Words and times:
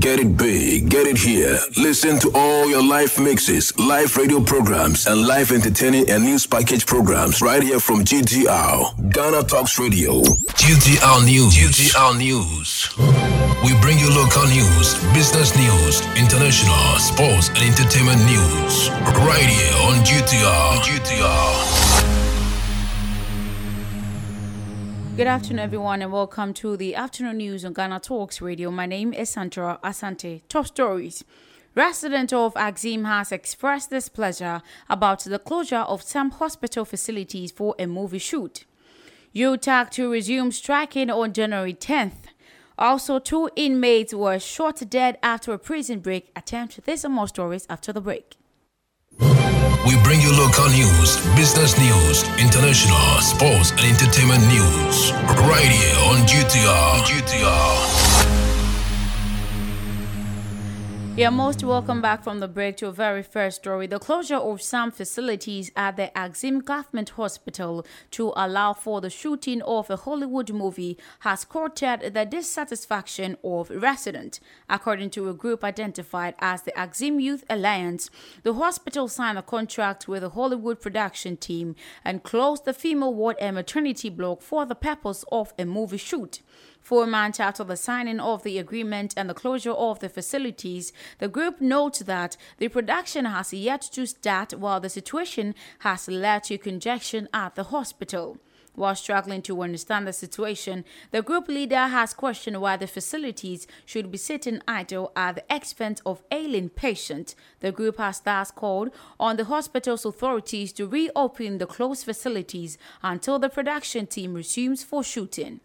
Get 0.00 0.18
it 0.18 0.36
big, 0.36 0.88
get 0.88 1.06
it 1.06 1.16
here. 1.18 1.58
Listen 1.76 2.18
to 2.20 2.30
all 2.34 2.68
your 2.68 2.82
live 2.82 3.18
mixes, 3.18 3.76
live 3.78 4.16
radio 4.16 4.40
programs, 4.40 5.06
and 5.06 5.26
live 5.26 5.52
entertaining 5.52 6.08
and 6.10 6.24
news 6.24 6.46
package 6.46 6.86
programs 6.86 7.40
right 7.40 7.62
here 7.62 7.78
from 7.78 8.04
GTR, 8.04 9.12
Ghana 9.12 9.44
Talks 9.44 9.78
Radio. 9.78 10.22
GTR 10.22 11.24
News. 11.26 11.54
GTR 11.54 12.16
News. 12.18 12.96
We 13.62 13.78
bring 13.80 13.98
you 13.98 14.10
local 14.10 14.46
news, 14.48 14.94
business 15.12 15.54
news, 15.54 16.00
international, 16.16 16.98
sports, 16.98 17.48
and 17.50 17.58
entertainment 17.58 18.24
news. 18.24 18.90
Right 19.22 19.46
here 19.46 19.74
on 19.84 20.04
GTR. 20.04 20.80
GTR. 20.80 21.83
Good 25.16 25.28
afternoon, 25.28 25.60
everyone, 25.60 26.02
and 26.02 26.10
welcome 26.10 26.52
to 26.54 26.76
the 26.76 26.96
afternoon 26.96 27.36
news 27.36 27.64
on 27.64 27.72
Ghana 27.72 28.00
Talks 28.00 28.40
Radio. 28.42 28.72
My 28.72 28.84
name 28.84 29.12
is 29.12 29.30
Sandra 29.30 29.78
Asante. 29.84 30.42
Top 30.48 30.66
stories. 30.66 31.22
Resident 31.76 32.32
of 32.32 32.56
Axim 32.56 33.04
has 33.04 33.30
expressed 33.30 33.90
displeasure 33.90 34.60
about 34.90 35.22
the 35.22 35.38
closure 35.38 35.76
of 35.86 36.02
some 36.02 36.32
hospital 36.32 36.84
facilities 36.84 37.52
for 37.52 37.76
a 37.78 37.86
movie 37.86 38.18
shoot. 38.18 38.64
UTAG 39.36 39.90
to 39.90 40.10
resume 40.10 40.50
striking 40.50 41.08
on 41.10 41.32
January 41.32 41.74
10th. 41.74 42.24
Also, 42.76 43.20
two 43.20 43.48
inmates 43.54 44.12
were 44.12 44.40
shot 44.40 44.82
dead 44.90 45.16
after 45.22 45.52
a 45.52 45.58
prison 45.60 46.00
break 46.00 46.32
attempt. 46.34 46.84
These 46.84 47.04
are 47.04 47.08
more 47.08 47.28
stories 47.28 47.66
after 47.70 47.92
the 47.92 48.00
break. 48.00 48.36
We 49.86 49.96
bring 50.02 50.20
you 50.20 50.32
local 50.32 50.68
news, 50.70 51.16
business 51.36 51.78
news, 51.78 52.24
international, 52.38 53.20
sports, 53.20 53.70
and 53.72 53.80
entertainment 53.80 54.46
news. 54.48 55.12
Right 55.48 55.68
here 55.68 55.98
on 56.08 56.26
GTR. 56.26 57.04
GTR. 57.04 58.03
You're 61.16 61.30
most 61.30 61.62
welcome 61.62 62.02
back 62.02 62.24
from 62.24 62.40
the 62.40 62.48
break 62.48 62.76
to 62.78 62.88
a 62.88 62.92
very 62.92 63.22
first 63.22 63.58
story. 63.58 63.86
The 63.86 64.00
closure 64.00 64.34
of 64.34 64.60
some 64.60 64.90
facilities 64.90 65.70
at 65.76 65.96
the 65.96 66.16
Axim 66.18 66.58
Government 66.58 67.10
Hospital 67.10 67.86
to 68.10 68.32
allow 68.34 68.72
for 68.72 69.00
the 69.00 69.10
shooting 69.10 69.62
of 69.62 69.88
a 69.90 69.96
Hollywood 69.96 70.50
movie 70.52 70.98
has 71.20 71.44
courted 71.44 72.14
the 72.14 72.26
dissatisfaction 72.26 73.36
of 73.44 73.70
residents. 73.70 74.40
According 74.68 75.10
to 75.10 75.28
a 75.28 75.34
group 75.34 75.62
identified 75.62 76.34
as 76.40 76.62
the 76.62 76.76
Axim 76.76 77.20
Youth 77.20 77.44
Alliance, 77.48 78.10
the 78.42 78.54
hospital 78.54 79.06
signed 79.06 79.38
a 79.38 79.42
contract 79.42 80.08
with 80.08 80.24
a 80.24 80.30
Hollywood 80.30 80.80
production 80.80 81.36
team 81.36 81.76
and 82.04 82.24
closed 82.24 82.64
the 82.64 82.74
female 82.74 83.14
ward 83.14 83.36
and 83.40 83.54
maternity 83.54 84.08
block 84.08 84.42
for 84.42 84.66
the 84.66 84.74
purpose 84.74 85.24
of 85.30 85.54
a 85.60 85.64
movie 85.64 85.96
shoot. 85.96 86.42
Four 86.84 87.06
months 87.06 87.40
after 87.40 87.64
the 87.64 87.78
signing 87.78 88.20
of 88.20 88.42
the 88.42 88.58
agreement 88.58 89.14
and 89.16 89.30
the 89.30 89.32
closure 89.32 89.72
of 89.72 90.00
the 90.00 90.10
facilities, 90.10 90.92
the 91.18 91.28
group 91.28 91.58
notes 91.58 92.00
that 92.00 92.36
the 92.58 92.68
production 92.68 93.24
has 93.24 93.54
yet 93.54 93.80
to 93.92 94.06
start 94.06 94.52
while 94.52 94.80
the 94.80 94.90
situation 94.90 95.54
has 95.78 96.08
led 96.08 96.44
to 96.44 96.58
congestion 96.58 97.26
at 97.32 97.54
the 97.54 97.62
hospital. 97.64 98.36
While 98.74 98.96
struggling 98.96 99.40
to 99.42 99.62
understand 99.62 100.06
the 100.06 100.12
situation, 100.12 100.84
the 101.10 101.22
group 101.22 101.48
leader 101.48 101.86
has 101.86 102.12
questioned 102.12 102.60
why 102.60 102.76
the 102.76 102.86
facilities 102.86 103.66
should 103.86 104.10
be 104.10 104.18
sitting 104.18 104.60
idle 104.68 105.10
at 105.16 105.36
the 105.36 105.44
expense 105.48 106.02
of 106.04 106.22
ailing 106.30 106.68
patients. 106.68 107.34
The 107.60 107.72
group 107.72 107.96
has 107.96 108.20
thus 108.20 108.50
called 108.50 108.90
on 109.18 109.38
the 109.38 109.46
hospital's 109.46 110.04
authorities 110.04 110.70
to 110.74 110.86
reopen 110.86 111.56
the 111.56 111.66
closed 111.66 112.04
facilities 112.04 112.76
until 113.02 113.38
the 113.38 113.48
production 113.48 114.06
team 114.06 114.34
resumes 114.34 114.84
for 114.84 115.02
shooting. 115.02 115.60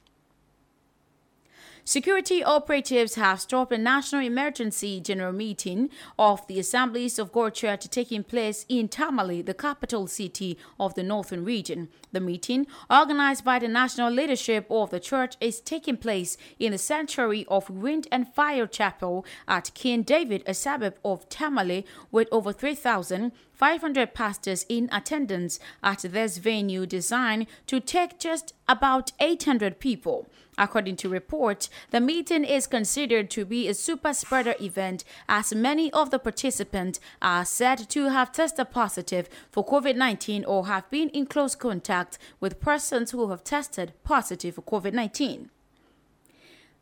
Security 1.90 2.44
operatives 2.44 3.16
have 3.16 3.42
stopped 3.42 3.74
a 3.74 3.78
national 3.80 4.22
emergency 4.22 5.02
general 5.02 5.34
meeting 5.34 5.90
of 6.20 6.46
the 6.46 6.60
assemblies 6.60 7.18
of 7.18 7.32
God 7.32 7.56
Church 7.56 7.90
taking 7.90 8.24
place 8.24 8.64
in 8.70 8.88
Tamale, 8.88 9.42
the 9.42 9.56
capital 9.56 10.06
city 10.06 10.56
of 10.80 10.94
the 10.94 11.02
northern 11.02 11.44
region. 11.44 11.90
The 12.12 12.20
meeting, 12.20 12.68
organized 12.92 13.44
by 13.44 13.58
the 13.58 13.68
national 13.68 14.12
leadership 14.12 14.68
of 14.70 14.92
the 14.92 15.00
church, 15.00 15.36
is 15.42 15.62
taking 15.62 15.98
place 15.98 16.38
in 16.60 16.74
the 16.74 16.78
sanctuary 16.78 17.44
of 17.48 17.72
Wind 17.72 18.08
and 18.12 18.32
Fire 18.36 18.68
Chapel 18.68 19.26
at 19.48 19.74
King 19.74 20.04
David, 20.04 20.44
a 20.46 20.54
suburb 20.54 20.94
of 21.04 21.28
Tamale, 21.28 21.88
with 22.12 22.28
over 22.32 22.54
3,000 22.54 23.32
500 23.60 24.14
pastors 24.14 24.66
in 24.70 24.88
attendance 24.90 25.60
at 25.84 26.00
this 26.00 26.38
venue 26.38 26.86
designed 26.86 27.46
to 27.68 27.82
take 27.82 28.18
just 28.18 28.54
about 28.70 29.12
800 29.20 29.80
people. 29.80 30.30
According 30.58 30.96
to 30.98 31.10
reports, 31.10 31.70
the 31.92 32.00
meeting 32.00 32.46
is 32.46 32.68
considered 32.68 33.30
to 33.32 33.44
be 33.44 33.68
a 33.68 33.74
super 33.74 34.14
spreader 34.14 34.56
event 34.62 35.04
as 35.28 35.54
many 35.54 35.92
of 35.92 36.10
the 36.10 36.20
participants 36.20 37.02
are 37.22 37.44
said 37.44 37.90
to 37.90 38.06
have 38.06 38.32
tested 38.32 38.72
positive 38.72 39.28
for 39.52 39.66
COVID 39.66 39.98
19 39.98 40.46
or 40.46 40.68
have 40.68 40.90
been 40.90 41.10
in 41.10 41.26
close 41.26 41.54
contact 41.54 42.18
with 42.40 42.62
persons 42.62 43.12
who 43.12 43.30
have 43.30 43.44
tested 43.44 43.92
positive 44.06 44.56
for 44.56 44.62
COVID 44.62 44.94
19. 44.94 45.50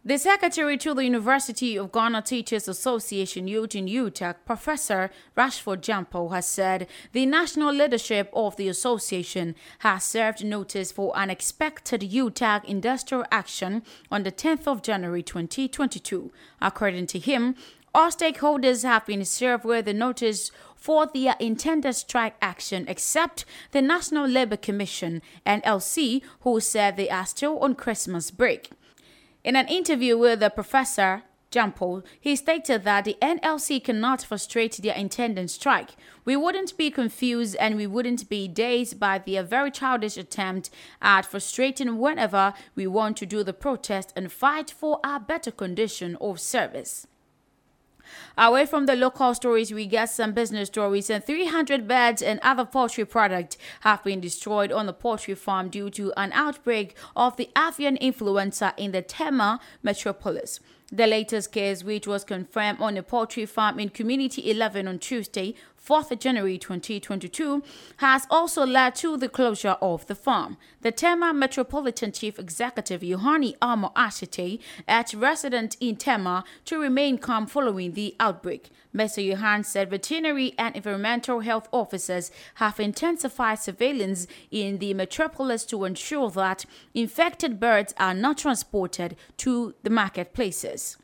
The 0.05 0.17
secretary 0.17 0.77
to 0.77 0.93
the 0.93 1.03
University 1.03 1.77
of 1.77 1.91
Ghana 1.91 2.21
Teachers 2.21 2.69
Association, 2.69 3.47
Eugene 3.47 3.87
UTAG, 3.87 4.35
Professor 4.45 5.11
Rashford 5.35 5.81
Jampo, 5.81 6.31
has 6.31 6.45
said 6.45 6.87
the 7.11 7.25
national 7.25 7.73
leadership 7.73 8.29
of 8.31 8.55
the 8.55 8.69
association 8.69 9.53
has 9.79 10.05
served 10.05 10.45
notice 10.45 10.93
for 10.93 11.13
unexpected 11.13 12.01
UTAG 12.01 12.63
industrial 12.65 13.25
action 13.31 13.83
on 14.09 14.23
the 14.23 14.31
10th 14.31 14.65
of 14.65 14.81
January 14.81 15.23
2022. 15.23 16.31
According 16.61 17.07
to 17.07 17.19
him, 17.19 17.55
all 17.93 18.11
stakeholders 18.11 18.83
have 18.83 19.05
been 19.05 19.25
served 19.25 19.65
with 19.65 19.87
a 19.89 19.93
notice 19.93 20.51
for 20.75 21.07
their 21.07 21.35
intended 21.39 21.93
strike 21.93 22.35
action 22.41 22.85
except 22.87 23.43
the 23.71 23.81
National 23.81 24.25
Labour 24.25 24.57
Commission, 24.57 25.21
NLC, 25.45 26.21
who 26.41 26.61
said 26.61 26.95
they 26.95 27.09
are 27.09 27.25
still 27.25 27.59
on 27.59 27.75
Christmas 27.75 28.31
break. 28.31 28.69
In 29.47 29.55
an 29.55 29.69
interview 29.69 30.17
with 30.17 30.41
the 30.41 30.49
professor, 30.49 31.23
Jampo, 31.51 32.03
he 32.19 32.35
stated 32.35 32.83
that 32.83 33.05
the 33.05 33.15
NLC 33.21 33.81
cannot 33.81 34.21
frustrate 34.21 34.73
their 34.83 34.93
intended 34.93 35.49
strike. 35.49 35.91
We 36.25 36.35
wouldn't 36.35 36.75
be 36.75 36.91
confused 36.91 37.55
and 37.55 37.77
we 37.77 37.87
wouldn't 37.87 38.27
be 38.27 38.49
dazed 38.49 38.99
by 38.99 39.19
their 39.19 39.43
very 39.43 39.71
childish 39.71 40.17
attempt 40.17 40.69
at 41.01 41.25
frustrating 41.25 41.97
whenever 41.97 42.53
we 42.75 42.87
want 42.87 43.15
to 43.17 43.25
do 43.25 43.41
the 43.41 43.53
protest 43.53 44.11
and 44.17 44.29
fight 44.29 44.69
for 44.69 44.99
a 45.01 45.17
better 45.17 45.51
condition 45.51 46.17
of 46.19 46.41
service. 46.41 47.07
Away 48.37 48.65
from 48.65 48.85
the 48.85 48.95
local 48.95 49.33
stories, 49.33 49.73
we 49.73 49.85
get 49.85 50.09
some 50.09 50.33
business 50.33 50.67
stories. 50.67 51.09
And 51.09 51.23
300 51.23 51.87
beds 51.87 52.21
and 52.21 52.39
other 52.41 52.65
poultry 52.65 53.05
products 53.05 53.57
have 53.81 54.03
been 54.03 54.19
destroyed 54.19 54.71
on 54.71 54.85
the 54.85 54.93
poultry 54.93 55.35
farm 55.35 55.69
due 55.69 55.89
to 55.91 56.13
an 56.17 56.31
outbreak 56.33 56.95
of 57.15 57.37
the 57.37 57.49
avian 57.57 57.97
influenza 57.97 58.73
in 58.77 58.91
the 58.91 59.01
Tema 59.01 59.59
metropolis. 59.83 60.59
The 60.89 61.05
latest 61.05 61.51
case, 61.51 61.83
which 61.83 62.07
was 62.07 62.23
confirmed 62.23 62.79
on 62.79 62.95
a 62.95 63.03
poultry 63.03 63.45
farm 63.45 63.77
in 63.77 63.89
Community 63.89 64.49
11 64.49 64.87
on 64.87 64.99
Tuesday, 64.99 65.53
4th 65.87 66.19
January 66.19 66.57
2022, 66.57 67.63
has 67.97 68.27
also 68.29 68.65
led 68.65 68.93
to 68.95 69.15
the 69.15 69.29
closure 69.29 69.77
of 69.81 70.05
the 70.07 70.15
farm. 70.15 70.57
The 70.81 70.91
Tema 70.91 71.33
Metropolitan 71.33 72.11
Chief 72.11 72.37
Executive 72.37 73.01
Yohane 73.01 73.57
Amarh 73.59 73.93
Ashitey 73.93 74.59
urged 74.89 75.13
residents 75.13 75.77
in 75.79 75.95
Tema 75.95 76.43
to 76.65 76.81
remain 76.81 77.17
calm 77.17 77.47
following 77.47 77.93
the 77.93 78.15
outbreak. 78.19 78.69
Mr. 78.93 79.25
Johan 79.25 79.63
said 79.63 79.89
veterinary 79.89 80.53
and 80.57 80.75
environmental 80.75 81.39
health 81.39 81.69
officers 81.71 82.31
have 82.55 82.79
intensified 82.79 83.59
surveillance 83.59 84.27
in 84.51 84.79
the 84.79 84.93
metropolis 84.93 85.63
to 85.65 85.85
ensure 85.85 86.29
that 86.31 86.65
infected 86.93 87.59
birds 87.59 87.93
are 87.97 88.13
not 88.13 88.39
transported 88.39 89.15
to 89.37 89.73
the 89.83 89.89
marketplaces. 89.89 90.97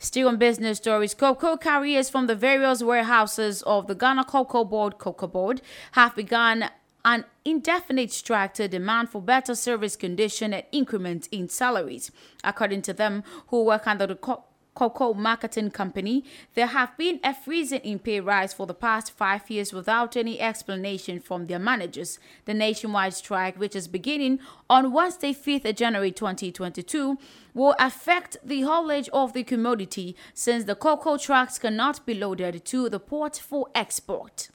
Still 0.00 0.28
on 0.28 0.36
business 0.36 0.78
stories, 0.78 1.12
cocoa 1.12 1.56
carriers 1.56 2.08
from 2.08 2.28
the 2.28 2.36
various 2.36 2.84
warehouses 2.84 3.62
of 3.62 3.88
the 3.88 3.96
Ghana 3.96 4.24
Cocoa 4.24 4.64
Board, 4.64 4.98
Cocoa 4.98 5.26
Board, 5.26 5.60
have 5.92 6.14
begun 6.14 6.70
an 7.04 7.24
indefinite 7.44 8.12
strike 8.12 8.54
to 8.54 8.68
demand 8.68 9.10
for 9.10 9.20
better 9.20 9.56
service 9.56 9.96
condition 9.96 10.54
and 10.54 10.64
increments 10.70 11.26
in 11.32 11.48
salaries. 11.48 12.12
According 12.44 12.82
to 12.82 12.92
them, 12.92 13.24
who 13.48 13.64
work 13.64 13.88
under 13.88 14.06
the 14.06 14.14
co- 14.14 14.44
cocoa 14.78 15.12
marketing 15.12 15.72
company, 15.72 16.24
there 16.54 16.68
have 16.68 16.96
been 16.96 17.18
a 17.24 17.34
freezing 17.34 17.80
in 17.80 17.98
pay 17.98 18.20
rise 18.20 18.52
for 18.54 18.64
the 18.64 18.72
past 18.72 19.10
five 19.10 19.50
years 19.50 19.72
without 19.72 20.16
any 20.16 20.38
explanation 20.38 21.18
from 21.18 21.48
their 21.48 21.58
managers. 21.58 22.20
The 22.44 22.54
nationwide 22.54 23.14
strike, 23.14 23.58
which 23.58 23.74
is 23.74 23.88
beginning 23.88 24.38
on 24.70 24.92
Wednesday, 24.92 25.34
5th 25.34 25.74
January 25.74 26.12
2022, 26.12 27.18
will 27.54 27.74
affect 27.80 28.36
the 28.44 28.62
haulage 28.62 29.08
of 29.08 29.32
the 29.32 29.42
commodity 29.42 30.14
since 30.32 30.62
the 30.62 30.76
cocoa 30.76 31.16
trucks 31.16 31.58
cannot 31.58 32.06
be 32.06 32.14
loaded 32.14 32.64
to 32.66 32.88
the 32.88 33.00
port 33.00 33.36
for 33.36 33.66
export. 33.74 34.48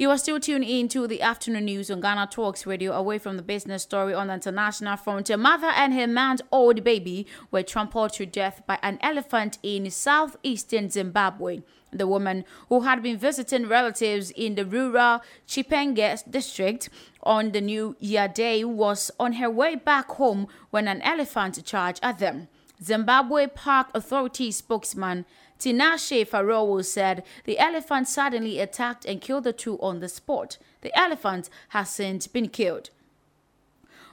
You 0.00 0.10
are 0.10 0.18
still 0.18 0.38
tuned 0.38 0.62
in 0.62 0.86
to 0.90 1.08
the 1.08 1.22
afternoon 1.22 1.64
news 1.64 1.90
on 1.90 2.00
Ghana 2.00 2.28
Talks 2.30 2.66
Radio. 2.66 2.92
Away 2.92 3.18
from 3.18 3.36
the 3.36 3.42
business 3.42 3.82
story 3.82 4.14
on 4.14 4.28
the 4.28 4.34
international 4.34 4.96
front, 4.96 5.28
a 5.28 5.36
mother 5.36 5.66
and 5.66 5.92
her 5.92 6.06
man's 6.06 6.40
old 6.52 6.84
baby 6.84 7.26
were 7.50 7.64
trampled 7.64 8.12
to 8.12 8.24
death 8.24 8.62
by 8.64 8.78
an 8.80 9.00
elephant 9.00 9.58
in 9.60 9.90
southeastern 9.90 10.88
Zimbabwe. 10.88 11.62
The 11.90 12.06
woman, 12.06 12.44
who 12.68 12.82
had 12.82 13.02
been 13.02 13.18
visiting 13.18 13.66
relatives 13.66 14.30
in 14.30 14.54
the 14.54 14.64
rural 14.64 15.20
Chipinge 15.48 16.30
district 16.30 16.90
on 17.24 17.50
the 17.50 17.60
New 17.60 17.96
Year 17.98 18.28
Day, 18.28 18.62
was 18.62 19.10
on 19.18 19.32
her 19.32 19.50
way 19.50 19.74
back 19.74 20.10
home 20.10 20.46
when 20.70 20.86
an 20.86 21.02
elephant 21.02 21.64
charged 21.64 21.98
at 22.04 22.20
them. 22.20 22.46
Zimbabwe 22.80 23.48
Park 23.48 23.88
Authority 23.92 24.52
spokesman 24.52 25.24
Tinashe 25.58 26.26
Farawo 26.26 26.84
said 26.84 27.24
the 27.44 27.58
elephant 27.58 28.08
suddenly 28.08 28.60
attacked 28.60 29.04
and 29.04 29.20
killed 29.20 29.44
the 29.44 29.52
two 29.52 29.78
on 29.80 30.00
the 30.00 30.08
spot. 30.08 30.58
The 30.82 30.96
elephant 30.96 31.50
has 31.70 31.90
since 31.90 32.26
been 32.26 32.48
killed. 32.48 32.90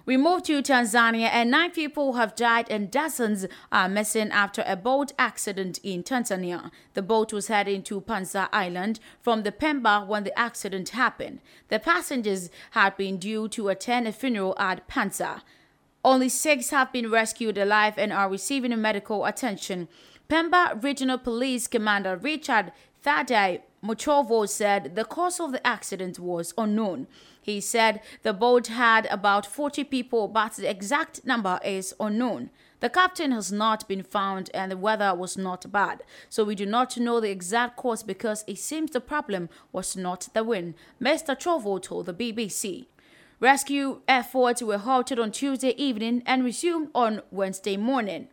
We 0.06 0.18
move 0.18 0.44
to 0.44 0.62
Tanzania 0.62 1.30
and 1.31 1.50
nine 1.50 1.71
people 1.71 2.13
have 2.13 2.36
died 2.36 2.69
and 2.69 2.92
dozens 2.92 3.47
are 3.71 3.89
missing 3.89 4.30
after 4.30 4.63
a 4.68 4.75
boat 4.75 5.13
accident 5.18 5.80
in 5.81 6.03
Tanzania. 6.03 6.69
The 6.94 7.01
boat 7.01 7.33
was 7.33 7.48
heading 7.48 7.81
to 7.83 8.01
Panza 8.01 8.48
Island 8.53 9.00
from 9.19 9.41
the 9.41 9.51
Pemba 9.51 10.06
when 10.06 10.24
the 10.24 10.38
accident 10.38 10.89
happened. 10.89 11.39
The 11.69 11.80
passengers 11.80 12.51
had 12.71 12.95
been 12.98 13.18
due 13.18 13.48
to 13.50 13.69
attend 13.69 14.07
a 14.07 14.12
funeral 14.12 14.56
at 14.59 14.88
Panza. 14.88 15.41
Only 16.03 16.30
six 16.30 16.69
have 16.69 16.91
been 16.94 17.09
rescued 17.09 17.57
alive 17.57 17.95
and 17.98 18.13
are 18.13 18.30
receiving 18.30 18.80
medical 18.80 19.25
attention. 19.25 19.88
Pemba 20.27 20.81
Regional 20.83 21.19
Police 21.19 21.68
Commander 21.68 22.18
Richard 22.18 22.72
Thadai 23.06 23.62
Muchovo 23.83 24.50
said 24.50 24.95
the 24.95 25.06
cause 25.06 25.39
of 25.39 25.51
the 25.51 25.66
accident 25.66 26.18
was 26.18 26.51
unknown. 26.57 27.06
He 27.39 27.62
said 27.62 28.01
the 28.24 28.33
boat 28.33 28.66
had 28.66 29.06
about 29.12 29.45
40 29.45 29.83
people, 29.83 30.27
but 30.27 30.54
the 30.54 30.68
exact 30.68 31.24
number 31.25 31.60
is 31.63 31.94
unknown. 32.00 32.50
The 32.80 32.89
captain 32.89 33.33
has 33.33 33.51
not 33.51 33.88
been 33.88 34.01
found 34.01 34.50
and 34.51 34.72
the 34.72 34.77
weather 34.77 35.13
was 35.13 35.38
not 35.38 35.72
bad, 35.72 36.01
so 36.27 36.44
we 36.44 36.56
do 36.56 36.66
not 36.66 36.98
know 36.98 37.19
the 37.19 37.30
exact 37.30 37.77
cause 37.77 38.01
because 38.01 38.44
it 38.48 38.57
seems 38.57 38.92
the 38.92 39.01
problem 39.01 39.48
was 39.72 39.95
not 39.95 40.30
the 40.33 40.44
wind, 40.44 40.74
Mr. 41.00 41.39
Chovo 41.39 41.80
told 41.80 42.07
the 42.07 42.13
BBC. 42.16 42.88
Rescue 43.39 44.01
efforts 44.07 44.63
were 44.63 44.80
halted 44.80 45.19
on 45.19 45.31
Tuesday 45.31 45.75
evening 45.77 46.24
and 46.25 46.44
resumed 46.44 46.89
on 46.95 47.22
Wednesday 47.30 47.77
morning. 47.77 48.30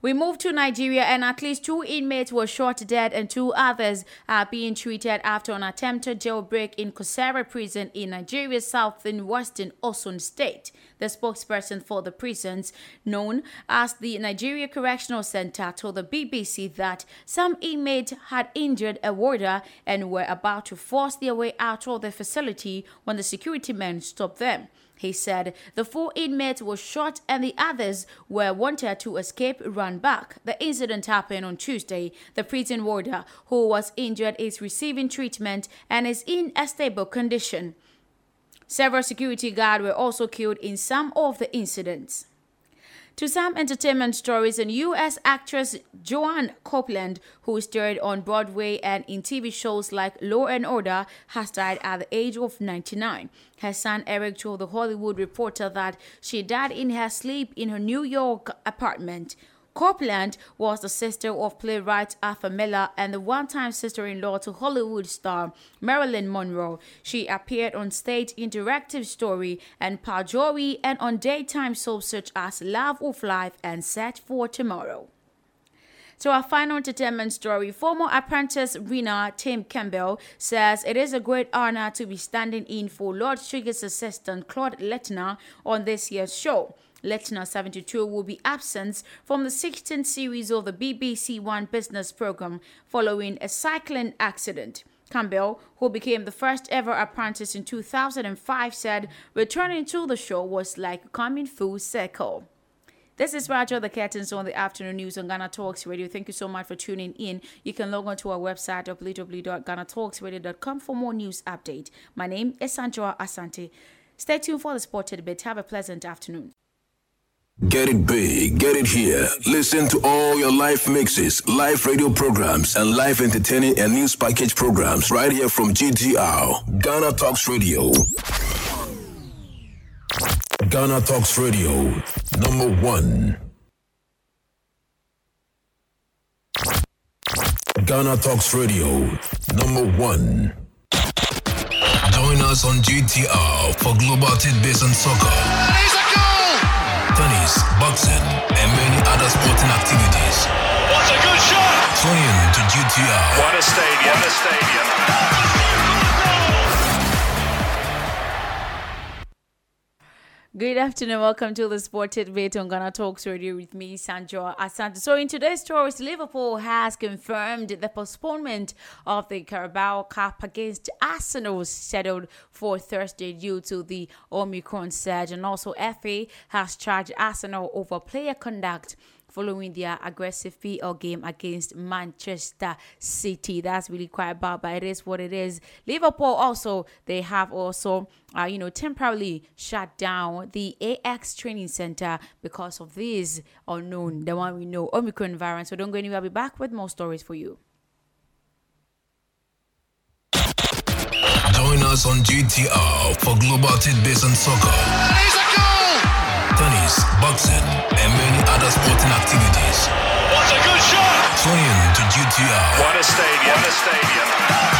We 0.00 0.12
moved 0.12 0.40
to 0.40 0.52
Nigeria 0.52 1.02
and 1.02 1.24
at 1.24 1.42
least 1.42 1.64
two 1.64 1.82
inmates 1.84 2.32
were 2.32 2.46
shot 2.46 2.82
dead 2.86 3.12
and 3.12 3.28
two 3.28 3.52
others 3.54 4.04
are 4.28 4.46
being 4.46 4.74
treated 4.74 5.20
after 5.24 5.52
an 5.52 5.62
attempted 5.62 6.20
jailbreak 6.20 6.74
in 6.74 6.92
Kosara 6.92 7.48
prison 7.48 7.90
in 7.94 8.10
Nigeria's 8.10 8.66
southern 8.66 9.26
western 9.26 9.72
Osun 9.82 10.20
state. 10.20 10.72
The 10.98 11.06
spokesperson 11.06 11.84
for 11.84 12.00
the 12.02 12.12
prisons, 12.12 12.72
known 13.04 13.42
as 13.68 13.94
the 13.94 14.18
Nigeria 14.18 14.68
Correctional 14.68 15.22
Center, 15.22 15.72
told 15.76 15.96
the 15.96 16.04
BBC 16.04 16.74
that 16.76 17.04
some 17.26 17.56
inmates 17.60 18.12
had 18.26 18.50
injured 18.54 18.98
a 19.02 19.12
warder 19.12 19.62
and 19.84 20.10
were 20.10 20.26
about 20.28 20.66
to 20.66 20.76
force 20.76 21.16
their 21.16 21.34
way 21.34 21.54
out 21.58 21.88
of 21.88 22.02
the 22.02 22.12
facility 22.12 22.84
when 23.04 23.16
the 23.16 23.22
security 23.22 23.72
men 23.72 24.00
stopped 24.00 24.38
them. 24.38 24.68
He 24.98 25.12
said 25.12 25.54
the 25.74 25.84
four 25.84 26.12
inmates 26.14 26.62
were 26.62 26.76
shot 26.76 27.20
and 27.28 27.42
the 27.42 27.54
others 27.58 28.06
were 28.28 28.52
wanted 28.52 29.00
to 29.00 29.16
escape 29.16 29.60
run 29.64 29.98
back. 29.98 30.36
The 30.44 30.62
incident 30.62 31.06
happened 31.06 31.44
on 31.44 31.56
Tuesday. 31.56 32.12
The 32.34 32.44
prison 32.44 32.84
warder 32.84 33.24
who 33.46 33.66
was 33.66 33.92
injured 33.96 34.36
is 34.38 34.60
receiving 34.60 35.08
treatment 35.08 35.68
and 35.90 36.06
is 36.06 36.22
in 36.26 36.52
a 36.54 36.68
stable 36.68 37.06
condition. 37.06 37.74
Several 38.66 39.02
security 39.02 39.50
guards 39.50 39.82
were 39.82 39.92
also 39.92 40.26
killed 40.26 40.58
in 40.58 40.76
some 40.76 41.12
of 41.16 41.38
the 41.38 41.54
incidents. 41.54 42.26
To 43.16 43.28
some 43.28 43.56
entertainment 43.56 44.16
stories, 44.16 44.58
and 44.58 44.72
U.S. 44.72 45.18
actress 45.24 45.76
Joan 46.02 46.52
Copeland, 46.64 47.20
who 47.42 47.60
starred 47.60 47.98
on 47.98 48.22
Broadway 48.22 48.78
and 48.78 49.04
in 49.06 49.22
TV 49.22 49.52
shows 49.52 49.92
like 49.92 50.14
Law 50.22 50.46
and 50.46 50.64
Order, 50.64 51.06
has 51.28 51.50
died 51.50 51.78
at 51.82 52.00
the 52.00 52.06
age 52.10 52.38
of 52.38 52.60
99. 52.60 53.28
Her 53.60 53.72
son 53.74 54.02
Eric 54.06 54.38
told 54.38 54.60
the 54.60 54.68
Hollywood 54.68 55.18
Reporter 55.18 55.68
that 55.68 55.98
she 56.20 56.42
died 56.42 56.72
in 56.72 56.90
her 56.90 57.10
sleep 57.10 57.52
in 57.54 57.68
her 57.68 57.78
New 57.78 58.02
York 58.02 58.56
apartment. 58.64 59.36
Copeland 59.74 60.36
was 60.58 60.80
the 60.80 60.88
sister 60.88 61.30
of 61.30 61.58
playwright 61.58 62.16
Arthur 62.22 62.50
Miller 62.50 62.90
and 62.96 63.14
the 63.14 63.20
one 63.20 63.46
time 63.46 63.72
sister 63.72 64.06
in 64.06 64.20
law 64.20 64.38
to 64.38 64.52
Hollywood 64.52 65.06
star 65.06 65.52
Marilyn 65.80 66.30
Monroe. 66.30 66.78
She 67.02 67.26
appeared 67.26 67.74
on 67.74 67.90
stage 67.90 68.32
in 68.36 68.50
Detective 68.50 69.06
Story 69.06 69.60
and 69.80 70.02
Pal 70.02 70.24
Joey 70.24 70.78
and 70.84 70.98
on 70.98 71.16
daytime 71.16 71.74
soaps 71.74 72.08
such 72.08 72.30
as 72.36 72.60
Love 72.60 73.00
of 73.00 73.22
Life 73.22 73.56
and 73.62 73.84
Search 73.84 74.20
for 74.20 74.46
Tomorrow. 74.46 75.08
So 76.18 76.30
our 76.30 76.44
final 76.44 76.76
entertainment 76.76 77.32
story, 77.32 77.72
former 77.72 78.08
apprentice 78.12 78.78
winner 78.78 79.32
Tim 79.36 79.64
Campbell 79.64 80.20
says 80.38 80.84
it 80.84 80.96
is 80.96 81.12
a 81.12 81.18
great 81.18 81.48
honor 81.52 81.90
to 81.94 82.06
be 82.06 82.16
standing 82.16 82.64
in 82.66 82.88
for 82.88 83.12
Lord 83.12 83.40
Sugar's 83.40 83.82
assistant 83.82 84.46
Claude 84.46 84.78
Littner 84.78 85.38
on 85.66 85.84
this 85.84 86.12
year's 86.12 86.32
show. 86.32 86.76
Littner 87.04 87.46
72 87.46 88.06
will 88.06 88.22
be 88.22 88.40
absent 88.44 89.02
from 89.24 89.44
the 89.44 89.50
16th 89.50 90.06
series 90.06 90.50
of 90.50 90.64
the 90.64 90.72
BBC 90.72 91.40
One 91.40 91.66
business 91.66 92.12
program 92.12 92.60
following 92.86 93.38
a 93.40 93.48
cycling 93.48 94.14
accident. 94.20 94.84
Campbell, 95.10 95.60
who 95.76 95.90
became 95.90 96.24
the 96.24 96.32
first 96.32 96.68
ever 96.70 96.92
apprentice 96.92 97.54
in 97.54 97.64
2005, 97.64 98.74
said 98.74 99.08
returning 99.34 99.84
to 99.84 100.06
the 100.06 100.16
show 100.16 100.42
was 100.42 100.78
like 100.78 101.12
coming 101.12 101.46
full 101.46 101.78
circle. 101.78 102.48
This 103.18 103.34
is 103.34 103.48
Roger 103.48 103.78
the 103.78 103.90
Curtains 103.90 104.32
on 104.32 104.46
the 104.46 104.54
afternoon 104.54 104.96
news 104.96 105.18
on 105.18 105.28
Ghana 105.28 105.50
Talks 105.50 105.86
Radio. 105.86 106.08
Thank 106.08 106.28
you 106.28 106.32
so 106.32 106.48
much 106.48 106.66
for 106.66 106.74
tuning 106.74 107.12
in. 107.12 107.42
You 107.62 107.74
can 107.74 107.90
log 107.90 108.06
on 108.06 108.16
to 108.18 108.30
our 108.30 108.38
website 108.38 108.88
at 108.88 108.98
www.ghanatalksradio.com 108.98 110.80
for 110.80 110.96
more 110.96 111.12
news 111.12 111.42
update. 111.42 111.90
My 112.14 112.26
name 112.26 112.54
is 112.58 112.74
Sanjoa 112.74 113.18
Asante. 113.18 113.70
Stay 114.16 114.38
tuned 114.38 114.62
for 114.62 114.72
the 114.72 114.80
sported 114.80 115.24
bit. 115.26 115.42
Have 115.42 115.58
a 115.58 115.62
pleasant 115.62 116.06
afternoon. 116.06 116.52
Get 117.68 117.88
it 117.88 118.04
big, 118.06 118.58
get 118.58 118.74
it 118.74 118.88
here. 118.88 119.28
Listen 119.46 119.86
to 119.90 120.00
all 120.02 120.36
your 120.36 120.50
live 120.50 120.88
mixes, 120.88 121.46
live 121.46 121.86
radio 121.86 122.10
programs, 122.10 122.74
and 122.74 122.96
live 122.96 123.20
entertaining 123.20 123.78
and 123.78 123.94
news 123.94 124.16
package 124.16 124.56
programs 124.56 125.12
right 125.12 125.30
here 125.30 125.48
from 125.48 125.72
GTR, 125.72 126.82
Ghana 126.82 127.12
Talks 127.12 127.48
Radio. 127.48 127.92
Ghana 130.70 131.02
Talks 131.02 131.38
Radio, 131.38 132.02
number 132.40 132.82
one. 132.82 133.38
Ghana 137.86 138.16
Talks 138.16 138.52
Radio, 138.54 138.98
number 139.54 139.86
one. 140.02 140.52
Join 142.10 142.40
us 142.42 142.64
on 142.64 142.82
GTR 142.82 143.74
for 143.76 143.96
global 143.98 144.36
tidbits 144.36 144.82
and 144.82 144.92
soccer 144.92 145.61
tennis, 147.22 147.62
boxing, 147.78 148.24
and 148.58 148.68
many 148.74 148.98
other 149.06 149.28
sporting 149.30 149.70
activities. 149.70 150.36
What 150.90 151.06
a 151.06 151.18
good 151.22 151.40
shot! 151.46 151.86
Tune 152.02 152.18
in 152.18 152.38
to 152.56 152.60
GTR. 152.72 153.26
What 153.38 153.54
a 153.54 153.62
stadium! 153.62 154.14
What 154.14 154.26
a 154.26 154.30
stadium! 154.30 156.01
Good 160.54 160.76
afternoon. 160.76 161.20
Welcome 161.20 161.54
to 161.54 161.66
the 161.66 161.78
Sport 161.78 162.10
Tidbit 162.10 162.58
on 162.58 162.68
Ghana 162.68 162.90
Talks 162.90 163.26
Radio 163.26 163.56
with 163.56 163.72
me, 163.72 163.96
Sanjo 163.96 164.54
Asante. 164.58 164.98
So, 164.98 165.16
in 165.16 165.26
today's 165.26 165.62
stories, 165.62 165.98
Liverpool 165.98 166.58
has 166.58 166.94
confirmed 166.94 167.70
the 167.70 167.88
postponement 167.88 168.74
of 169.06 169.30
the 169.30 169.40
Carabao 169.44 170.02
Cup 170.02 170.42
against 170.42 170.90
Arsenal 171.00 171.64
scheduled 171.64 172.28
for 172.50 172.78
Thursday 172.78 173.32
due 173.32 173.62
to 173.62 173.82
the 173.82 174.10
Omicron 174.30 174.90
surge. 174.90 175.32
And 175.32 175.46
also, 175.46 175.72
FA 175.72 176.26
has 176.48 176.76
charged 176.76 177.12
Arsenal 177.16 177.70
over 177.72 177.98
player 177.98 178.34
conduct 178.34 178.94
following 179.32 179.72
their 179.72 179.98
aggressive 180.02 180.60
PL 180.60 180.94
game 180.94 181.24
against 181.24 181.74
Manchester 181.74 182.76
City. 182.98 183.60
That's 183.60 183.88
really 183.90 184.08
quite 184.08 184.34
bad, 184.40 184.60
but 184.62 184.76
it 184.76 184.84
is 184.84 185.06
what 185.06 185.20
it 185.20 185.32
is. 185.32 185.60
Liverpool 185.86 186.26
also 186.26 186.86
they 187.06 187.22
have 187.22 187.52
also 187.52 188.08
uh, 188.38 188.44
you 188.44 188.58
know 188.58 188.70
temporarily 188.70 189.44
shut 189.56 189.96
down 189.96 190.50
the 190.52 190.76
AXA 190.80 191.36
training 191.36 191.68
center 191.68 192.18
because 192.42 192.80
of 192.80 192.94
this 192.94 193.40
unknown, 193.66 194.24
the 194.24 194.36
one 194.36 194.58
we 194.58 194.66
know 194.66 194.90
Omicron 194.92 195.36
variant. 195.36 195.68
So 195.68 195.76
don't 195.76 195.90
go 195.90 195.98
anywhere. 195.98 196.16
I'll 196.16 196.22
be 196.22 196.28
back 196.28 196.58
with 196.58 196.72
more 196.72 196.88
stories 196.88 197.22
for 197.22 197.34
you. 197.34 197.58
Join 201.54 201.82
us 201.84 202.06
on 202.06 202.18
GTR 202.18 203.16
for 203.20 203.38
global 203.38 203.76
tidbits 203.78 204.24
and 204.24 204.36
soccer 204.36 205.31
tennis, 206.56 207.04
boxing, 207.20 207.66
and 207.96 208.10
many 208.16 208.40
other 208.48 208.70
sporting 208.70 209.12
activities. 209.12 209.88
What 210.32 210.48
a 210.52 210.58
good 210.60 210.82
shot! 210.82 211.38
Tune 211.42 211.58
in 211.58 211.78
to 211.96 212.02
GTR. 212.12 212.68
What 212.80 212.96
a 212.96 213.04
stadium! 213.04 213.56
What 213.56 213.68
a 213.68 213.72
stadium! 213.72 214.72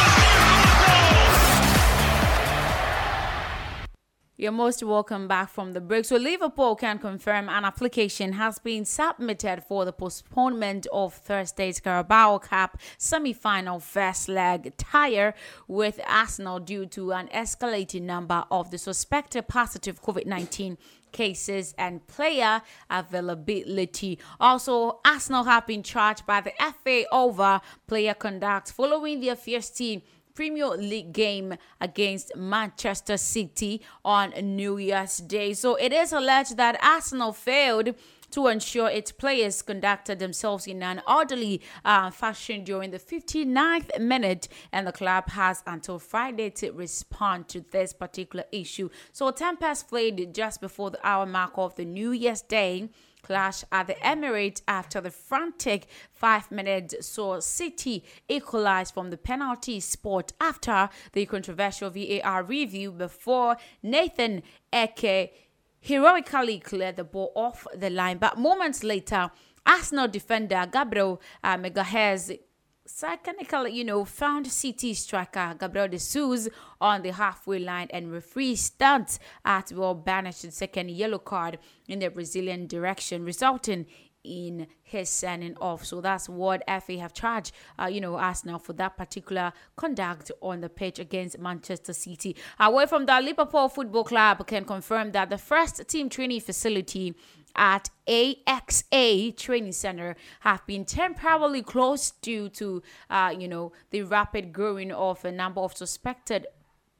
You're 4.35 4.51
most 4.51 4.83
welcome 4.83 5.29
back 5.29 5.49
from 5.49 5.71
the 5.71 5.79
break. 5.79 6.03
So, 6.03 6.17
Liverpool 6.17 6.75
can 6.75 6.99
confirm 6.99 7.47
an 7.47 7.63
application 7.63 8.33
has 8.33 8.59
been 8.59 8.83
submitted 8.83 9.63
for 9.63 9.85
the 9.85 9.93
postponement 9.93 10.85
of 10.91 11.13
Thursday's 11.13 11.79
Carabao 11.79 12.39
Cup 12.39 12.77
semi 12.97 13.31
final 13.31 13.79
first 13.79 14.27
leg 14.27 14.75
tire 14.75 15.33
with 15.69 16.01
Arsenal 16.05 16.59
due 16.59 16.85
to 16.87 17.13
an 17.13 17.29
escalating 17.33 18.01
number 18.01 18.43
of 18.51 18.69
the 18.69 18.77
suspected 18.77 19.47
positive 19.47 20.01
COVID 20.01 20.25
19 20.25 20.77
cases 21.13 21.73
and 21.77 22.05
player 22.07 22.61
availability. 22.89 24.19
Also, 24.39 24.99
Arsenal 25.05 25.45
have 25.45 25.65
been 25.65 25.83
charged 25.83 26.25
by 26.25 26.41
the 26.41 26.51
FA 26.83 27.05
over 27.11 27.61
player 27.87 28.13
conduct 28.13 28.73
following 28.73 29.21
their 29.21 29.37
first 29.37 29.77
team 29.77 30.01
Premier 30.33 30.69
League 30.69 31.13
game 31.13 31.55
against 31.79 32.35
Manchester 32.35 33.17
City 33.17 33.81
on 34.03 34.31
New 34.31 34.77
Year's 34.77 35.17
Day. 35.17 35.53
So 35.53 35.75
it 35.75 35.93
is 35.93 36.11
alleged 36.11 36.57
that 36.57 36.83
Arsenal 36.83 37.33
failed 37.33 37.93
to 38.33 38.47
ensure 38.47 38.89
its 38.89 39.11
players 39.11 39.61
conducted 39.61 40.17
themselves 40.17 40.65
in 40.65 40.81
an 40.81 41.03
orderly 41.07 41.61
uh, 41.85 42.09
fashion 42.09 42.63
during 42.63 42.89
the 42.89 42.97
59th 42.97 43.99
minute, 43.99 44.47
and 44.71 44.87
the 44.87 44.91
club 44.91 45.29
has 45.29 45.61
until 45.67 45.99
Friday 45.99 46.49
to 46.49 46.71
respond 46.71 47.47
to 47.47 47.61
this 47.71 47.93
particular 47.93 48.45
issue. 48.51 48.89
So, 49.11 49.29
Tempest 49.29 49.87
played 49.87 50.33
just 50.33 50.61
before 50.61 50.89
the 50.89 51.07
hour 51.07 51.27
mark 51.27 51.53
of 51.57 51.75
the 51.75 51.85
New 51.85 52.11
Year's 52.11 52.41
Day 52.41 52.89
clash 53.21 53.63
at 53.71 53.87
the 53.87 53.93
Emirates 53.95 54.61
after 54.67 55.01
the 55.01 55.09
frantic 55.09 55.87
five 56.11 56.51
minutes 56.51 57.07
saw 57.07 57.39
City 57.39 58.03
equalize 58.27 58.91
from 58.91 59.09
the 59.09 59.17
penalty 59.17 59.79
spot 59.79 60.33
after 60.41 60.89
the 61.13 61.25
controversial 61.25 61.89
VAR 61.89 62.43
review 62.43 62.91
before 62.91 63.55
Nathan 63.81 64.43
Ake 64.73 65.33
heroically 65.83 66.59
cleared 66.59 66.95
the 66.95 67.03
ball 67.03 67.31
off 67.35 67.67
the 67.75 67.89
line. 67.89 68.17
But 68.17 68.37
moments 68.37 68.83
later, 68.83 69.29
Arsenal 69.65 70.07
defender 70.07 70.67
Gabriel 70.71 71.21
uh, 71.43 71.57
Magalhaes 71.57 72.39
Sarcastically, 72.85 73.71
you 73.71 73.85
know, 73.85 74.03
found 74.03 74.45
City 74.47 74.93
striker 74.93 75.55
Gabriel 75.57 75.87
Jesus 75.87 76.49
on 76.81 77.01
the 77.01 77.13
halfway 77.13 77.57
line 77.57 77.87
and 77.91 78.11
referee 78.11 78.57
stands 78.57 79.19
at 79.45 79.71
well 79.71 79.95
banished 79.95 80.51
second 80.51 80.91
yellow 80.91 81.19
card 81.19 81.59
in 81.87 81.99
the 81.99 82.09
Brazilian 82.09 82.67
direction, 82.67 83.23
resulting 83.23 83.85
in 84.23 84.67
his 84.81 85.09
sending 85.09 85.55
off. 85.57 85.85
So 85.85 86.01
that's 86.01 86.29
what 86.29 86.63
FA 86.81 86.97
have 86.99 87.13
charged, 87.13 87.51
uh, 87.79 87.87
you 87.87 88.01
know, 88.01 88.15
Arsenal 88.15 88.59
for 88.59 88.73
that 88.73 88.97
particular 88.97 89.53
conduct 89.75 90.31
on 90.41 90.61
the 90.61 90.69
pitch 90.69 90.99
against 90.99 91.39
Manchester 91.39 91.93
City. 91.93 92.35
Away 92.59 92.85
from 92.85 93.05
that, 93.05 93.23
Liverpool 93.23 93.69
Football 93.69 94.03
Club 94.03 94.45
can 94.47 94.65
confirm 94.65 95.11
that 95.11 95.29
the 95.29 95.37
first 95.37 95.87
team 95.87 96.09
training 96.09 96.41
facility 96.41 97.15
at 97.55 97.89
AXA 98.07 99.37
Training 99.37 99.71
Center 99.71 100.15
have 100.39 100.65
been 100.65 100.85
temporarily 100.85 101.61
closed 101.61 102.19
due 102.21 102.49
to, 102.49 102.81
uh, 103.09 103.33
you 103.37 103.47
know, 103.47 103.71
the 103.91 104.01
rapid 104.03 104.51
growing 104.51 104.91
of 104.91 105.23
a 105.23 105.31
number 105.31 105.61
of 105.61 105.75
suspected 105.75 106.47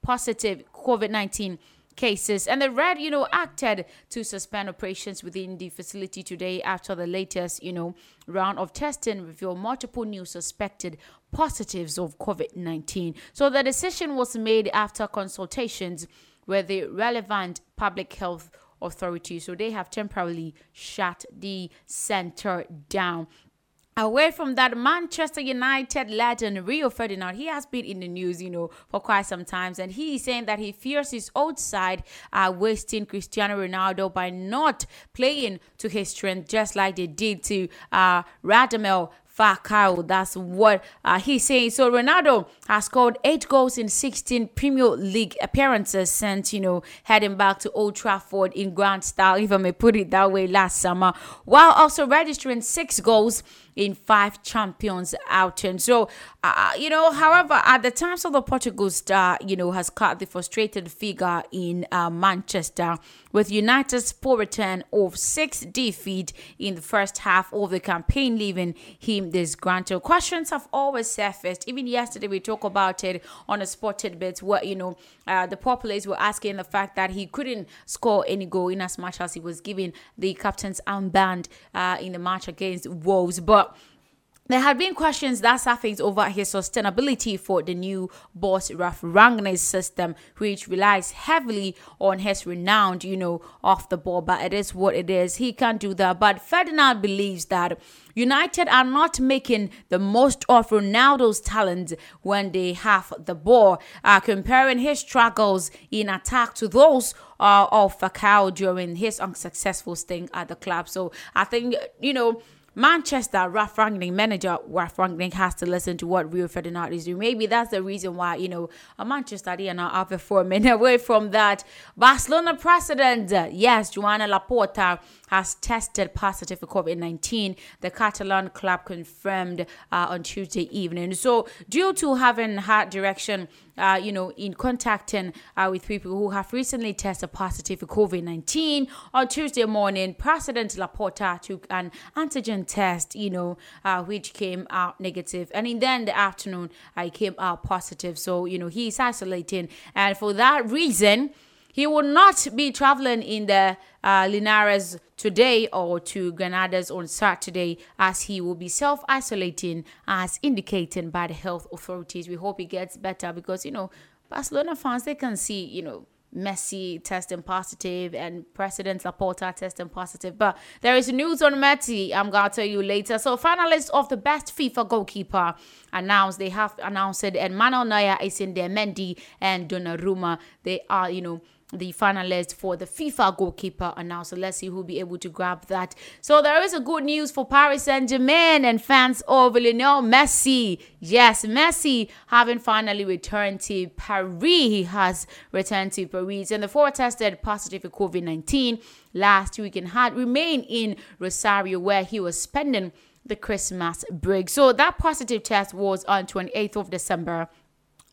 positive 0.03 0.63
COVID 0.73 1.09
19 1.09 1.57
cases. 1.95 2.47
And 2.47 2.61
the 2.61 2.71
Red, 2.71 2.99
you 2.99 3.09
know, 3.09 3.27
acted 3.31 3.85
to 4.09 4.23
suspend 4.23 4.69
operations 4.69 5.23
within 5.23 5.57
the 5.57 5.69
facility 5.69 6.23
today 6.23 6.61
after 6.61 6.95
the 6.95 7.07
latest, 7.07 7.63
you 7.63 7.73
know, 7.73 7.95
round 8.27 8.59
of 8.59 8.73
testing 8.73 9.25
revealed 9.25 9.59
multiple 9.59 10.03
new 10.03 10.25
suspected 10.25 10.97
positives 11.31 11.97
of 11.97 12.17
COVID 12.19 12.55
19. 12.55 13.15
So 13.33 13.49
the 13.49 13.63
decision 13.63 14.15
was 14.15 14.35
made 14.35 14.69
after 14.73 15.07
consultations 15.07 16.07
with 16.45 16.67
the 16.67 16.85
relevant 16.85 17.61
public 17.75 18.13
health 18.13 18.51
authorities. 18.81 19.45
So 19.45 19.55
they 19.55 19.71
have 19.71 19.89
temporarily 19.89 20.53
shut 20.71 21.25
the 21.31 21.69
center 21.85 22.65
down. 22.89 23.27
Away 23.95 24.31
from 24.31 24.55
that, 24.55 24.75
Manchester 24.75 25.39
United 25.39 26.09
legend 26.09 26.67
Rio 26.67 26.89
Ferdinand, 26.89 27.35
he 27.35 27.45
has 27.45 27.67
been 27.67 27.85
in 27.85 27.99
the 27.99 28.07
news, 28.07 28.41
you 28.41 28.49
know, 28.49 28.71
for 28.89 28.99
quite 28.99 29.27
some 29.27 29.45
times, 29.45 29.77
and 29.77 29.91
he 29.91 30.15
is 30.15 30.23
saying 30.23 30.45
that 30.45 30.57
he 30.57 30.71
fears 30.71 31.11
his 31.11 31.29
old 31.35 31.59
side 31.59 32.01
are 32.31 32.51
wasting 32.51 33.05
Cristiano 33.05 33.55
Ronaldo 33.55 34.11
by 34.11 34.31
not 34.31 34.87
playing 35.13 35.59
to 35.77 35.89
his 35.89 36.09
strength, 36.09 36.49
just 36.49 36.75
like 36.75 36.95
they 36.95 37.05
did 37.05 37.43
to 37.43 37.67
uh, 37.91 38.23
Radamel 38.43 39.11
Falcao. 39.37 40.07
That's 40.07 40.35
what 40.35 40.83
uh, 41.03 41.19
he's 41.19 41.43
saying. 41.43 41.71
So 41.71 41.91
Ronaldo 41.91 42.47
has 42.67 42.85
scored 42.85 43.17
eight 43.23 43.47
goals 43.47 43.77
in 43.77 43.89
16 43.89 44.49
Premier 44.49 44.89
League 44.89 45.35
appearances 45.41 46.11
since, 46.11 46.53
you 46.53 46.59
know, 46.59 46.83
heading 47.03 47.35
back 47.35 47.59
to 47.59 47.71
Old 47.71 47.95
Trafford 47.95 48.53
in 48.53 48.73
grand 48.73 49.03
style, 49.03 49.35
if 49.35 49.51
I 49.51 49.57
may 49.57 49.71
put 49.71 49.95
it 49.95 50.11
that 50.11 50.31
way, 50.31 50.47
last 50.47 50.79
summer, 50.79 51.13
while 51.45 51.71
also 51.71 52.07
registering 52.07 52.61
six 52.61 52.99
goals 52.99 53.43
in 53.75 53.95
five 53.95 54.43
champions 54.43 55.15
outings. 55.29 55.83
So, 55.83 56.09
uh, 56.43 56.73
you 56.77 56.89
know, 56.89 57.11
however, 57.11 57.61
at 57.65 57.81
the 57.81 57.91
times 57.91 58.25
of 58.25 58.33
the 58.33 58.41
Portugal 58.41 58.89
star, 58.89 59.37
you 59.45 59.55
know, 59.55 59.71
has 59.71 59.89
cut 59.89 60.19
the 60.19 60.25
frustrated 60.25 60.91
figure 60.91 61.43
in 61.51 61.85
uh, 61.91 62.09
Manchester 62.09 62.97
with 63.31 63.51
United's 63.51 64.13
poor 64.13 64.37
return 64.37 64.83
of 64.93 65.17
six 65.17 65.61
defeat 65.61 66.33
in 66.59 66.75
the 66.75 66.81
first 66.81 67.19
half 67.19 67.51
of 67.53 67.71
the 67.71 67.79
campaign, 67.79 68.37
leaving 68.37 68.75
him 68.99 69.22
disgruntled. 69.29 70.03
Questions 70.03 70.49
have 70.49 70.67
always 70.71 71.09
surfaced. 71.09 71.67
Even 71.67 71.87
yesterday, 71.87 72.27
we 72.27 72.39
talked 72.39 72.63
about 72.63 73.03
it 73.03 73.23
on 73.47 73.61
a 73.61 73.65
spotted 73.65 74.19
bit 74.19 74.41
where, 74.41 74.63
you 74.63 74.75
know, 74.75 74.97
uh, 75.27 75.45
the 75.45 75.57
populace 75.57 76.07
were 76.07 76.19
asking 76.19 76.57
the 76.57 76.63
fact 76.63 76.95
that 76.95 77.11
he 77.11 77.25
couldn't 77.25 77.67
score 77.85 78.25
any 78.27 78.45
goal 78.45 78.69
in 78.69 78.81
as 78.81 78.97
much 78.97 79.19
as 79.21 79.33
he 79.33 79.39
was 79.39 79.61
given 79.61 79.93
the 80.17 80.33
captain's 80.33 80.81
armband 80.87 81.47
uh, 81.73 81.97
in 82.01 82.13
the 82.13 82.19
match 82.19 82.47
against 82.47 82.87
Wolves. 82.87 83.39
But 83.39 83.75
there 84.47 84.59
had 84.59 84.77
been 84.77 84.93
questions 84.93 85.39
that 85.39 85.55
surfaced 85.55 86.01
over 86.01 86.25
his 86.25 86.49
sustainability 86.49 87.39
for 87.39 87.63
the 87.63 87.73
new 87.73 88.09
boss 88.35 88.69
Ralf 88.71 88.99
Rangnick's 88.99 89.61
system, 89.61 90.15
which 90.37 90.67
relies 90.67 91.11
heavily 91.11 91.77
on 91.97 92.19
his 92.19 92.45
renowned, 92.45 93.05
you 93.05 93.15
know, 93.15 93.41
off 93.63 93.87
the 93.87 93.97
ball. 93.97 94.21
But 94.21 94.41
it 94.41 94.53
is 94.53 94.75
what 94.75 94.95
it 94.95 95.09
is. 95.09 95.37
He 95.37 95.53
can't 95.53 95.79
do 95.79 95.93
that. 95.93 96.19
But 96.19 96.41
Ferdinand 96.41 97.01
believes 97.01 97.45
that 97.45 97.79
United 98.15 98.67
are 98.67 98.83
not 98.83 99.19
making 99.19 99.69
the 99.89 99.99
most 99.99 100.45
of 100.49 100.69
Ronaldo's 100.69 101.39
talent 101.41 101.93
when 102.21 102.51
they 102.51 102.73
have 102.73 103.13
the 103.17 103.35
ball, 103.35 103.81
uh, 104.03 104.19
comparing 104.19 104.79
his 104.79 104.99
struggles 104.99 105.71
in 105.91 106.09
attack 106.09 106.53
to 106.55 106.67
those 106.67 107.13
uh, 107.39 107.67
of 107.71 107.97
Falcao 107.99 108.53
during 108.53 108.95
his 108.97 109.19
unsuccessful 109.19 109.95
stint 109.95 110.29
at 110.33 110.47
the 110.47 110.55
club. 110.55 110.87
So 110.87 111.11
I 111.35 111.43
think, 111.43 111.75
you 111.99 112.13
know, 112.13 112.41
Manchester, 112.75 113.47
Ralf 113.49 113.75
Rangnick, 113.75 114.11
manager 114.11 114.57
Ralf 114.65 114.97
Rangnick 114.97 115.33
has 115.33 115.53
to 115.55 115.67
listen 115.67 115.95
to 115.97 116.07
what 116.07 116.33
Rio 116.33 116.47
Ferdinand 116.47 116.91
is 116.91 117.05
doing. 117.05 117.19
Maybe 117.19 117.45
that's 117.45 117.69
the 117.69 117.83
reason 117.83 118.15
why, 118.15 118.37
you 118.37 118.49
know, 118.49 118.69
Manchester 119.03 119.55
they 119.55 119.69
are 119.69 119.75
now 119.75 119.91
outperforming. 119.91 120.71
Away 120.71 120.97
from 120.97 121.29
that, 121.31 121.63
Barcelona 121.95 122.55
president, 122.55 123.53
yes, 123.53 123.91
Joan 123.91 124.21
Laporta 124.21 124.99
has 125.33 125.55
tested 125.55 126.13
positive 126.13 126.59
for 126.59 126.67
COVID 126.67 126.95
19. 126.95 127.55
The 127.81 127.89
Catalan 127.89 128.49
club 128.49 128.85
confirmed 128.85 129.61
uh, 129.91 130.13
on 130.13 130.21
Tuesday 130.21 130.69
evening. 130.77 131.15
So, 131.15 131.47
due 131.67 131.91
to 131.93 132.15
having 132.15 132.57
had 132.57 132.91
direction, 132.91 133.47
uh, 133.75 133.99
you 134.01 134.11
know, 134.11 134.31
in 134.33 134.53
contacting 134.53 135.33
uh, 135.57 135.69
with 135.71 135.87
people 135.87 136.11
who 136.11 136.29
have 136.29 136.53
recently 136.53 136.93
tested 136.93 137.31
positive 137.31 137.79
for 137.79 137.87
COVID 137.87 138.21
19, 138.21 138.87
on 139.11 139.27
Tuesday 139.27 139.65
morning, 139.65 140.13
President 140.13 140.75
Laporta 140.75 141.41
took 141.41 141.65
an 141.71 141.91
antigen 142.15 142.63
test, 142.67 143.15
you 143.15 143.31
know, 143.31 143.57
uh, 143.83 144.03
which 144.03 144.33
came 144.33 144.67
out 144.69 144.99
negative. 144.99 145.49
And 145.55 145.65
in 145.65 145.79
then 145.79 146.05
the 146.05 146.15
afternoon, 146.15 146.69
I 146.95 147.09
came 147.09 147.33
out 147.39 147.63
positive. 147.63 148.19
So, 148.19 148.45
you 148.45 148.59
know, 148.59 148.67
he's 148.67 148.99
isolating. 148.99 149.69
And 149.95 150.15
for 150.15 150.31
that 150.33 150.69
reason, 150.69 151.31
he 151.73 151.87
will 151.87 152.03
not 152.03 152.47
be 152.55 152.71
traveling 152.71 153.23
in 153.23 153.47
the 153.47 153.75
uh, 154.03 154.27
Linares 154.29 154.97
today 155.17 155.67
or 155.73 155.99
to 155.99 156.31
Granadas 156.33 156.95
on 156.95 157.07
Saturday 157.07 157.79
as 157.97 158.21
he 158.21 158.39
will 158.39 158.55
be 158.55 158.67
self 158.69 159.03
isolating 159.09 159.83
as 160.07 160.39
indicated 160.43 161.11
by 161.11 161.27
the 161.27 161.33
health 161.33 161.67
authorities. 161.73 162.29
We 162.29 162.35
hope 162.35 162.59
he 162.59 162.65
gets 162.65 162.95
better 162.95 163.33
because, 163.33 163.65
you 163.65 163.71
know, 163.71 163.89
Barcelona 164.29 164.75
fans, 164.75 165.03
they 165.03 165.15
can 165.15 165.35
see, 165.35 165.65
you 165.65 165.81
know, 165.81 166.05
Messi 166.35 167.03
testing 167.03 167.41
positive 167.43 168.15
and 168.15 168.51
President 168.53 169.03
Laporta 169.03 169.55
testing 169.55 169.89
positive. 169.89 170.37
But 170.37 170.57
there 170.81 170.95
is 170.95 171.11
news 171.11 171.41
on 171.41 171.55
Messi. 171.55 172.13
I'm 172.13 172.29
gonna 172.29 172.49
tell 172.49 172.65
you 172.65 172.81
later. 172.81 173.17
So 173.17 173.37
finalists 173.37 173.89
of 173.91 174.09
the 174.09 174.17
best 174.17 174.55
FIFA 174.55 174.89
goalkeeper 174.89 175.55
announced 175.91 176.39
they 176.39 176.49
have 176.49 176.73
announced 176.81 177.23
it, 177.23 177.35
and 177.35 177.55
Manuel 177.55 177.85
Neuer 177.85 178.17
is 178.21 178.41
in 178.41 178.53
there. 178.53 178.69
Mendy 178.69 179.19
and 179.39 179.69
Donnarumma. 179.69 180.39
They 180.63 180.81
are, 180.89 181.09
you 181.09 181.21
know, 181.21 181.41
the 181.73 181.91
finalist 181.93 182.53
for 182.53 182.77
the 182.77 182.85
FIFA 182.85 183.37
goalkeeper 183.37 183.93
announced. 183.97 184.29
So 184.31 184.35
let's 184.35 184.57
see 184.57 184.67
who'll 184.67 184.83
be 184.83 184.99
able 184.99 185.17
to 185.17 185.29
grab 185.29 185.65
that. 185.67 185.95
So 186.21 186.41
there 186.41 186.61
is 186.63 186.73
a 186.73 186.79
good 186.79 187.03
news 187.03 187.31
for 187.31 187.45
Paris 187.45 187.83
Saint 187.83 188.09
Germain 188.09 188.65
and 188.65 188.81
fans 188.81 189.21
of 189.27 189.55
Lionel 189.55 190.01
Messi. 190.01 190.79
Yes, 190.99 191.45
Messi 191.45 192.09
having 192.27 192.59
finally 192.59 193.05
returned 193.05 193.61
to 193.61 193.87
Paris. 193.89 194.33
He 194.41 194.83
has 194.83 195.27
returned 195.51 195.91
to 195.93 196.07
Paris, 196.07 196.51
and 196.51 196.63
the 196.63 196.67
forward 196.67 196.95
tested 196.95 197.41
positive 197.41 197.81
for 197.81 197.89
COVID 197.89 198.23
19 198.23 198.79
last 199.13 199.57
week 199.59 199.75
and 199.75 199.89
had 199.89 200.15
remained 200.15 200.65
in 200.69 200.95
Rosario 201.19 201.79
where 201.79 202.03
he 202.03 202.19
was 202.19 202.39
spending 202.39 202.91
the 203.25 203.35
Christmas 203.35 204.03
break. 204.11 204.49
So 204.49 204.73
that 204.73 204.97
positive 204.97 205.43
test 205.43 205.73
was 205.73 206.03
on 206.05 206.25
28th 206.25 206.75
of 206.75 206.89
December. 206.89 207.47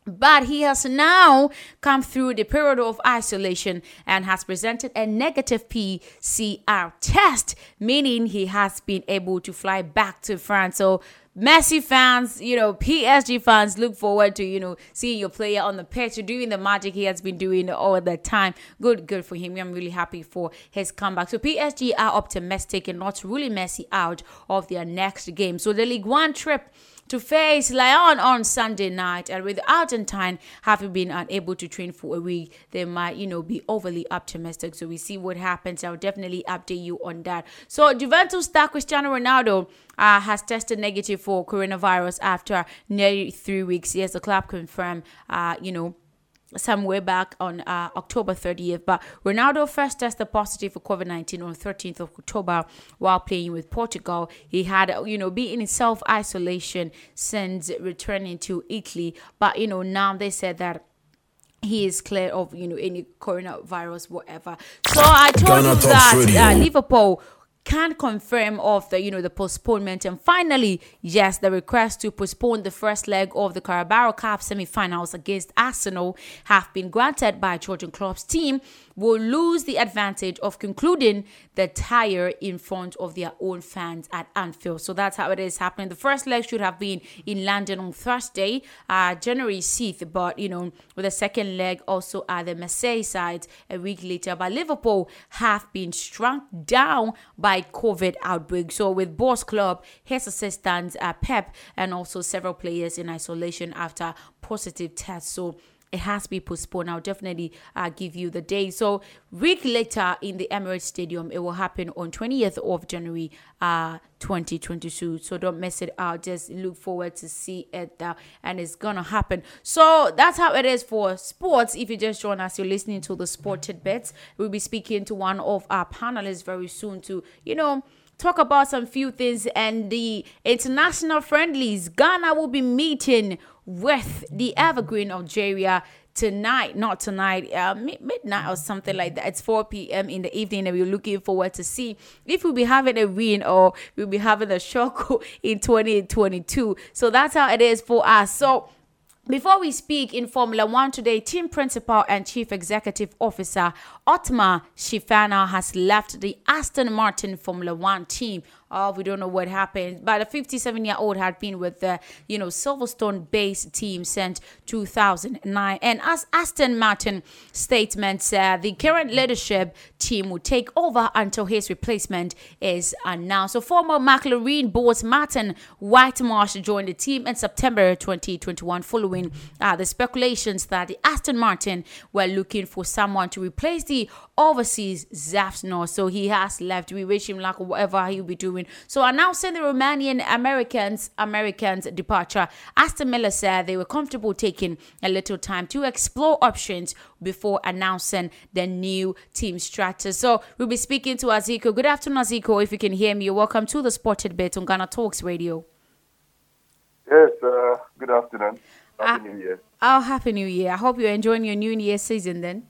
But 0.05 0.45
he 0.45 0.61
has 0.61 0.83
now 0.83 1.51
come 1.81 2.01
through 2.01 2.33
the 2.33 2.43
period 2.43 2.79
of 2.79 2.99
isolation 3.05 3.83
and 4.07 4.25
has 4.25 4.43
presented 4.43 4.91
a 4.95 5.05
negative 5.05 5.69
PCR 5.69 6.93
test, 6.99 7.55
meaning 7.79 8.25
he 8.25 8.47
has 8.47 8.79
been 8.79 9.03
able 9.07 9.39
to 9.41 9.53
fly 9.53 9.83
back 9.83 10.21
to 10.23 10.37
France. 10.37 10.77
So 10.77 11.01
Messi 11.37 11.81
fans, 11.81 12.41
you 12.41 12.57
know, 12.57 12.73
PSG 12.73 13.41
fans 13.41 13.77
look 13.77 13.95
forward 13.95 14.35
to, 14.35 14.43
you 14.43 14.59
know, 14.59 14.75
seeing 14.91 15.17
your 15.17 15.29
player 15.29 15.61
on 15.61 15.77
the 15.77 15.83
pitch, 15.85 16.15
doing 16.25 16.49
the 16.49 16.57
magic 16.57 16.93
he 16.93 17.05
has 17.05 17.21
been 17.21 17.37
doing 17.37 17.69
all 17.69 18.01
the 18.01 18.17
time. 18.17 18.53
Good, 18.81 19.07
good 19.07 19.23
for 19.23 19.35
him. 19.35 19.55
I'm 19.55 19.71
really 19.71 19.91
happy 19.91 20.23
for 20.23 20.51
his 20.69 20.91
comeback. 20.91 21.29
So 21.29 21.37
PSG 21.37 21.93
are 21.97 22.11
optimistic 22.11 22.89
and 22.89 22.99
not 22.99 23.23
ruling 23.23 23.53
Messi 23.53 23.85
out 23.93 24.23
of 24.49 24.67
their 24.67 24.83
next 24.83 25.33
game. 25.35 25.57
So 25.57 25.71
the 25.71 25.85
League 25.85 26.05
One 26.05 26.33
trip 26.33 26.73
to 27.11 27.19
face 27.19 27.71
Lyon 27.71 28.19
on 28.19 28.45
Sunday 28.45 28.89
night. 28.89 29.29
And 29.29 29.43
with 29.43 29.59
Argentine 29.67 30.39
having 30.61 30.93
been 30.93 31.11
unable 31.11 31.55
to 31.55 31.67
train 31.67 31.91
for 31.91 32.15
a 32.15 32.21
week, 32.21 32.57
they 32.71 32.85
might, 32.85 33.17
you 33.17 33.27
know, 33.27 33.41
be 33.41 33.61
overly 33.67 34.09
optimistic. 34.09 34.75
So 34.75 34.87
we 34.87 34.95
see 34.95 35.17
what 35.17 35.35
happens. 35.35 35.83
I'll 35.83 35.97
definitely 35.97 36.45
update 36.47 36.81
you 36.81 36.97
on 37.03 37.23
that. 37.23 37.45
So 37.67 37.93
Juventus 37.93 38.45
star 38.45 38.69
Cristiano 38.69 39.09
Ronaldo 39.11 39.69
uh, 39.97 40.21
has 40.21 40.41
tested 40.41 40.79
negative 40.79 41.19
for 41.19 41.45
coronavirus 41.45 42.19
after 42.21 42.63
nearly 42.87 43.29
three 43.29 43.63
weeks. 43.63 43.93
Yes, 43.93 44.13
the 44.13 44.21
club 44.21 44.47
confirmed, 44.47 45.03
uh, 45.29 45.57
you 45.61 45.73
know, 45.73 45.95
somewhere 46.57 47.01
back 47.01 47.35
on 47.39 47.61
uh, 47.61 47.89
October 47.95 48.33
30th. 48.33 48.85
But 48.85 49.01
Ronaldo 49.25 49.67
first 49.69 49.99
tested 49.99 50.31
positive 50.31 50.73
for 50.73 50.79
COVID 50.79 51.07
19 51.07 51.41
on 51.41 51.55
13th 51.55 51.99
of 51.99 52.11
October 52.17 52.65
while 52.97 53.19
playing 53.19 53.51
with 53.51 53.69
Portugal. 53.69 54.29
He 54.47 54.63
had, 54.63 54.93
you 55.05 55.17
know, 55.17 55.29
been 55.29 55.61
in 55.61 55.67
self 55.67 56.01
isolation 56.09 56.91
since 57.15 57.71
returning 57.79 58.37
to 58.39 58.63
Italy. 58.69 59.15
But, 59.39 59.59
you 59.59 59.67
know, 59.67 59.81
now 59.81 60.15
they 60.15 60.29
said 60.29 60.57
that 60.57 60.85
he 61.61 61.85
is 61.85 62.01
clear 62.01 62.29
of 62.29 62.55
you 62.55 62.67
know 62.67 62.75
any 62.75 63.05
coronavirus 63.19 64.09
whatever 64.09 64.57
so 64.87 64.99
i 65.03 65.31
told 65.31 65.61
Ghana 65.63 65.75
you 65.75 65.75
that 65.75 66.53
uh, 66.55 66.57
liverpool 66.57 67.21
can 67.63 67.93
confirm 67.93 68.59
of 68.59 68.89
the 68.89 69.01
you 69.01 69.11
know 69.11 69.21
the 69.21 69.29
postponement. 69.29 70.05
And 70.05 70.19
finally 70.19 70.81
yes 71.01 71.37
the 71.37 71.51
request 71.51 72.01
to 72.01 72.11
postpone 72.11 72.63
the 72.63 72.71
first 72.71 73.07
leg 73.07 73.31
of 73.35 73.53
the 73.53 73.61
Carabao 73.61 74.13
Cup 74.13 74.41
semi-finals 74.41 75.13
against 75.13 75.51
Arsenal 75.55 76.17
have 76.45 76.71
been 76.73 76.89
granted 76.89 77.39
by 77.39 77.57
Jürgen 77.57 77.91
Klopp's 77.91 78.23
team 78.23 78.61
will 78.95 79.19
lose 79.19 79.63
the 79.63 79.77
advantage 79.77 80.39
of 80.39 80.59
concluding 80.59 81.23
the 81.55 81.67
tire 81.67 82.33
in 82.41 82.57
front 82.57 82.95
of 82.97 83.15
their 83.15 83.31
own 83.39 83.61
fans 83.61 84.07
at 84.11 84.27
Anfield 84.35 84.81
so 84.81 84.93
that's 84.93 85.17
how 85.17 85.31
it 85.31 85.39
is 85.39 85.57
happening 85.57 85.89
the 85.89 85.95
first 85.95 86.27
leg 86.27 86.47
should 86.47 86.61
have 86.61 86.79
been 86.79 87.01
in 87.25 87.45
London 87.45 87.79
on 87.79 87.91
Thursday 87.91 88.61
uh 88.89 89.15
January 89.15 89.59
6th 89.59 90.11
but 90.11 90.37
you 90.37 90.49
know 90.49 90.71
with 90.95 91.05
the 91.05 91.11
second 91.11 91.57
leg 91.57 91.81
also 91.87 92.23
at 92.27 92.45
the 92.45 92.55
Merseyside 92.55 93.47
a 93.69 93.77
week 93.77 94.03
later 94.03 94.35
but 94.35 94.51
Liverpool 94.51 95.09
have 95.29 95.71
been 95.73 95.91
struck 95.91 96.43
down 96.65 97.13
by 97.37 97.61
COVID 97.61 98.15
outbreak. 98.21 98.71
So 98.71 98.91
with 98.91 99.17
Boss 99.17 99.43
Klopp, 99.43 99.85
his 100.03 100.27
assistant 100.27 100.95
uh, 101.01 101.13
Pep 101.13 101.55
and 101.77 101.93
also 101.93 102.21
several 102.21 102.53
players 102.53 102.97
in 102.97 103.09
isolation 103.09 103.73
after 103.73 104.13
positive 104.41 104.95
tests. 104.95 105.31
So 105.31 105.57
it 105.91 105.99
has 105.99 106.23
to 106.23 106.29
be 106.29 106.39
postponed. 106.39 106.89
I'll 106.89 107.01
definitely 107.01 107.51
uh, 107.75 107.89
give 107.89 108.15
you 108.15 108.29
the 108.29 108.41
day. 108.41 108.69
So 108.69 109.01
week 109.31 109.61
later 109.63 110.15
in 110.21 110.37
the 110.37 110.47
Emirates 110.49 110.83
Stadium, 110.83 111.31
it 111.31 111.39
will 111.39 111.53
happen 111.53 111.89
on 111.97 112.11
20th 112.11 112.57
of 112.59 112.87
January, 112.87 113.29
uh, 113.59 113.97
2022. 114.19 115.17
So 115.17 115.37
don't 115.37 115.59
miss 115.59 115.81
it 115.81 115.93
out. 115.97 116.23
Just 116.23 116.49
look 116.49 116.77
forward 116.77 117.15
to 117.17 117.27
see 117.27 117.67
it, 117.73 118.01
and 118.43 118.59
it's 118.59 118.75
gonna 118.75 119.03
happen. 119.03 119.43
So 119.63 120.13
that's 120.15 120.37
how 120.37 120.53
it 120.55 120.65
is 120.65 120.81
for 120.83 121.17
sports. 121.17 121.75
If 121.75 121.89
you 121.89 121.97
just 121.97 122.21
join 122.21 122.39
us, 122.39 122.57
you're 122.57 122.67
listening 122.67 123.01
to 123.01 123.15
the 123.15 123.27
Sported 123.27 123.61
Tidbits. 123.61 124.13
We'll 124.37 124.49
be 124.49 124.59
speaking 124.59 125.05
to 125.05 125.15
one 125.15 125.39
of 125.39 125.65
our 125.69 125.85
panelists 125.85 126.43
very 126.43 126.67
soon 126.67 127.01
to, 127.01 127.23
you 127.43 127.55
know 127.55 127.83
talk 128.21 128.37
about 128.37 128.67
some 128.67 128.85
few 128.85 129.11
things 129.11 129.47
and 129.55 129.89
the 129.89 130.23
international 130.45 131.21
friendlies. 131.21 131.89
Ghana 131.89 132.35
will 132.35 132.47
be 132.47 132.61
meeting 132.61 133.39
with 133.65 134.25
the 134.31 134.55
Evergreen 134.57 135.11
of 135.11 135.21
Algeria 135.21 135.83
tonight, 136.13 136.75
not 136.75 136.99
tonight, 136.99 137.51
uh, 137.53 137.75
midnight 137.75 138.49
or 138.49 138.55
something 138.55 138.95
like 138.95 139.15
that. 139.15 139.27
It's 139.27 139.41
4 139.41 139.65
p.m. 139.65 140.09
in 140.09 140.23
the 140.23 140.37
evening, 140.37 140.67
and 140.67 140.77
we're 140.77 140.85
looking 140.85 141.19
forward 141.19 141.53
to 141.53 141.63
see 141.63 141.97
if 142.25 142.43
we'll 142.43 142.53
be 142.53 142.63
having 142.63 142.97
a 142.97 143.05
win 143.05 143.43
or 143.43 143.73
we'll 143.95 144.07
be 144.07 144.17
having 144.17 144.51
a 144.51 144.59
shock 144.59 145.23
in 145.43 145.59
2022. 145.59 146.75
So 146.93 147.09
that's 147.09 147.35
how 147.35 147.51
it 147.51 147.61
is 147.61 147.81
for 147.81 148.05
us. 148.05 148.35
So 148.35 148.69
before 149.27 149.59
we 149.59 149.71
speak 149.71 150.13
in 150.13 150.27
Formula 150.27 150.65
One 150.65 150.91
today, 150.91 151.19
team 151.19 151.47
principal 151.47 152.03
and 152.09 152.25
chief 152.25 152.51
executive 152.51 153.15
officer 153.19 153.71
Otmar 154.07 154.63
Szafnauer 154.75 155.47
has 155.49 155.75
left 155.75 156.21
the 156.21 156.37
Aston 156.47 156.91
Martin 156.91 157.37
Formula 157.37 157.73
One 157.73 158.05
team. 158.05 158.41
Oh, 158.73 158.91
we 158.91 159.03
don't 159.03 159.19
know 159.19 159.27
what 159.27 159.49
happened, 159.49 160.05
but 160.05 160.31
the 160.31 160.39
57-year-old 160.39 161.17
had 161.17 161.39
been 161.39 161.59
with 161.59 161.81
the, 161.81 161.99
you 162.27 162.37
know, 162.37 162.47
Silverstone-based 162.47 163.73
team 163.73 164.05
since 164.05 164.39
2009. 164.65 165.79
And 165.81 165.99
as 166.03 166.25
Aston 166.31 166.79
Martin 166.79 167.21
statement 167.51 168.21
said, 168.21 168.61
the 168.61 168.71
current 168.71 169.11
leadership 169.11 169.75
team 169.99 170.29
will 170.29 170.39
take 170.39 170.69
over 170.77 171.11
until 171.13 171.45
his 171.45 171.69
replacement 171.69 172.33
is 172.61 172.95
announced. 173.05 173.53
So 173.53 173.61
former 173.61 173.99
McLaren 173.99 174.71
boss 174.71 175.03
Martin 175.03 175.55
Whitmarsh 175.81 176.61
joined 176.61 176.87
the 176.87 176.93
team 176.93 177.27
in 177.27 177.35
September 177.35 177.93
2021 177.95 178.81
following 178.83 179.31
uh, 179.59 179.75
the 179.75 179.85
speculations 179.85 180.67
that 180.67 180.87
the 180.87 180.97
Aston 181.03 181.37
Martin 181.37 181.83
were 182.13 182.27
looking 182.27 182.65
for 182.65 182.85
someone 182.85 183.29
to 183.29 183.41
replace 183.41 183.83
the 183.83 184.09
overseas 184.37 185.05
Szafnauer. 185.13 185.89
So 185.89 186.07
he 186.07 186.29
has 186.29 186.61
left. 186.61 186.91
We 186.91 187.05
wish 187.05 187.29
him 187.29 187.39
luck 187.39 187.59
whatever 187.59 188.07
he'll 188.07 188.23
be 188.23 188.35
doing. 188.35 188.60
So 188.87 189.03
announcing 189.03 189.53
the 189.53 189.59
Romanian 189.59 190.23
Americans 190.27 191.11
Americans 191.17 191.85
departure, 191.93 192.47
Aston 192.77 193.09
Miller 193.09 193.31
said 193.31 193.67
they 193.67 193.77
were 193.77 193.85
comfortable 193.85 194.33
taking 194.33 194.77
a 195.03 195.09
little 195.09 195.37
time 195.37 195.67
to 195.67 195.83
explore 195.83 196.37
options 196.41 196.95
before 197.21 197.59
announcing 197.63 198.31
the 198.53 198.67
new 198.67 199.15
team 199.33 199.59
structure. 199.59 200.11
So 200.11 200.41
we'll 200.57 200.67
be 200.67 200.77
speaking 200.77 201.17
to 201.17 201.27
Aziko. 201.27 201.73
Good 201.73 201.85
afternoon, 201.85 202.19
Aziko. 202.23 202.61
If 202.63 202.71
you 202.71 202.77
can 202.77 202.93
hear 202.93 203.15
me, 203.15 203.25
you're 203.25 203.33
welcome 203.33 203.65
to 203.67 203.81
the 203.81 203.91
Spotted 203.91 204.35
Bit 204.37 204.57
on 204.57 204.65
Ghana 204.65 204.87
Talks 204.87 205.23
Radio. 205.23 205.65
Yes, 207.09 207.31
uh, 207.43 207.75
good 207.97 208.09
afternoon. 208.09 208.59
Happy 208.99 209.29
Ah. 209.29 209.33
New 209.33 209.37
Year. 209.39 209.61
Oh, 209.81 209.99
happy 209.99 210.31
New 210.31 210.45
Year! 210.45 210.71
I 210.73 210.77
hope 210.77 210.99
you're 210.99 211.09
enjoying 211.11 211.43
your 211.43 211.55
New 211.55 211.71
Year 211.71 211.97
season. 211.97 212.41
Then. 212.41 212.67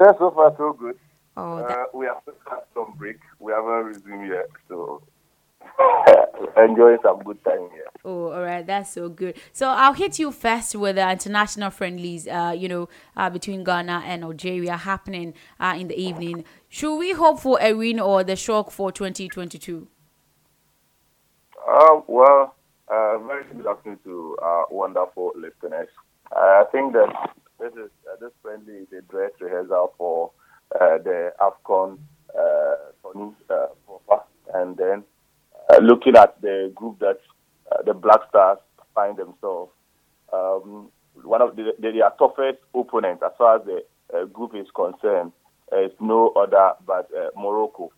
Yeah, 0.00 0.12
so 0.18 0.30
far 0.30 0.54
so 0.56 0.72
good. 0.74 0.98
Oh, 1.36 1.58
Uh, 1.58 1.68
that, 1.68 1.94
we 1.94 2.06
have 2.06 2.22
had 2.48 2.60
some 2.74 2.94
break. 2.96 3.18
We 3.40 3.52
haven't 3.52 3.84
resumed 3.84 4.28
yet, 4.28 4.48
so 4.68 5.02
enjoying 6.56 6.98
some 7.02 7.22
good 7.22 7.42
time 7.44 7.68
here. 7.72 7.88
Oh, 8.04 8.32
all 8.32 8.42
right, 8.42 8.66
that's 8.66 8.90
so 8.90 9.08
good. 9.08 9.36
So 9.52 9.68
I'll 9.68 9.94
hit 9.94 10.18
you 10.18 10.30
first 10.30 10.76
with 10.76 10.96
the 10.96 11.10
international 11.10 11.70
friendlies, 11.70 12.28
uh, 12.28 12.54
you 12.56 12.68
know, 12.68 12.88
uh, 13.16 13.30
between 13.30 13.64
Ghana 13.64 14.02
and 14.06 14.22
Algeria 14.24 14.76
happening 14.76 15.34
uh, 15.58 15.74
in 15.78 15.88
the 15.88 15.98
evening. 16.00 16.44
Should 16.68 16.96
we 16.96 17.12
hope 17.12 17.40
for 17.40 17.58
a 17.60 17.72
win 17.72 17.98
or 17.98 18.22
the 18.22 18.36
shock 18.36 18.70
for 18.70 18.92
2022? 18.92 19.88
Um, 21.66 22.02
well, 22.06 22.54
uh, 22.88 23.18
very 23.18 23.44
good 23.44 23.66
afternoon 23.66 23.98
to 24.04 24.36
our 24.42 24.66
wonderful 24.70 25.32
listeners. 25.34 25.88
Uh, 26.30 26.62
I 26.62 26.64
think 26.70 26.92
that 26.92 27.32
this 27.58 27.72
is 27.72 27.90
uh, 28.10 28.16
this 28.20 28.32
friendly 28.42 28.74
is 28.74 28.88
a 28.96 29.00
dress 29.10 29.30
rehearsal 29.40 29.94
for 29.96 30.30
uh, 30.30 30.43
the 30.78 31.32
Afcon 31.40 31.98
uh, 32.36 32.74
Tony 33.02 33.32
uh, 33.50 33.66
proper, 33.86 34.24
and 34.54 34.76
then 34.76 35.04
uh, 35.70 35.78
looking 35.78 36.16
at 36.16 36.40
the 36.42 36.72
group 36.74 36.98
that 36.98 37.18
uh, 37.72 37.82
the 37.82 37.94
Black 37.94 38.20
Stars 38.28 38.58
find 38.94 39.16
themselves. 39.16 39.72
Um, 40.32 40.90
one 41.22 41.40
of 41.42 41.54
the, 41.56 41.72
the, 41.78 41.92
their 41.92 42.10
toughest 42.18 42.58
opponents, 42.74 43.22
as 43.24 43.32
far 43.38 43.56
as 43.56 43.62
the 43.66 43.84
uh, 44.16 44.24
group 44.26 44.54
is 44.54 44.66
concerned, 44.74 45.32
is 45.78 45.92
no 46.00 46.30
other 46.30 46.72
but 46.86 47.08
uh, 47.16 47.28
Morocco. 47.36 47.90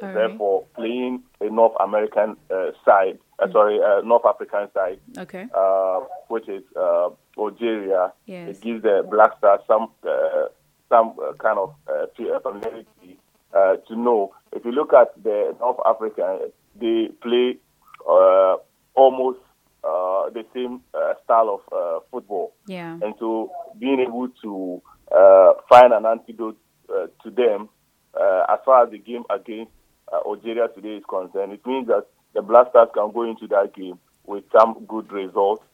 All 0.00 0.08
right. 0.08 0.14
Therefore, 0.14 0.64
playing 0.74 1.22
a 1.42 1.50
North 1.50 1.74
American 1.80 2.36
uh, 2.50 2.70
side, 2.84 3.18
uh, 3.38 3.52
sorry, 3.52 3.78
uh, 3.78 4.00
North 4.00 4.24
African 4.24 4.68
side, 4.72 4.98
Okay. 5.18 5.46
uh, 5.54 6.00
which 6.28 6.48
is 6.48 6.62
uh, 6.76 7.10
Algeria, 7.38 8.12
Yes. 8.24 8.56
it 8.56 8.60
gives 8.62 8.82
the 8.82 9.06
Black 9.10 9.36
Stars 9.38 9.60
some 9.66 9.90
uh, 10.08 10.46
some 10.92 11.14
uh, 11.18 11.32
kind 11.44 11.58
of 11.58 11.74
uh, 11.88 12.06
familiarity 12.40 13.18
uh, 13.54 13.76
to 13.88 13.96
know. 13.96 14.34
If 14.52 14.64
you 14.66 14.72
look 14.72 14.92
at 14.92 15.10
the 15.22 15.56
North 15.58 15.78
Africa, 15.86 16.38
they 16.78 17.08
play 17.22 17.56
uh, 18.08 18.56
almost 18.94 19.38
uh, 19.84 20.28
the 20.30 20.44
same 20.54 20.82
uh, 20.94 21.14
style 21.24 21.48
of 21.48 21.60
uh, 21.72 22.00
football. 22.10 22.54
Yeah. 22.66 22.98
And 23.02 23.14
so 23.18 23.50
being 23.78 24.00
able 24.00 24.28
to 24.42 24.82
uh, 25.14 25.52
find 25.68 25.92
an 25.92 26.04
antidote 26.04 26.58
uh, 26.88 27.06
to 27.22 27.30
them 27.30 27.68
uh, 28.14 28.44
as 28.50 28.58
far 28.64 28.84
as 28.84 28.90
the 28.90 28.98
game 28.98 29.24
against 29.30 29.72
Algeria 30.26 30.68
today 30.68 30.96
is 30.96 31.04
concerned, 31.08 31.52
it 31.52 31.66
means 31.66 31.86
that 31.86 32.06
the 32.34 32.42
Black 32.42 32.68
Stars 32.70 32.90
can 32.94 33.10
go 33.12 33.22
into 33.22 33.46
that 33.48 33.74
game 33.74 33.98
with 34.26 34.44
some 34.58 34.84
good 34.86 35.10
results 35.10 35.64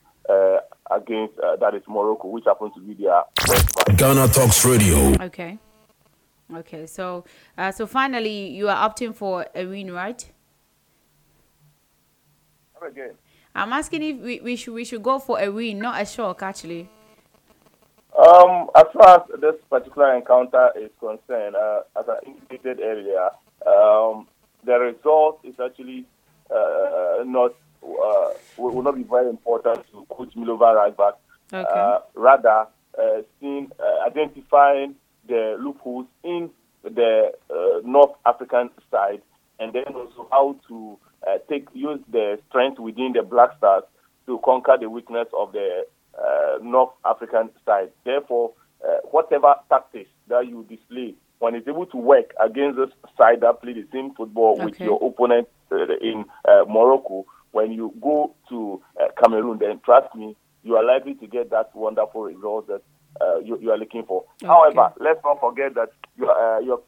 against 0.90 1.36
that 1.36 1.74
is 1.74 1.82
Morocco, 1.88 2.28
which 2.28 2.44
happens 2.46 2.72
to 2.74 2.80
be 2.80 2.94
their 2.94 3.22
Ghana 3.98 4.28
Talks 4.28 4.64
Radio. 4.64 5.12
Okay. 5.20 5.58
Okay, 6.54 6.86
so 6.86 7.24
uh, 7.58 7.72
so 7.72 7.84
finally, 7.84 8.48
you 8.50 8.68
are 8.68 8.88
opting 8.88 9.12
for 9.12 9.44
a 9.52 9.66
win, 9.66 9.90
right? 9.90 10.24
Again. 12.80 13.14
I'm 13.56 13.72
asking 13.72 14.02
if 14.04 14.16
we, 14.20 14.40
we 14.40 14.54
should 14.54 14.74
we 14.74 14.84
should 14.84 15.02
go 15.02 15.18
for 15.18 15.40
a 15.40 15.50
win, 15.50 15.80
not 15.80 16.00
a 16.00 16.06
shock, 16.06 16.44
actually. 16.44 16.88
Um, 18.16 18.70
as 18.76 18.84
far 18.94 19.18
as 19.18 19.40
this 19.40 19.56
particular 19.68 20.14
encounter 20.14 20.70
is 20.76 20.90
concerned, 21.00 21.56
uh, 21.56 21.80
as 21.98 22.04
I 22.08 22.18
indicated 22.24 22.78
earlier, 22.80 23.30
um, 23.66 24.28
the 24.62 24.78
result 24.78 25.40
is 25.42 25.56
actually 25.58 26.04
uh, 26.54 27.24
not 27.26 27.52
uh, 27.82 28.30
will 28.56 28.82
not 28.82 28.94
be 28.94 29.02
very 29.02 29.28
important 29.28 29.84
to 29.90 30.06
Coach 30.08 30.36
Milova 30.36 30.76
Right 30.76 30.96
back. 30.96 31.14
Okay. 31.52 31.68
Uh, 31.68 31.98
rather, 32.14 32.68
uh, 32.98 33.22
seeing 33.40 33.70
uh, 33.78 34.06
identifying 34.06 34.94
the 35.26 35.56
loopholes 35.60 36.06
in 36.24 36.50
the 36.82 37.32
North 37.84 38.12
African 38.24 38.70
side, 38.90 39.20
and 39.58 39.72
then 39.72 39.84
also 39.94 40.26
how 40.30 40.56
to 40.68 40.98
uh, 41.26 41.38
take 41.48 41.66
use 41.74 42.00
the 42.10 42.38
strength 42.48 42.78
within 42.78 43.12
the 43.12 43.22
Black 43.22 43.50
Stars 43.58 43.84
to 44.26 44.38
conquer 44.44 44.76
the 44.80 44.88
weakness 44.88 45.26
of 45.36 45.52
the 45.52 45.86
uh, 46.18 46.58
North 46.62 46.92
African 47.04 47.50
side. 47.64 47.90
Therefore, 48.04 48.52
uh, 48.84 48.98
whatever 49.10 49.54
tactics 49.68 50.10
that 50.28 50.46
you 50.46 50.64
display, 50.68 51.14
when 51.38 51.54
it's 51.54 51.68
able 51.68 51.86
to 51.86 51.96
work 51.96 52.34
against 52.40 52.76
this 52.76 52.90
side 53.16 53.40
that 53.40 53.60
play 53.62 53.72
the 53.72 53.86
same 53.92 54.14
football 54.14 54.54
okay. 54.54 54.64
with 54.64 54.80
your 54.80 54.98
opponent 55.02 55.48
uh, 55.72 55.76
in 56.00 56.24
uh, 56.48 56.64
Morocco, 56.68 57.26
when 57.52 57.72
you 57.72 57.92
go 58.00 58.34
to 58.48 58.80
uh, 59.00 59.06
Cameroon, 59.22 59.58
then 59.58 59.80
trust 59.84 60.14
me, 60.14 60.36
you 60.62 60.76
are 60.76 60.84
likely 60.84 61.14
to 61.14 61.26
get 61.26 61.50
that 61.50 61.74
wonderful 61.74 62.22
result 62.22 62.66
that 62.68 62.82
you, 63.44 63.58
you, 63.60 63.70
are 63.70 63.78
looking 63.78 64.04
for. 64.04 64.24
Okay. 64.42 64.46
However, 64.46 64.92
let's 65.00 65.20
not 65.24 65.40
forget 65.40 65.74
that 65.74 65.90
you 66.16 66.28
are, 66.28 66.62
you're 66.62 66.82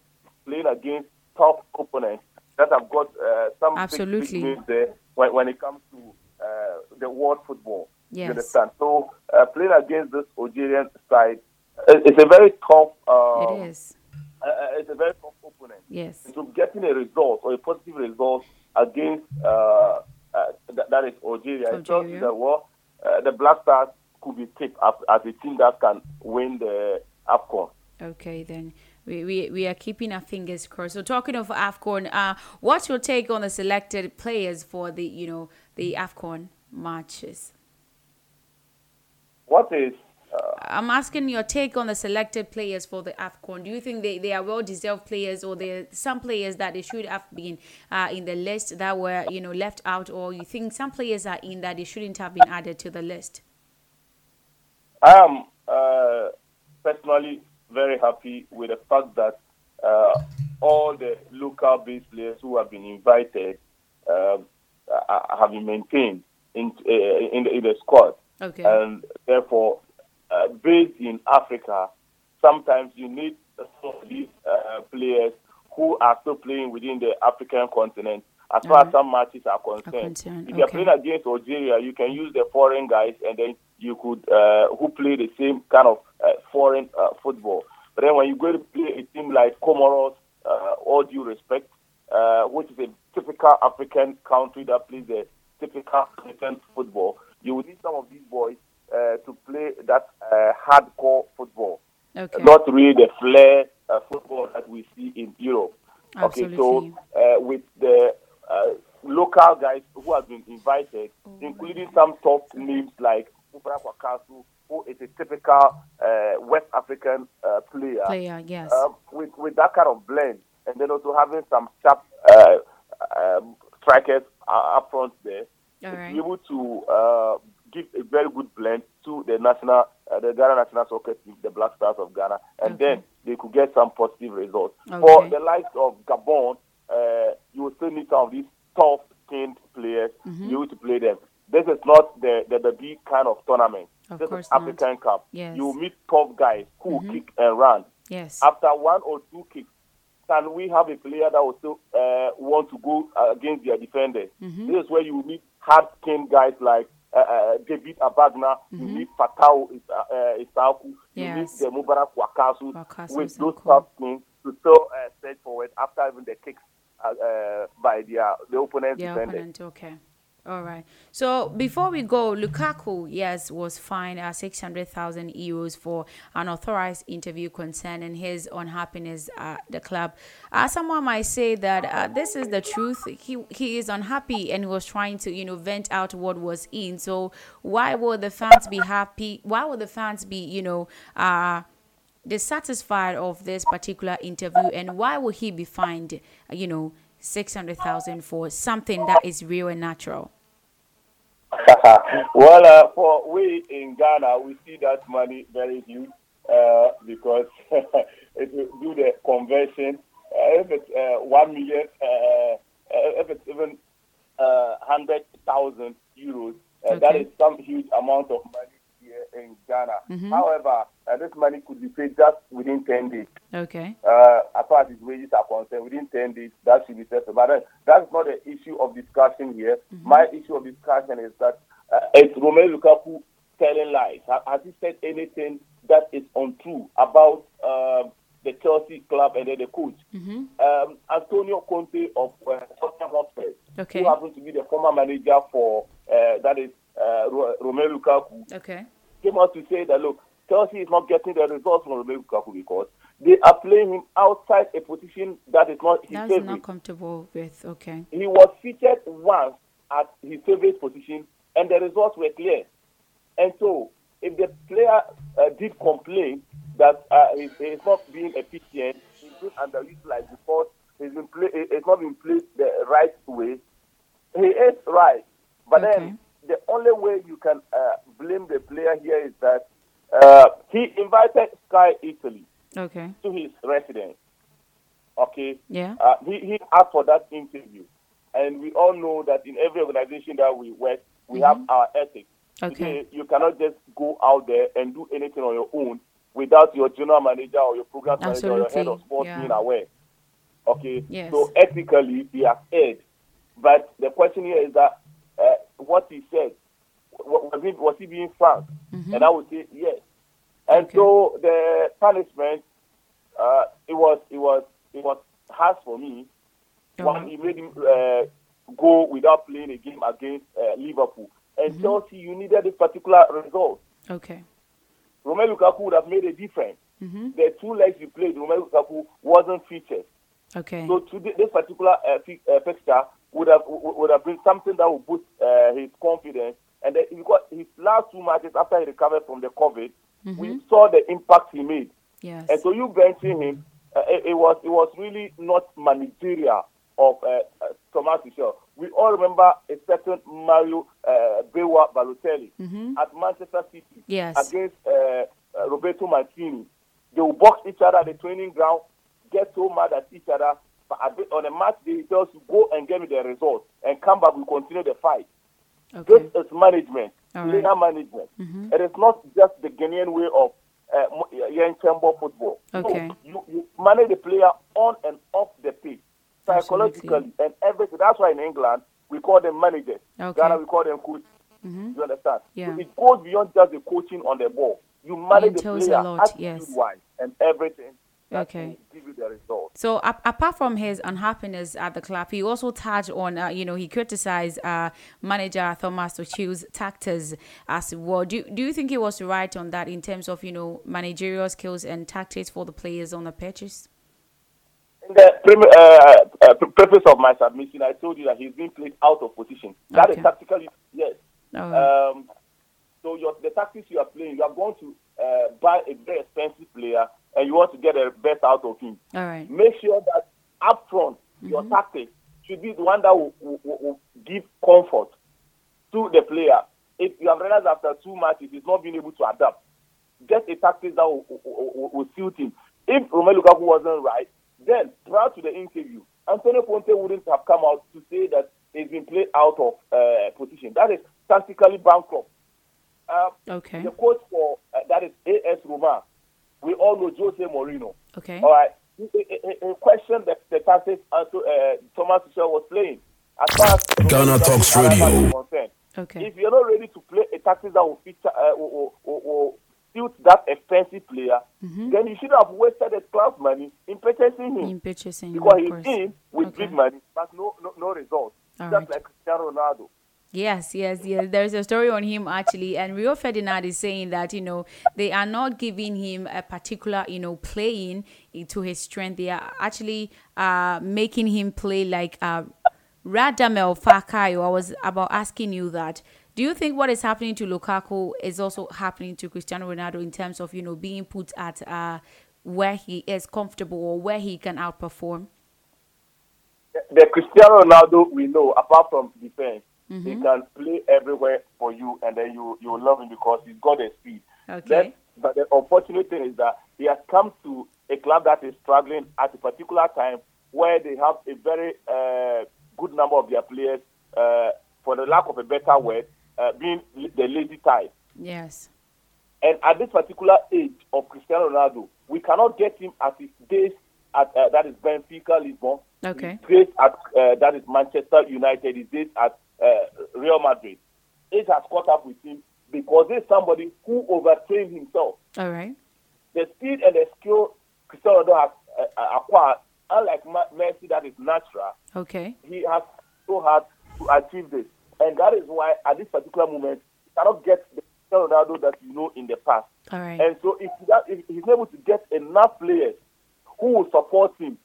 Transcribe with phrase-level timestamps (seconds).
[0.44, 2.24] playing against tough opponents
[2.58, 6.12] that have got uh, some absolutely big, big there when, when, it comes to
[6.44, 7.88] uh, the world football.
[8.10, 8.24] Yes.
[8.24, 8.70] You understand?
[8.78, 11.38] So uh, playing against this Algerian side,
[11.88, 12.90] it's a very tough.
[13.08, 13.96] Um, it is.
[14.42, 15.80] Uh, uh, it's a very tough opponent.
[15.88, 16.26] Yes.
[16.34, 18.44] so getting a result or a positive result
[18.76, 20.00] against uh,
[20.68, 22.16] th- that is Algeria, Algeria.
[22.16, 22.69] It that well,
[23.24, 23.88] the Black Stars
[24.20, 27.70] could be tipped as, as a team that can win the AFCON.
[28.02, 28.72] Okay, then
[29.04, 30.94] we, we, we are keeping our fingers crossed.
[30.94, 35.26] So talking of Afcon, uh, what's your take on the selected players for the you
[35.26, 37.52] know the Afcon matches?
[39.46, 39.92] What is?
[40.62, 43.64] I'm asking your take on the selected players for the Afcon.
[43.64, 46.82] Do you think they, they are well deserved players, or there some players that they
[46.82, 47.58] should have been
[47.90, 51.26] uh, in the list that were you know left out, or you think some players
[51.26, 53.42] are in that they shouldn't have been added to the list?
[55.02, 56.28] I am uh,
[56.84, 57.40] personally
[57.72, 59.38] very happy with the fact that
[59.82, 60.22] uh,
[60.60, 63.58] all the local based players who have been invited
[64.10, 64.38] uh,
[65.38, 66.22] have been maintained
[66.54, 68.14] in, uh, in, the, in, the, squad.
[68.42, 68.64] Okay.
[68.64, 69.80] And therefore,
[70.30, 71.88] uh, based in Africa,
[72.40, 75.32] sometimes you need some of these uh, players
[75.76, 80.16] who are still playing within the African continent as far as some matches are concerned.
[80.16, 80.48] concerned.
[80.48, 80.58] If okay.
[80.58, 84.74] you're playing against Algeria, you can use the foreign guys and then you could uh,
[84.76, 87.64] who play the same kind of uh, foreign uh, football.
[87.94, 91.70] But then when you go to play a team like Comoros, uh, all due respect,
[92.10, 95.26] uh, which is a typical African country that plays a
[95.60, 98.56] typical African football, you will need some of these boys
[98.94, 100.08] uh, to play that
[100.66, 101.80] hardcore football.
[102.16, 102.42] Okay.
[102.42, 103.64] Not really the flair
[104.10, 105.74] football that we see in Europe.
[106.16, 106.56] Absolutely.
[106.56, 108.14] Okay, so with the
[109.02, 114.84] local guys who have been invited, oh, including some top names like Mubarak Wakaso, who
[114.86, 118.02] is a typical uh, West African uh, player.
[118.06, 118.72] Player, yes.
[118.72, 122.58] Um, with, with that kind of blend, and then also having some sharp uh,
[123.16, 125.44] um, strikers up front there,
[125.84, 126.12] All right.
[126.12, 127.38] be able to uh,
[127.72, 131.50] give a very good blend to the national, uh, the Ghana national soccer team, the
[131.50, 132.84] Black Stars of Ghana, and okay.
[132.84, 134.74] then they could get some positive results.
[134.90, 135.00] Okay.
[135.00, 136.56] For the likes of Gabon,
[136.88, 138.44] uh, you will still need some of these
[138.78, 140.42] tough-skinned players mm-hmm.
[140.42, 141.16] to be able to play them.
[141.50, 143.88] This is not the, the, the big kind of tournament.
[144.08, 145.00] Of this course is African not.
[145.02, 145.26] Cup.
[145.32, 145.56] Yes.
[145.56, 147.12] You meet tough guys who Mhm.
[147.12, 147.84] kick and run.
[148.08, 148.40] Yes.
[148.42, 149.68] After one or two kicks,
[150.28, 154.30] can we have a player that will still uh, want to go against their defenders?
[154.40, 154.66] Mhm.
[154.68, 158.94] This is where you meet hard-skinned guys like uh, uh, David Abagna, you Mhm.
[158.94, 161.36] meet Fatau Is- uh, Isaku, you Yes.
[161.36, 166.24] meet the Mubarak Wakaso, Wakaso with those tough skins to still uh, forward after having
[166.24, 166.62] the kicks
[167.04, 169.96] uh, by their, the opponent's The opponent, okay.
[170.46, 170.84] All right.
[171.12, 177.50] So before we go, Lukaku, yes, was fined uh, 600,000 euros for an authorized interview
[177.50, 180.14] concerning his unhappiness at the club.
[180.50, 183.04] Uh, someone might say that uh, this is the truth.
[183.20, 186.98] He he is unhappy and was trying to, you know, vent out what was in.
[186.98, 189.40] So why would the fans be happy?
[189.42, 191.62] Why would the fans be, you know, uh,
[192.26, 198.50] dissatisfied of this particular interview and why would he be fined, you know, 600,000 for
[198.50, 200.30] something that is real and natural?
[202.34, 206.10] well, uh, for we in Ghana, we see that money very huge
[206.52, 207.46] uh, because
[208.36, 209.98] if you do the conversion,
[210.32, 212.56] uh, if it's uh, one million, uh, uh,
[212.90, 213.76] if it's even
[214.38, 216.54] uh, hundred thousand euros,
[216.88, 217.22] uh, Okay.
[217.22, 219.92] is some huge amount of money here in Ghana.
[220.10, 220.30] Mm-hmm.
[220.32, 223.26] However, uh, this money could be paid just within ten days.
[223.52, 223.96] Okay.
[224.08, 227.34] Uh, as far as his wages are concerned, within 10 days, that should be settled.
[227.34, 229.78] But then, that's not the issue of discussion here.
[230.04, 231.58] My issue of discussion is that
[231.92, 233.22] uh, is Romelu Lukaku
[233.58, 234.20] telling lies?
[234.46, 238.12] Has he said anything that is untrue about um,
[238.44, 239.98] the Chelsea club and then the coach?
[240.14, 243.42] Um, Antonio Conte of uh, Tottenham Hotspur,
[243.80, 243.98] Okay.
[244.02, 247.28] who happens to be the former manager for, uh, that is, uh,
[247.60, 248.84] Romelu Lukaku, Okay.
[249.24, 250.20] came out to say that look,
[250.50, 252.86] Chelsea is not getting the results from Romelu Lukaku because
[253.20, 256.46] they are playing him outside a position that is not his That's favorite.
[256.46, 257.64] not comfortable with.
[257.64, 258.04] Okay.
[258.10, 259.54] he was featured once
[259.92, 261.24] at his favorite position,
[261.56, 262.64] and the results were clear.
[263.38, 263.90] And so,
[264.22, 265.00] if the player
[265.38, 266.42] uh, did complain
[266.78, 270.66] that uh, he, he is not being efficient, he's been underutilized because
[270.98, 273.56] he's been play, he's not been played the right way,
[274.36, 275.24] he is right.
[275.68, 275.98] But Okay.
[275.98, 279.66] then the only way you can uh, blame the player here is that
[280.12, 282.44] uh, he invited Sky Italy
[282.76, 283.10] Okay.
[283.22, 284.16] to his residence.
[285.18, 285.58] Okay.
[285.68, 285.96] Yeah.
[286.00, 287.82] Uh, he, he asked for that interview.
[288.32, 292.28] And we all know that in every organization that we work, we have our ethics.
[292.62, 292.74] Okay.
[292.74, 296.00] Today, You cannot just go out there and do anything on your own
[296.34, 299.40] without your general manager or your program manager or your head of sports yeah.
[299.40, 299.84] being aware.
[300.66, 301.04] Okay.
[301.08, 301.32] Yes.
[301.32, 302.98] So ethically, he has erred.
[303.60, 305.00] But the question here is that
[305.38, 306.52] uh, what he said
[307.26, 308.66] was he, was he being frank?
[308.92, 309.98] And I would say yes.
[310.68, 310.96] And Okay.
[310.98, 312.62] so the punishment,
[313.38, 315.18] uh, it was it was it was
[315.50, 316.26] harsh for me.
[316.98, 317.28] One, Alright.
[317.30, 318.22] he made him uh,
[318.76, 321.28] go without playing a game against uh, Liverpool.
[321.58, 323.80] And Chelsea, you needed this particular result.
[324.08, 324.42] Okay.
[325.24, 326.76] Romelu Lukaku would have made a difference.
[327.00, 330.04] The two legs you played, Romelu Lukaku wasn't featured.
[330.54, 330.86] Okay.
[330.86, 333.02] So today, this particular uh, fi- uh, fixture
[333.32, 336.56] would have would would have been something that would boost uh, his confidence.
[336.82, 339.90] And then because his last two matches after he recovered from the COVID,
[340.38, 341.90] we saw the impact he made.
[342.22, 342.46] Yes.
[342.50, 343.64] And so you benching him,
[343.96, 346.66] uh, it, it was it was really not managerial
[346.98, 348.54] of uh, uh, Thomas Tuchel.
[348.76, 352.50] We all remember a certain Mario uh, Bewa Balotelli
[353.00, 354.36] at Manchester City Yes.
[354.48, 355.24] against uh,
[355.58, 356.64] uh, Roberto Mancini.
[357.14, 358.82] They will box each other at the training ground,
[359.32, 360.54] get so mad at each other.
[360.88, 360.98] But
[361.32, 364.20] on a match day, he tells you, go and get me the result and come
[364.20, 365.26] back, we continue the fight.
[365.94, 366.18] Okay.
[366.18, 367.62] This is management, All right.
[367.62, 368.28] player management.
[368.38, 368.72] Mm-hmm.
[368.72, 370.52] It is not just the Ghanaian way of
[370.92, 372.60] uh, mo- uh, chamber football.
[372.72, 373.10] No, Okay.
[373.24, 376.00] you, you manage the player on and off the pitch,
[376.46, 377.44] psychologically Absolutely.
[377.44, 377.98] and everything.
[377.98, 380.00] That's why in England we call them managers.
[380.18, 380.40] Okay.
[380.40, 381.26] Ghana we call them coaches.
[381.66, 381.92] Mm-hmm.
[381.96, 382.40] You understand?
[382.54, 382.74] Yeah.
[382.74, 384.80] So it goes beyond just the coaching on the ball.
[385.04, 386.74] You manage the entails a player lot, yes.
[387.18, 387.92] and everything.
[388.32, 388.78] Okay.
[388.92, 389.72] give you the result.
[389.76, 393.64] So ap- apart from his unhappiness at the club, he also touched on, uh, you
[393.64, 394.90] know, he criticized uh,
[395.20, 397.34] manager Thomas Tuchel's tactics
[397.68, 398.24] as well.
[398.24, 401.48] Do do you think he was right on that in terms of you know managerial
[401.48, 403.88] skills and tactics for the players on the pitches?
[405.08, 408.92] In the prim- uh, uh, of my submission, I told you that he's being played
[409.02, 409.74] out of position.
[409.90, 410.22] That is Okay.
[410.22, 411.14] tactically, yes.
[411.52, 412.08] Right.
[412.10, 412.28] Um,
[413.02, 416.20] so your, the tactics you are playing, you are going to uh, buy a very
[416.20, 418.98] expensive player and you want to get the best out of him.
[419.14, 419.48] All right.
[419.50, 420.28] Make sure that
[420.62, 421.72] up front, your Mm-hmm.
[421.72, 422.12] tactics
[422.46, 425.08] should be the one that will, will, will- give comfort
[425.92, 426.60] to the player.
[426.98, 429.62] If you have realized after two matches he's not being able to adapt,
[430.28, 432.52] get a tactic that will, will, will, suit him.
[432.86, 434.28] If Romelu Lukaku wasn't right,
[434.66, 438.88] then prior to the interview, Antonio Conte wouldn't have come out to say that he's
[438.88, 440.72] been played out of uh, position.
[440.74, 442.28] That is tactically bankrupt.
[443.08, 443.82] Uh, Okay.
[443.82, 446.02] The coach for uh, that is AS Roma.
[446.62, 447.94] We all know Jose Mourinho.
[448.18, 448.40] Okay.
[448.42, 448.70] All right.
[448.96, 453.00] He, he, he- he questioned the, the tactics uh, to, uh, Thomas Tuchel was playing.
[453.40, 455.30] As far as Ghana Talks Radio.
[455.30, 456.26] concerned, Okay.
[456.26, 459.20] If you're not ready to play a tactics that will feature uh, will, will, will,
[459.24, 459.58] will
[459.94, 461.90] suit that expensive player, Mm-hmm.
[461.90, 465.58] then you should have wasted the club's money in purchasing him In purchasing, because of
[465.60, 465.86] he's course.
[465.86, 466.56] in with Okay.
[466.66, 468.34] big money, but no no, no results.
[468.60, 468.90] All Just right.
[468.90, 469.88] like Cristiano Ronaldo.
[470.32, 471.26] Yes, yes, yes.
[471.30, 474.64] There's a story on him actually, and Rio Ferdinand is saying that you know
[474.94, 478.04] they are not giving him a particular you know playing
[478.46, 479.16] to his strength.
[479.16, 482.44] They are actually uh making him play like uh
[483.04, 484.44] Radamel Falcao.
[484.44, 486.00] I was about asking you that.
[486.36, 490.12] Do you think what is happening to Lukaku is also happening to Cristiano Ronaldo in
[490.12, 491.98] terms of you know being put at uh
[492.44, 495.26] where he is comfortable or where he can outperform?
[496.72, 500.08] The- The Cristiano Ronaldo we know, apart from defense, Mm-hmm.
[500.08, 503.78] he can play everywhere for you, and then you you love him because he's got
[503.78, 504.20] the speed.
[504.48, 504.68] Okay.
[504.68, 508.54] Then, but the unfortunate thing is that he has come to a club that is
[508.62, 510.18] struggling at a particular time
[510.52, 512.44] where they have a very uh,
[512.76, 513.80] good number of their players,
[514.16, 514.50] uh,
[514.84, 516.06] for the lack of a better word,
[516.38, 517.92] uh, being the lazy type.
[518.16, 518.68] Yes.
[519.42, 523.72] And at this particular age of Cristiano Ronaldo, we cannot get him at his days
[524.14, 525.78] at uh, that is Benfica, Lisbon.
[526.04, 526.38] Okay.
[526.48, 528.76] His days at uh, that is Manchester United.
[528.76, 530.78] His days at uh, Real Madrid.
[531.30, 532.42] It has caught up with him
[532.72, 535.16] because he's somebody who overtrained himself.
[535.38, 535.74] All right.
[536.34, 537.56] The speed and the skill
[537.88, 538.50] Cristiano Ronaldo has
[538.96, 539.58] uh, acquired,
[539.90, 541.74] unlike Messi, that is natural.
[541.96, 542.36] Okay.
[542.42, 542.82] He has
[543.26, 543.64] so hard
[543.98, 544.66] to achieve this,
[545.00, 548.74] and that is why at this particular moment, he cannot get the Cristiano Ronaldo that
[548.80, 549.66] you know in the past.
[549.90, 550.20] All right.
[550.20, 552.94] And so, if, that, if he's able to get enough players
[553.58, 554.56] who will support him,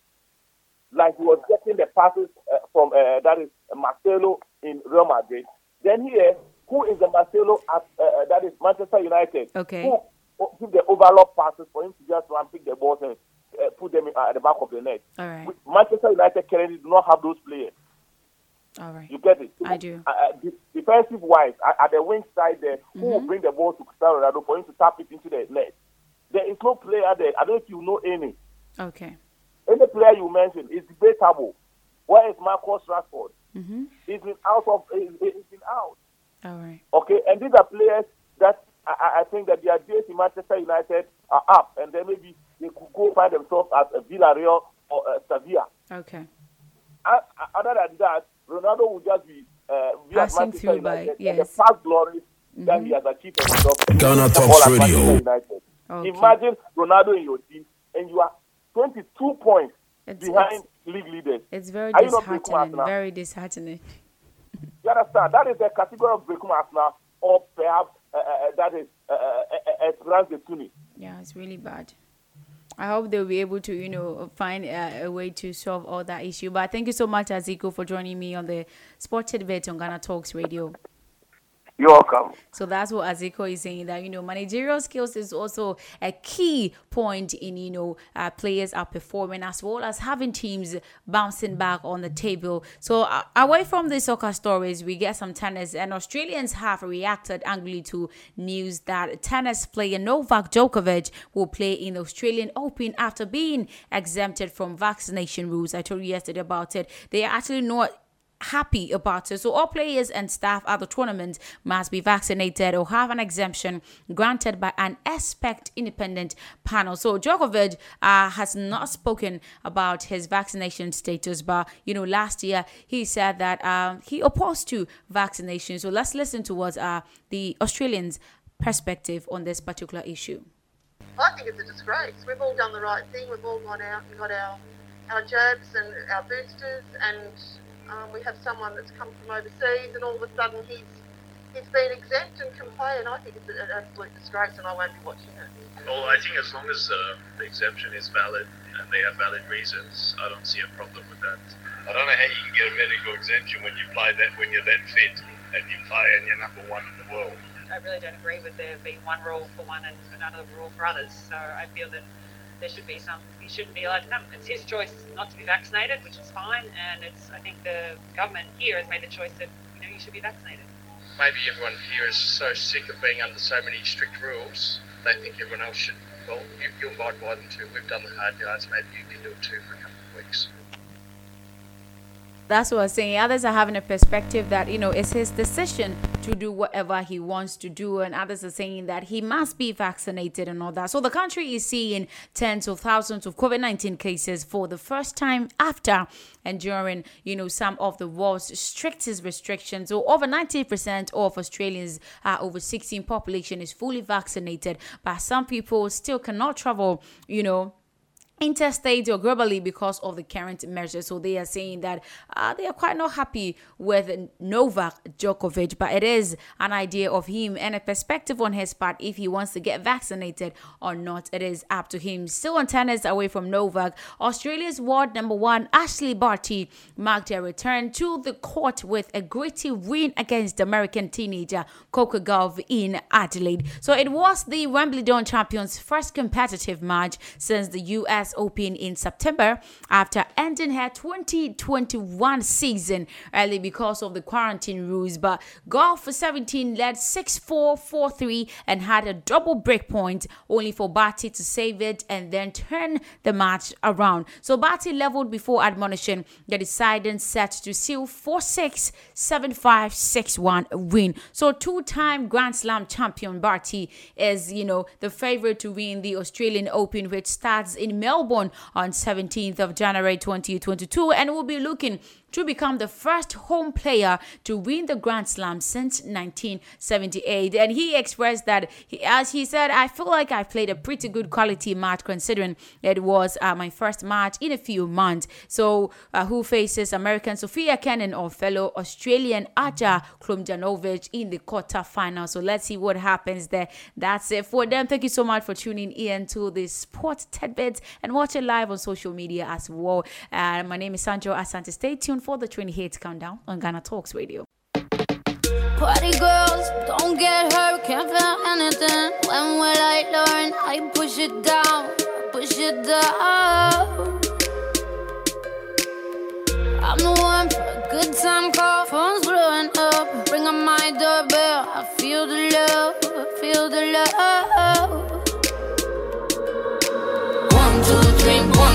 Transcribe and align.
like 0.91 1.17
he 1.17 1.23
was 1.23 1.41
getting 1.49 1.77
the 1.77 1.87
passes 1.97 2.29
uh, 2.53 2.57
from 2.71 2.89
uh, 2.89 3.19
that 3.23 3.39
is 3.41 3.49
Marcelo 3.75 4.39
in 4.65 4.81
Real 4.85 5.05
Madrid, 5.05 5.45
then 5.83 6.01
here, 6.07 6.35
who 6.67 6.83
is 6.91 6.97
the 6.99 7.07
Marcelo 7.07 7.59
at 7.75 7.85
uh, 7.99 8.03
uh, 8.03 8.25
that 8.29 8.43
is 8.43 8.51
Manchester 8.61 8.99
United? 8.99 9.49
Okay. 9.55 9.83
Who 9.83 9.99
who 10.37 10.49
give 10.59 10.71
the 10.73 10.83
overlap 10.87 11.27
passes 11.37 11.67
for 11.71 11.83
him 11.83 11.93
to 11.93 12.03
just 12.09 12.27
run, 12.29 12.47
pick 12.47 12.65
the 12.65 12.75
balls, 12.75 12.99
and 13.01 13.15
uh, 13.61 13.69
put 13.79 13.91
them 13.93 14.07
in, 14.07 14.13
uh, 14.17 14.27
at 14.29 14.33
the 14.33 14.39
back 14.41 14.55
of 14.59 14.69
the 14.71 14.81
net? 14.81 15.01
All 15.19 15.27
right. 15.27 15.47
Manchester 15.67 16.11
United 16.11 16.49
currently 16.49 16.77
do 16.77 16.89
not 16.89 17.05
have 17.09 17.21
those 17.21 17.37
players. 17.47 17.71
All 18.81 18.91
right. 18.91 19.09
You 19.09 19.17
get 19.19 19.39
it? 19.39 19.51
I 19.65 19.77
do. 19.77 20.03
Uh, 20.05 20.09
uh, 20.09 20.49
defensive 20.73 21.21
wise, 21.21 21.53
at, 21.65 21.75
at 21.85 21.91
the 21.91 22.03
wing 22.03 22.23
side 22.35 22.57
there, 22.59 22.79
who 22.93 22.99
Mm-hmm. 22.99 23.07
will 23.07 23.21
bring 23.21 23.41
the 23.43 23.51
ball 23.53 23.71
to 23.73 23.83
Cristiano 23.85 24.15
Ronaldo 24.19 24.45
for 24.45 24.57
him 24.57 24.65
to 24.65 24.73
tap 24.73 24.95
it 24.99 25.07
into 25.09 25.29
the 25.29 25.45
net? 25.49 25.73
There 26.33 26.49
is 26.51 26.57
no 26.61 26.75
player 26.75 27.13
there. 27.17 27.31
I 27.39 27.45
don't 27.45 27.55
know 27.55 27.63
if 27.63 27.69
you 27.69 27.81
know 27.81 28.01
any. 28.05 28.35
Okay. 28.77 29.15
Any 29.71 29.87
player 29.87 30.13
you 30.17 30.27
mentioned 30.33 30.69
is 30.71 30.83
debatable. 30.89 31.55
Where 32.07 32.29
is 32.29 32.35
Marcus 32.41 32.81
Rashford? 32.89 33.29
Mm-hmm. 33.55 33.83
He's 34.05 34.21
been 34.21 34.35
out 34.45 34.63
of. 34.67 34.83
He's, 34.93 35.09
he's 35.21 35.33
been 35.49 35.59
out. 35.69 35.97
All 36.43 36.57
right. 36.57 36.81
Okay, 36.93 37.19
and 37.27 37.39
these 37.41 37.51
are 37.57 37.63
players 37.65 38.05
that 38.39 38.63
I, 38.85 38.93
I- 38.99 39.21
I 39.21 39.23
think 39.31 39.47
that 39.47 39.63
their 39.63 39.79
days 39.79 40.03
in 40.09 40.17
Manchester 40.17 40.57
United 40.57 41.05
are 41.29 41.41
up, 41.47 41.77
and 41.81 41.91
then 41.93 42.05
maybe 42.07 42.35
they 42.59 42.67
could 42.67 42.93
go 42.93 43.13
find 43.13 43.33
themselves 43.33 43.69
at 43.77 43.87
uh, 43.95 44.01
Villarreal 44.01 44.61
or 44.89 45.01
uh, 45.09 45.19
Sevilla. 45.27 45.65
Okay. 45.91 46.25
Uh, 47.05 47.19
other 47.55 47.73
than 47.87 47.97
that, 47.99 48.25
Ronaldo 48.49 48.91
will 48.91 49.01
just 49.05 49.25
be 49.27 49.43
uh, 49.69 49.91
be 50.09 50.15
Passing 50.15 50.39
Manchester 50.39 50.67
through 50.73 50.81
by- 50.81 51.01
United 51.01 51.09
and 51.11 51.19
yes. 51.37 51.37
the 51.55 51.63
past 51.63 51.83
glories 51.83 52.21
that 52.57 52.83
he 52.83 52.91
has 52.91 53.03
achieved 53.05 53.39
for 53.41 53.47
himself. 53.53 53.77
Ghana 53.97 54.21
All 54.23 54.29
Talks 54.29 54.67
Radio. 54.67 55.15
Okay. 55.89 56.09
Imagine 56.09 56.55
Ronaldo 56.77 57.15
in 57.17 57.23
your 57.23 57.37
team, 57.49 57.65
and 57.93 58.09
you 58.09 58.19
are 58.19 58.31
22 58.73 59.37
points 59.41 59.73
It's- 60.07 60.27
behind 60.27 60.63
league 60.85 61.07
leaders. 61.07 61.41
It's 61.51 61.69
very 61.69 61.93
Are 61.93 62.03
you 62.03 62.11
not 62.11 62.23
Berekum 62.23 62.43
disheartening. 62.43 62.85
Very 62.85 63.11
disheartening. 63.11 63.79
You 64.83 64.89
understand? 64.89 65.33
That 65.33 65.47
is 65.47 65.57
the 65.57 65.69
category 65.75 66.13
of 66.13 66.25
Berekum 66.25 66.49
Arsenal, 66.49 66.97
or 67.21 67.43
perhaps 67.55 67.89
uh, 68.13 68.17
uh, 68.17 68.21
that 68.57 68.73
is 68.73 68.87
uh, 69.09 69.13
uh, 69.13 69.17
uh, 69.17 69.89
Esperance. 69.89 70.29
Yeah, 70.97 71.19
it's 71.19 71.35
really 71.35 71.57
bad. 71.57 71.93
I 72.77 72.87
hope 72.87 73.09
they'll 73.09 73.25
be 73.25 73.39
able 73.39 73.61
to, 73.61 73.73
you 73.73 73.89
know, 73.89 74.29
find 74.35 74.65
uh, 74.65 75.05
a 75.05 75.11
way 75.11 75.29
to 75.29 75.53
solve 75.53 75.85
all 75.85 76.03
that 76.03 76.25
issue. 76.25 76.49
But 76.49 76.71
thank 76.71 76.87
you 76.87 76.93
so 76.93 77.07
much, 77.07 77.27
Aziko, 77.27 77.73
for 77.73 77.85
joining 77.85 78.19
me 78.19 78.35
on 78.35 78.47
the 78.47 78.65
Sport 78.97 79.27
Tidbit 79.27 79.69
on 79.69 79.77
Ghana 79.77 79.99
Talks 79.99 80.35
Radio. 80.35 80.73
You're 81.77 81.89
welcome. 81.89 82.31
So 82.53 82.65
that's 82.65 82.89
what 82.93 83.05
Aziko 83.05 83.51
is 83.51 83.61
saying 83.61 83.87
that 83.87 84.01
you 84.01 84.09
know 84.09 84.21
managerial 84.21 84.79
skills 84.79 85.17
is 85.17 85.33
also 85.33 85.75
a 86.01 86.13
key 86.13 86.73
point 86.89 87.33
in 87.33 87.57
you 87.57 87.69
know 87.69 87.97
uh, 88.15 88.29
players 88.29 88.73
are 88.73 88.85
performing 88.85 89.43
as 89.43 89.61
well 89.61 89.83
as 89.83 89.99
having 89.99 90.31
teams 90.31 90.77
bouncing 91.05 91.57
back 91.57 91.81
on 91.83 91.99
the 91.99 92.09
table. 92.09 92.63
So 92.79 93.01
uh, 93.01 93.23
away 93.35 93.65
from 93.65 93.89
the 93.89 93.99
soccer 93.99 94.31
stories, 94.31 94.85
we 94.85 94.95
get 94.95 95.17
some 95.17 95.33
tennis, 95.33 95.75
and 95.75 95.91
Australians 95.91 96.53
have 96.53 96.81
reacted 96.81 97.43
angrily 97.45 97.81
to 97.83 98.09
news 98.37 98.81
that 98.81 99.21
tennis 99.21 99.65
player 99.65 99.99
Novak 99.99 100.53
Djokovic 100.53 101.11
will 101.33 101.47
play 101.47 101.73
in 101.73 101.95
the 101.95 101.99
Australian 101.99 102.51
Open 102.55 102.95
after 102.97 103.25
being 103.25 103.67
exempted 103.91 104.49
from 104.49 104.77
vaccination 104.77 105.49
rules. 105.49 105.73
I 105.73 105.81
told 105.81 106.01
you 106.03 106.07
yesterday 106.07 106.39
about 106.39 106.73
it. 106.77 106.89
They 107.09 107.25
are 107.25 107.31
actually 107.31 107.61
not 107.61 107.91
happy 108.41 108.91
about 108.91 109.31
it. 109.31 109.39
So 109.39 109.51
all 109.51 109.67
players 109.67 110.09
and 110.09 110.29
staff 110.29 110.63
at 110.67 110.79
the 110.79 110.87
tournament 110.87 111.39
must 111.63 111.91
be 111.91 112.01
vaccinated 112.01 112.75
or 112.75 112.87
have 112.87 113.09
an 113.09 113.19
exemption 113.19 113.81
granted 114.13 114.59
by 114.59 114.73
an 114.77 114.97
expert 115.05 115.71
independent 115.75 116.35
panel. 116.63 116.95
So 116.95 117.17
Djokovic 117.17 117.75
uh, 118.01 118.29
has 118.31 118.55
not 118.55 118.89
spoken 118.89 119.41
about 119.63 120.03
his 120.03 120.27
vaccination 120.27 120.91
status, 120.91 121.41
but 121.41 121.67
you 121.85 121.93
know 121.93 122.03
last 122.03 122.43
year 122.43 122.65
he 122.85 123.05
said 123.05 123.39
that 123.39 123.63
um, 123.63 124.01
he 124.05 124.19
opposed 124.21 124.67
to 124.69 124.87
vaccination. 125.09 125.79
So 125.79 125.89
let's 125.89 126.13
listen 126.13 126.43
to 126.43 126.55
what 126.55 126.77
uh, 126.77 127.01
the 127.29 127.57
Australians' 127.61 128.19
perspective 128.59 129.27
on 129.31 129.43
this 129.43 129.59
particular 129.59 130.03
issue. 130.05 130.41
I 131.17 131.31
think 131.35 131.47
it's 131.47 131.59
a 131.59 131.65
disgrace. 131.65 132.13
We've 132.27 132.41
all 132.41 132.55
done 132.55 132.73
the 132.73 132.81
right 132.81 133.03
thing. 133.11 133.29
We've 133.29 133.43
all 133.45 133.59
gone 133.59 133.81
out 133.81 134.03
and 134.09 134.19
got 134.19 134.31
our 134.31 134.57
our 135.09 135.21
jabs 135.21 135.67
and 135.75 135.93
our 136.11 136.23
boosters, 136.23 136.83
and 136.99 137.31
um, 137.91 138.09
we 138.13 138.21
have 138.25 138.37
someone 138.41 138.73
that's 138.75 138.91
come 138.91 139.11
from 139.19 139.29
overseas, 139.29 139.91
and 139.93 140.01
all 140.03 140.17
of 140.17 140.23
a 140.25 140.31
sudden 140.35 140.61
he's 140.65 140.89
he's 141.53 141.69
been 141.71 141.91
exempt 141.93 142.41
and 142.41 142.49
can 142.57 142.69
play. 142.75 142.99
And 142.99 143.07
I 143.07 143.17
think 143.21 143.37
it's 143.37 143.47
an 143.47 143.71
absolute 143.75 144.13
disgrace, 144.17 144.57
and 144.57 144.65
I 144.67 144.73
won't 144.73 144.93
be 144.93 145.03
watching 145.05 145.33
it. 145.37 145.49
Well, 145.85 146.09
I 146.09 146.17
think 146.19 146.35
as 146.41 146.49
long 146.55 146.65
as 146.67 146.81
uh, 146.89 146.97
the 147.37 147.45
exemption 147.45 147.93
is 147.93 148.09
valid 148.09 148.47
and 148.49 148.85
they 148.89 149.01
have 149.05 149.15
valid 149.21 149.45
reasons, 149.47 150.17
I 150.17 150.31
don't 150.33 150.45
see 150.47 150.59
a 150.63 150.69
problem 150.73 151.05
with 151.07 151.21
that. 151.21 151.43
I 151.85 151.93
don't 151.93 152.07
know 152.09 152.17
how 152.17 152.25
you 152.25 152.41
can 152.49 152.53
get 152.57 152.65
a 152.65 152.75
medical 152.75 153.13
exemption 153.13 153.61
when 153.61 153.75
you 153.77 153.85
play 153.93 154.09
that 154.09 154.31
when 154.41 154.49
you're 154.49 154.65
that 154.65 154.83
fit 154.89 155.15
and 155.53 155.63
you 155.69 155.77
play 155.85 156.07
and 156.17 156.21
you're 156.25 156.41
number 156.41 156.65
one 156.65 156.81
in 156.81 156.95
the 157.05 157.07
world. 157.13 157.37
I 157.69 157.77
really 157.85 158.01
don't 158.01 158.17
agree 158.17 158.41
with 158.41 158.57
there 158.57 158.81
being 158.81 159.01
one 159.05 159.21
rule 159.21 159.45
for 159.53 159.65
one 159.69 159.85
and 159.85 159.97
another 160.17 160.49
rule 160.57 160.73
for 160.73 160.89
others. 160.89 161.13
So 161.13 161.37
I 161.37 161.69
feel 161.77 161.89
that 161.93 162.05
there 162.65 162.73
should 162.73 162.89
be 162.89 162.97
some. 162.97 163.21
He 163.37 163.45
shouldn't 163.45 163.77
be 163.77 163.85
allowed 163.85 164.01
to 164.01 164.09
come. 164.09 164.25
It's 164.33 164.49
his 164.49 164.65
choice 164.65 165.05
not 165.13 165.29
to 165.29 165.37
be 165.37 165.45
vaccinated, 165.45 166.01
which 166.01 166.17
is 166.17 166.33
fine. 166.33 166.65
And 166.65 167.05
it's 167.05 167.29
I 167.29 167.37
think 167.45 167.61
the 167.61 167.93
government 168.17 168.49
here 168.57 168.81
has 168.81 168.89
made 168.89 169.05
the 169.05 169.13
choice 169.13 169.37
that 169.37 169.53
you 169.77 169.85
know 169.85 169.89
you 169.93 170.01
should 170.01 170.17
be 170.17 170.25
vaccinated. 170.25 170.65
Maybe 171.21 171.37
everyone 171.45 171.77
here 171.93 172.09
is 172.09 172.17
so 172.17 172.57
sick 172.57 172.89
of 172.89 172.97
being 173.05 173.21
under 173.21 173.37
so 173.37 173.61
many 173.61 173.77
strict 173.85 174.17
rules, 174.17 174.81
they 175.05 175.13
think 175.21 175.37
everyone 175.37 175.61
else 175.61 175.77
should. 175.77 175.95
Well, 176.25 176.41
you, 176.57 176.73
you 176.81 176.89
abide 176.89 177.21
by 177.21 177.37
them 177.37 177.45
too. 177.53 177.69
We've 177.69 177.85
done 177.85 178.01
the 178.01 178.09
hard 178.17 178.33
yards. 178.41 178.65
Maybe 178.73 178.97
you 178.97 179.05
can 179.13 179.21
do 179.21 179.29
it 179.29 179.41
too 179.45 179.61
for 179.69 179.77
a 179.77 179.81
couple 179.85 180.01
of 180.09 180.25
weeks. 180.25 180.49
That's 182.47 182.69
what 182.69 182.81
I'm 182.81 182.89
saying. 182.89 183.17
Others 183.17 183.43
are 183.43 183.53
having 183.53 183.75
a 183.75 183.81
perspective 183.81 184.49
that, 184.51 184.69
you 184.69 184.77
know, 184.77 184.91
it's 184.91 185.11
his 185.13 185.31
decision 185.31 185.97
to 186.21 186.35
do 186.35 186.51
whatever 186.51 187.01
he 187.01 187.19
wants 187.19 187.57
to 187.57 187.69
do. 187.69 188.01
And 188.01 188.13
others 188.13 188.43
are 188.43 188.51
saying 188.51 188.85
that 188.85 189.05
he 189.05 189.19
must 189.19 189.57
be 189.57 189.71
vaccinated 189.71 190.47
and 190.47 190.61
all 190.61 190.71
that. 190.73 190.91
So 190.91 191.01
the 191.01 191.09
country 191.09 191.55
is 191.55 191.65
seeing 191.65 192.07
tens 192.35 192.67
of 192.67 192.81
thousands 192.81 193.25
of 193.25 193.35
COVID 193.35 193.59
19 193.59 193.97
cases 193.97 194.43
for 194.43 194.67
the 194.67 194.77
first 194.77 195.17
time 195.17 195.49
after 195.59 196.05
and 196.43 196.59
during, 196.59 197.03
you 197.23 197.35
know, 197.35 197.47
some 197.47 197.77
of 197.79 197.97
the 197.97 198.07
world's 198.07 198.57
strictest 198.59 199.23
restrictions. 199.23 199.89
So 199.89 200.05
over 200.05 200.27
90% 200.27 201.11
of 201.15 201.39
Australians 201.39 201.99
uh, 202.23 202.37
over 202.39 202.59
16 202.59 203.03
population 203.03 203.59
is 203.59 203.73
fully 203.73 204.01
vaccinated. 204.01 204.77
But 205.03 205.17
some 205.17 205.47
people 205.47 205.89
still 205.89 206.19
cannot 206.19 206.57
travel, 206.57 207.01
you 207.27 207.41
know 207.41 207.73
interstate 208.41 209.07
or 209.07 209.17
globally 209.17 209.63
because 209.63 209.99
of 209.99 210.17
the 210.17 210.23
current 210.23 210.67
measures. 210.67 211.07
So 211.07 211.19
they 211.19 211.37
are 211.37 211.45
saying 211.45 211.81
that 211.81 212.03
uh, 212.35 212.53
they 212.53 212.67
are 212.67 212.73
quite 212.73 212.97
not 212.97 213.13
happy 213.13 213.55
with 213.77 214.29
Novak 214.39 215.17
Djokovic, 215.17 215.77
but 215.77 215.91
it 215.93 216.03
is 216.03 216.35
an 216.59 216.73
idea 216.73 217.09
of 217.09 217.27
him 217.27 217.55
and 217.57 217.75
a 217.75 217.79
perspective 217.79 218.41
on 218.41 218.53
his 218.53 218.73
part 218.73 218.97
if 218.99 219.15
he 219.15 219.27
wants 219.27 219.53
to 219.53 219.59
get 219.59 219.83
vaccinated 219.83 220.53
or 220.81 220.95
not. 220.95 221.29
It 221.31 221.41
is 221.41 221.65
up 221.69 221.87
to 221.89 221.97
him. 221.97 222.27
Still 222.27 222.57
on 222.57 222.67
tennis 222.67 223.05
away 223.05 223.29
from 223.29 223.49
Novak, 223.49 223.97
Australia's 224.19 224.81
world 224.81 225.15
number 225.15 225.35
one 225.35 225.69
Ashley 225.71 226.13
Barty 226.13 226.69
marked 226.97 227.29
her 227.29 227.41
return 227.41 227.91
to 227.93 228.21
the 228.21 228.33
court 228.33 228.83
with 228.83 229.09
a 229.13 229.21
gritty 229.21 229.71
win 229.71 230.13
against 230.17 230.59
American 230.59 231.09
teenager 231.09 231.65
Coco 231.91 232.19
Gauff 232.19 232.59
in 232.67 232.99
Adelaide. 233.11 233.67
So 233.79 233.93
it 233.93 234.11
was 234.11 234.43
the 234.43 234.67
Wimbledon 234.67 235.23
champions' 235.23 235.79
first 235.79 236.13
competitive 236.13 236.81
match 236.81 237.17
since 237.37 237.69
the 237.69 237.81
US 237.81 238.24
US 238.25 238.33
Open 238.37 238.75
in 238.75 238.95
September 238.95 239.59
after 239.89 240.25
ending 240.37 240.71
her 240.71 240.89
2021 240.89 242.41
season 242.41 243.07
early 243.33 243.59
because 243.59 244.01
of 244.01 244.13
the 244.13 244.21
quarantine 244.21 244.87
rules. 244.87 245.17
But 245.17 245.41
Gauff 245.69 246.11
17 246.11 246.75
led 246.75 246.97
6 246.97 247.39
4 247.39 247.77
4 247.77 248.09
3 248.09 248.49
and 248.67 248.81
had 248.81 249.07
a 249.07 249.13
double 249.13 249.55
break 249.55 249.87
point, 249.87 250.25
only 250.49 250.71
for 250.71 250.89
Barty 250.89 251.29
to 251.29 251.43
save 251.43 251.81
it 251.81 252.03
and 252.09 252.31
then 252.31 252.51
turn 252.51 252.99
the 253.23 253.33
match 253.33 253.73
around. 253.83 254.25
So 254.41 254.57
Barty 254.57 254.91
leveled 254.93 255.29
before 255.29 255.63
admonition, 255.63 256.25
the 256.47 256.57
deciding 256.57 257.19
set 257.19 257.51
to 257.63 257.73
seal 257.73 258.07
4 258.07 258.41
6 258.41 258.91
7 259.13 259.53
5 259.53 259.93
6 259.93 260.39
1 260.39 260.67
win. 260.71 261.15
So 261.31 261.51
two 261.51 261.83
time 261.83 262.27
Grand 262.27 262.55
Slam 262.55 262.87
champion 262.87 263.39
Barty 263.39 263.89
is, 264.15 264.51
you 264.51 264.65
know, 264.65 264.85
the 264.99 265.09
favorite 265.09 265.59
to 265.59 265.71
win 265.71 266.01
the 266.01 266.15
Australian 266.15 266.69
Open, 266.71 267.09
which 267.09 267.27
starts 267.27 267.75
in 267.75 267.99
Melbourne 267.99 268.14
on 268.75 268.91
17th 268.91 269.59
of 269.59 269.75
January 269.75 270.17
2022 270.17 271.11
and 271.11 271.29
we 271.29 271.35
will 271.35 271.43
be 271.43 271.59
looking 271.59 271.99
to 272.31 272.43
become 272.43 272.77
the 272.77 272.87
first 272.87 273.33
home 273.33 273.71
player 273.71 274.19
to 274.43 274.57
win 274.57 274.87
the 274.87 274.95
Grand 274.95 275.27
Slam 275.27 275.61
since 275.61 276.01
1978. 276.01 277.55
And 277.55 277.71
he 277.71 277.95
expressed 277.95 278.45
that, 278.45 278.69
he, 278.87 279.03
as 279.03 279.31
he 279.31 279.45
said, 279.45 279.71
I 279.71 279.87
feel 279.87 280.07
like 280.07 280.31
I 280.31 280.43
played 280.43 280.69
a 280.69 280.75
pretty 280.75 281.07
good 281.07 281.29
quality 281.29 281.73
match 281.73 282.03
considering 282.03 282.57
it 282.81 283.03
was 283.03 283.37
uh, 283.41 283.55
my 283.55 283.69
first 283.69 284.03
match 284.03 284.37
in 284.41 284.51
a 284.51 284.57
few 284.57 284.85
months. 284.85 285.27
So, 285.47 285.91
uh, 286.13 286.25
who 286.25 286.43
faces 286.43 286.91
American 286.91 287.37
Sofia 287.37 287.77
Kenin 287.77 288.13
or 288.13 288.29
fellow 288.29 288.73
Australian 288.75 289.47
Ajla 289.55 290.03
Tomljanovic 290.19 291.09
in 291.13 291.29
the 291.29 291.39
quarterfinal? 291.39 292.27
So, 292.27 292.39
let's 292.41 292.65
see 292.65 292.77
what 292.77 292.97
happens 292.97 293.47
there. 293.47 293.69
That's 293.95 294.31
it 294.31 294.45
for 294.45 294.65
them. 294.65 294.87
Thank 294.87 295.03
you 295.03 295.09
so 295.09 295.23
much 295.23 295.43
for 295.43 295.53
tuning 295.53 295.91
in 295.93 296.25
to 296.27 296.51
the 296.51 296.67
Sport 296.67 297.27
Tidbits 297.31 297.79
and 298.03 298.13
watch 298.13 298.35
it 298.35 298.43
live 298.43 298.71
on 298.71 298.77
social 298.77 299.13
media 299.13 299.45
as 299.47 299.69
well. 299.69 300.03
Uh, 300.31 300.63
my 300.63 300.75
name 300.75 300.95
is 300.95 301.05
Sanjo 301.05 301.33
Asante. 301.35 301.71
Stay 301.71 301.95
tuned 301.95 302.24
for 302.25 302.37
the 302.39 302.47
28th 302.47 302.99
countdown 302.99 303.37
on 303.47 303.59
Ghana 303.59 303.81
Talks 303.81 304.15
Radio. 304.15 304.45
Party 305.77 306.11
girls, 306.17 306.65
don't 306.87 307.19
get 307.19 307.53
hurt, 307.53 307.83
can't 307.83 308.09
feel 308.09 308.37
anything. 308.53 309.11
When 309.29 309.45
will 309.59 309.81
I 309.95 309.99
learn? 310.15 310.47
I 310.73 310.75
push 310.95 311.19
it 311.19 311.43
down, 311.43 311.81
push 312.31 312.57
it 312.57 312.77
down. 312.83 314.21
I'm 316.87 316.97
the 316.97 317.13
one 317.21 317.47
for 317.51 317.61
a 317.61 317.87
good 317.91 318.11
time 318.17 318.51
call, 318.51 318.85
phone's 318.85 319.23
blowing 319.27 319.69
up. 319.77 320.05
My 320.65 320.89
doorbell, 320.91 321.59
I 321.79 321.83
feel 321.97 322.25
the 322.25 322.41
love, 322.55 322.95
I 323.03 323.25
feel 323.39 323.69
the 323.69 323.83
love. 323.95 324.89
One, 327.61 327.77
two, 327.87 328.05
three, 328.19 328.41
one, 328.57 328.74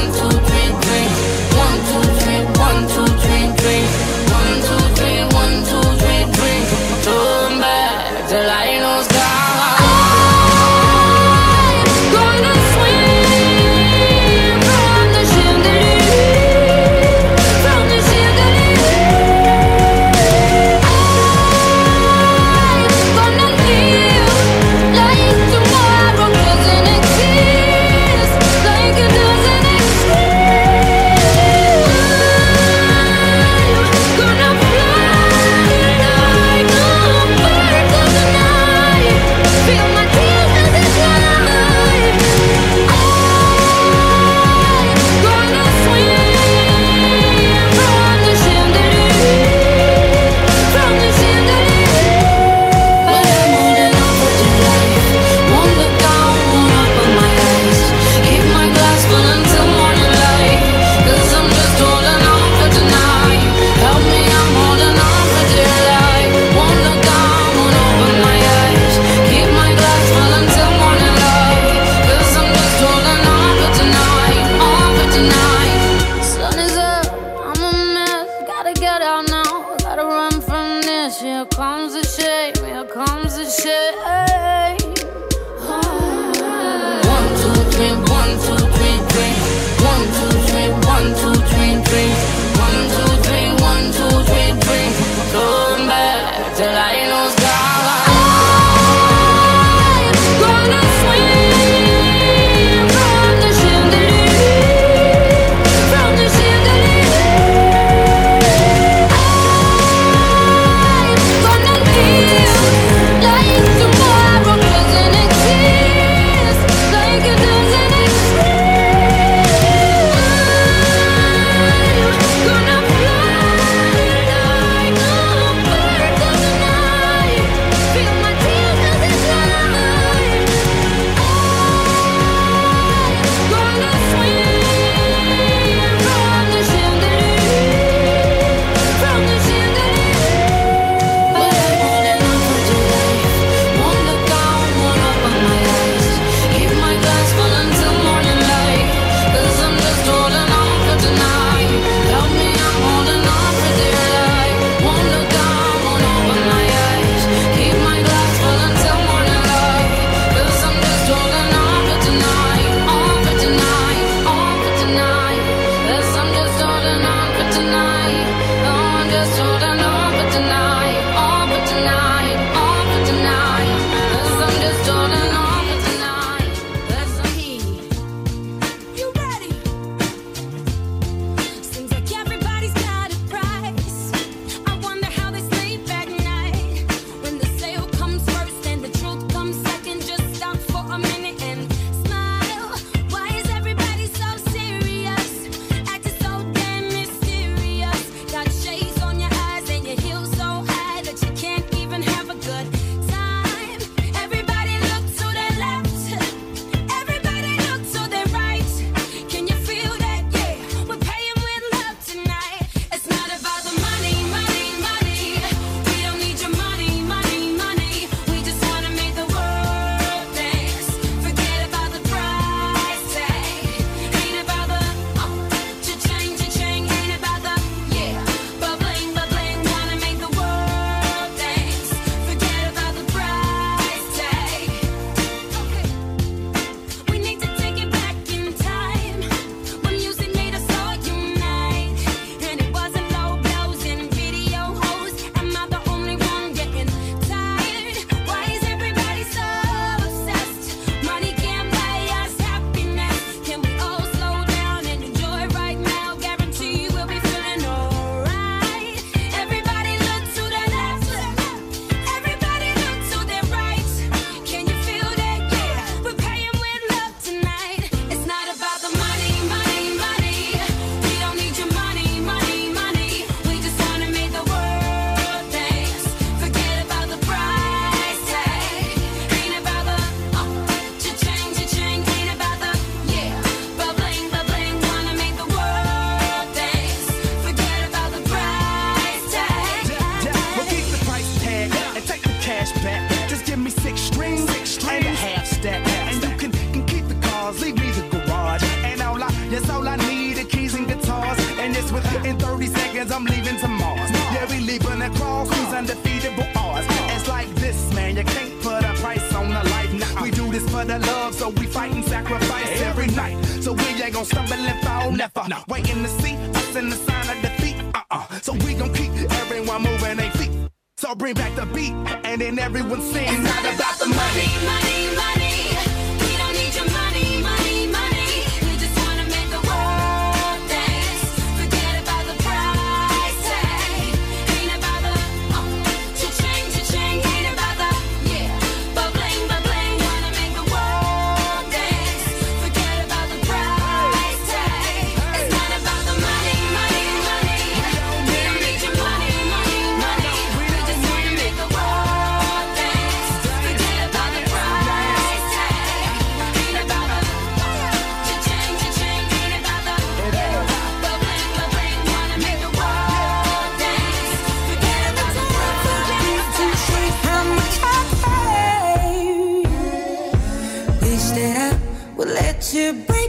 and 322.93 323.03
then 323.03 323.30
would 372.73 373.09
let 373.09 373.20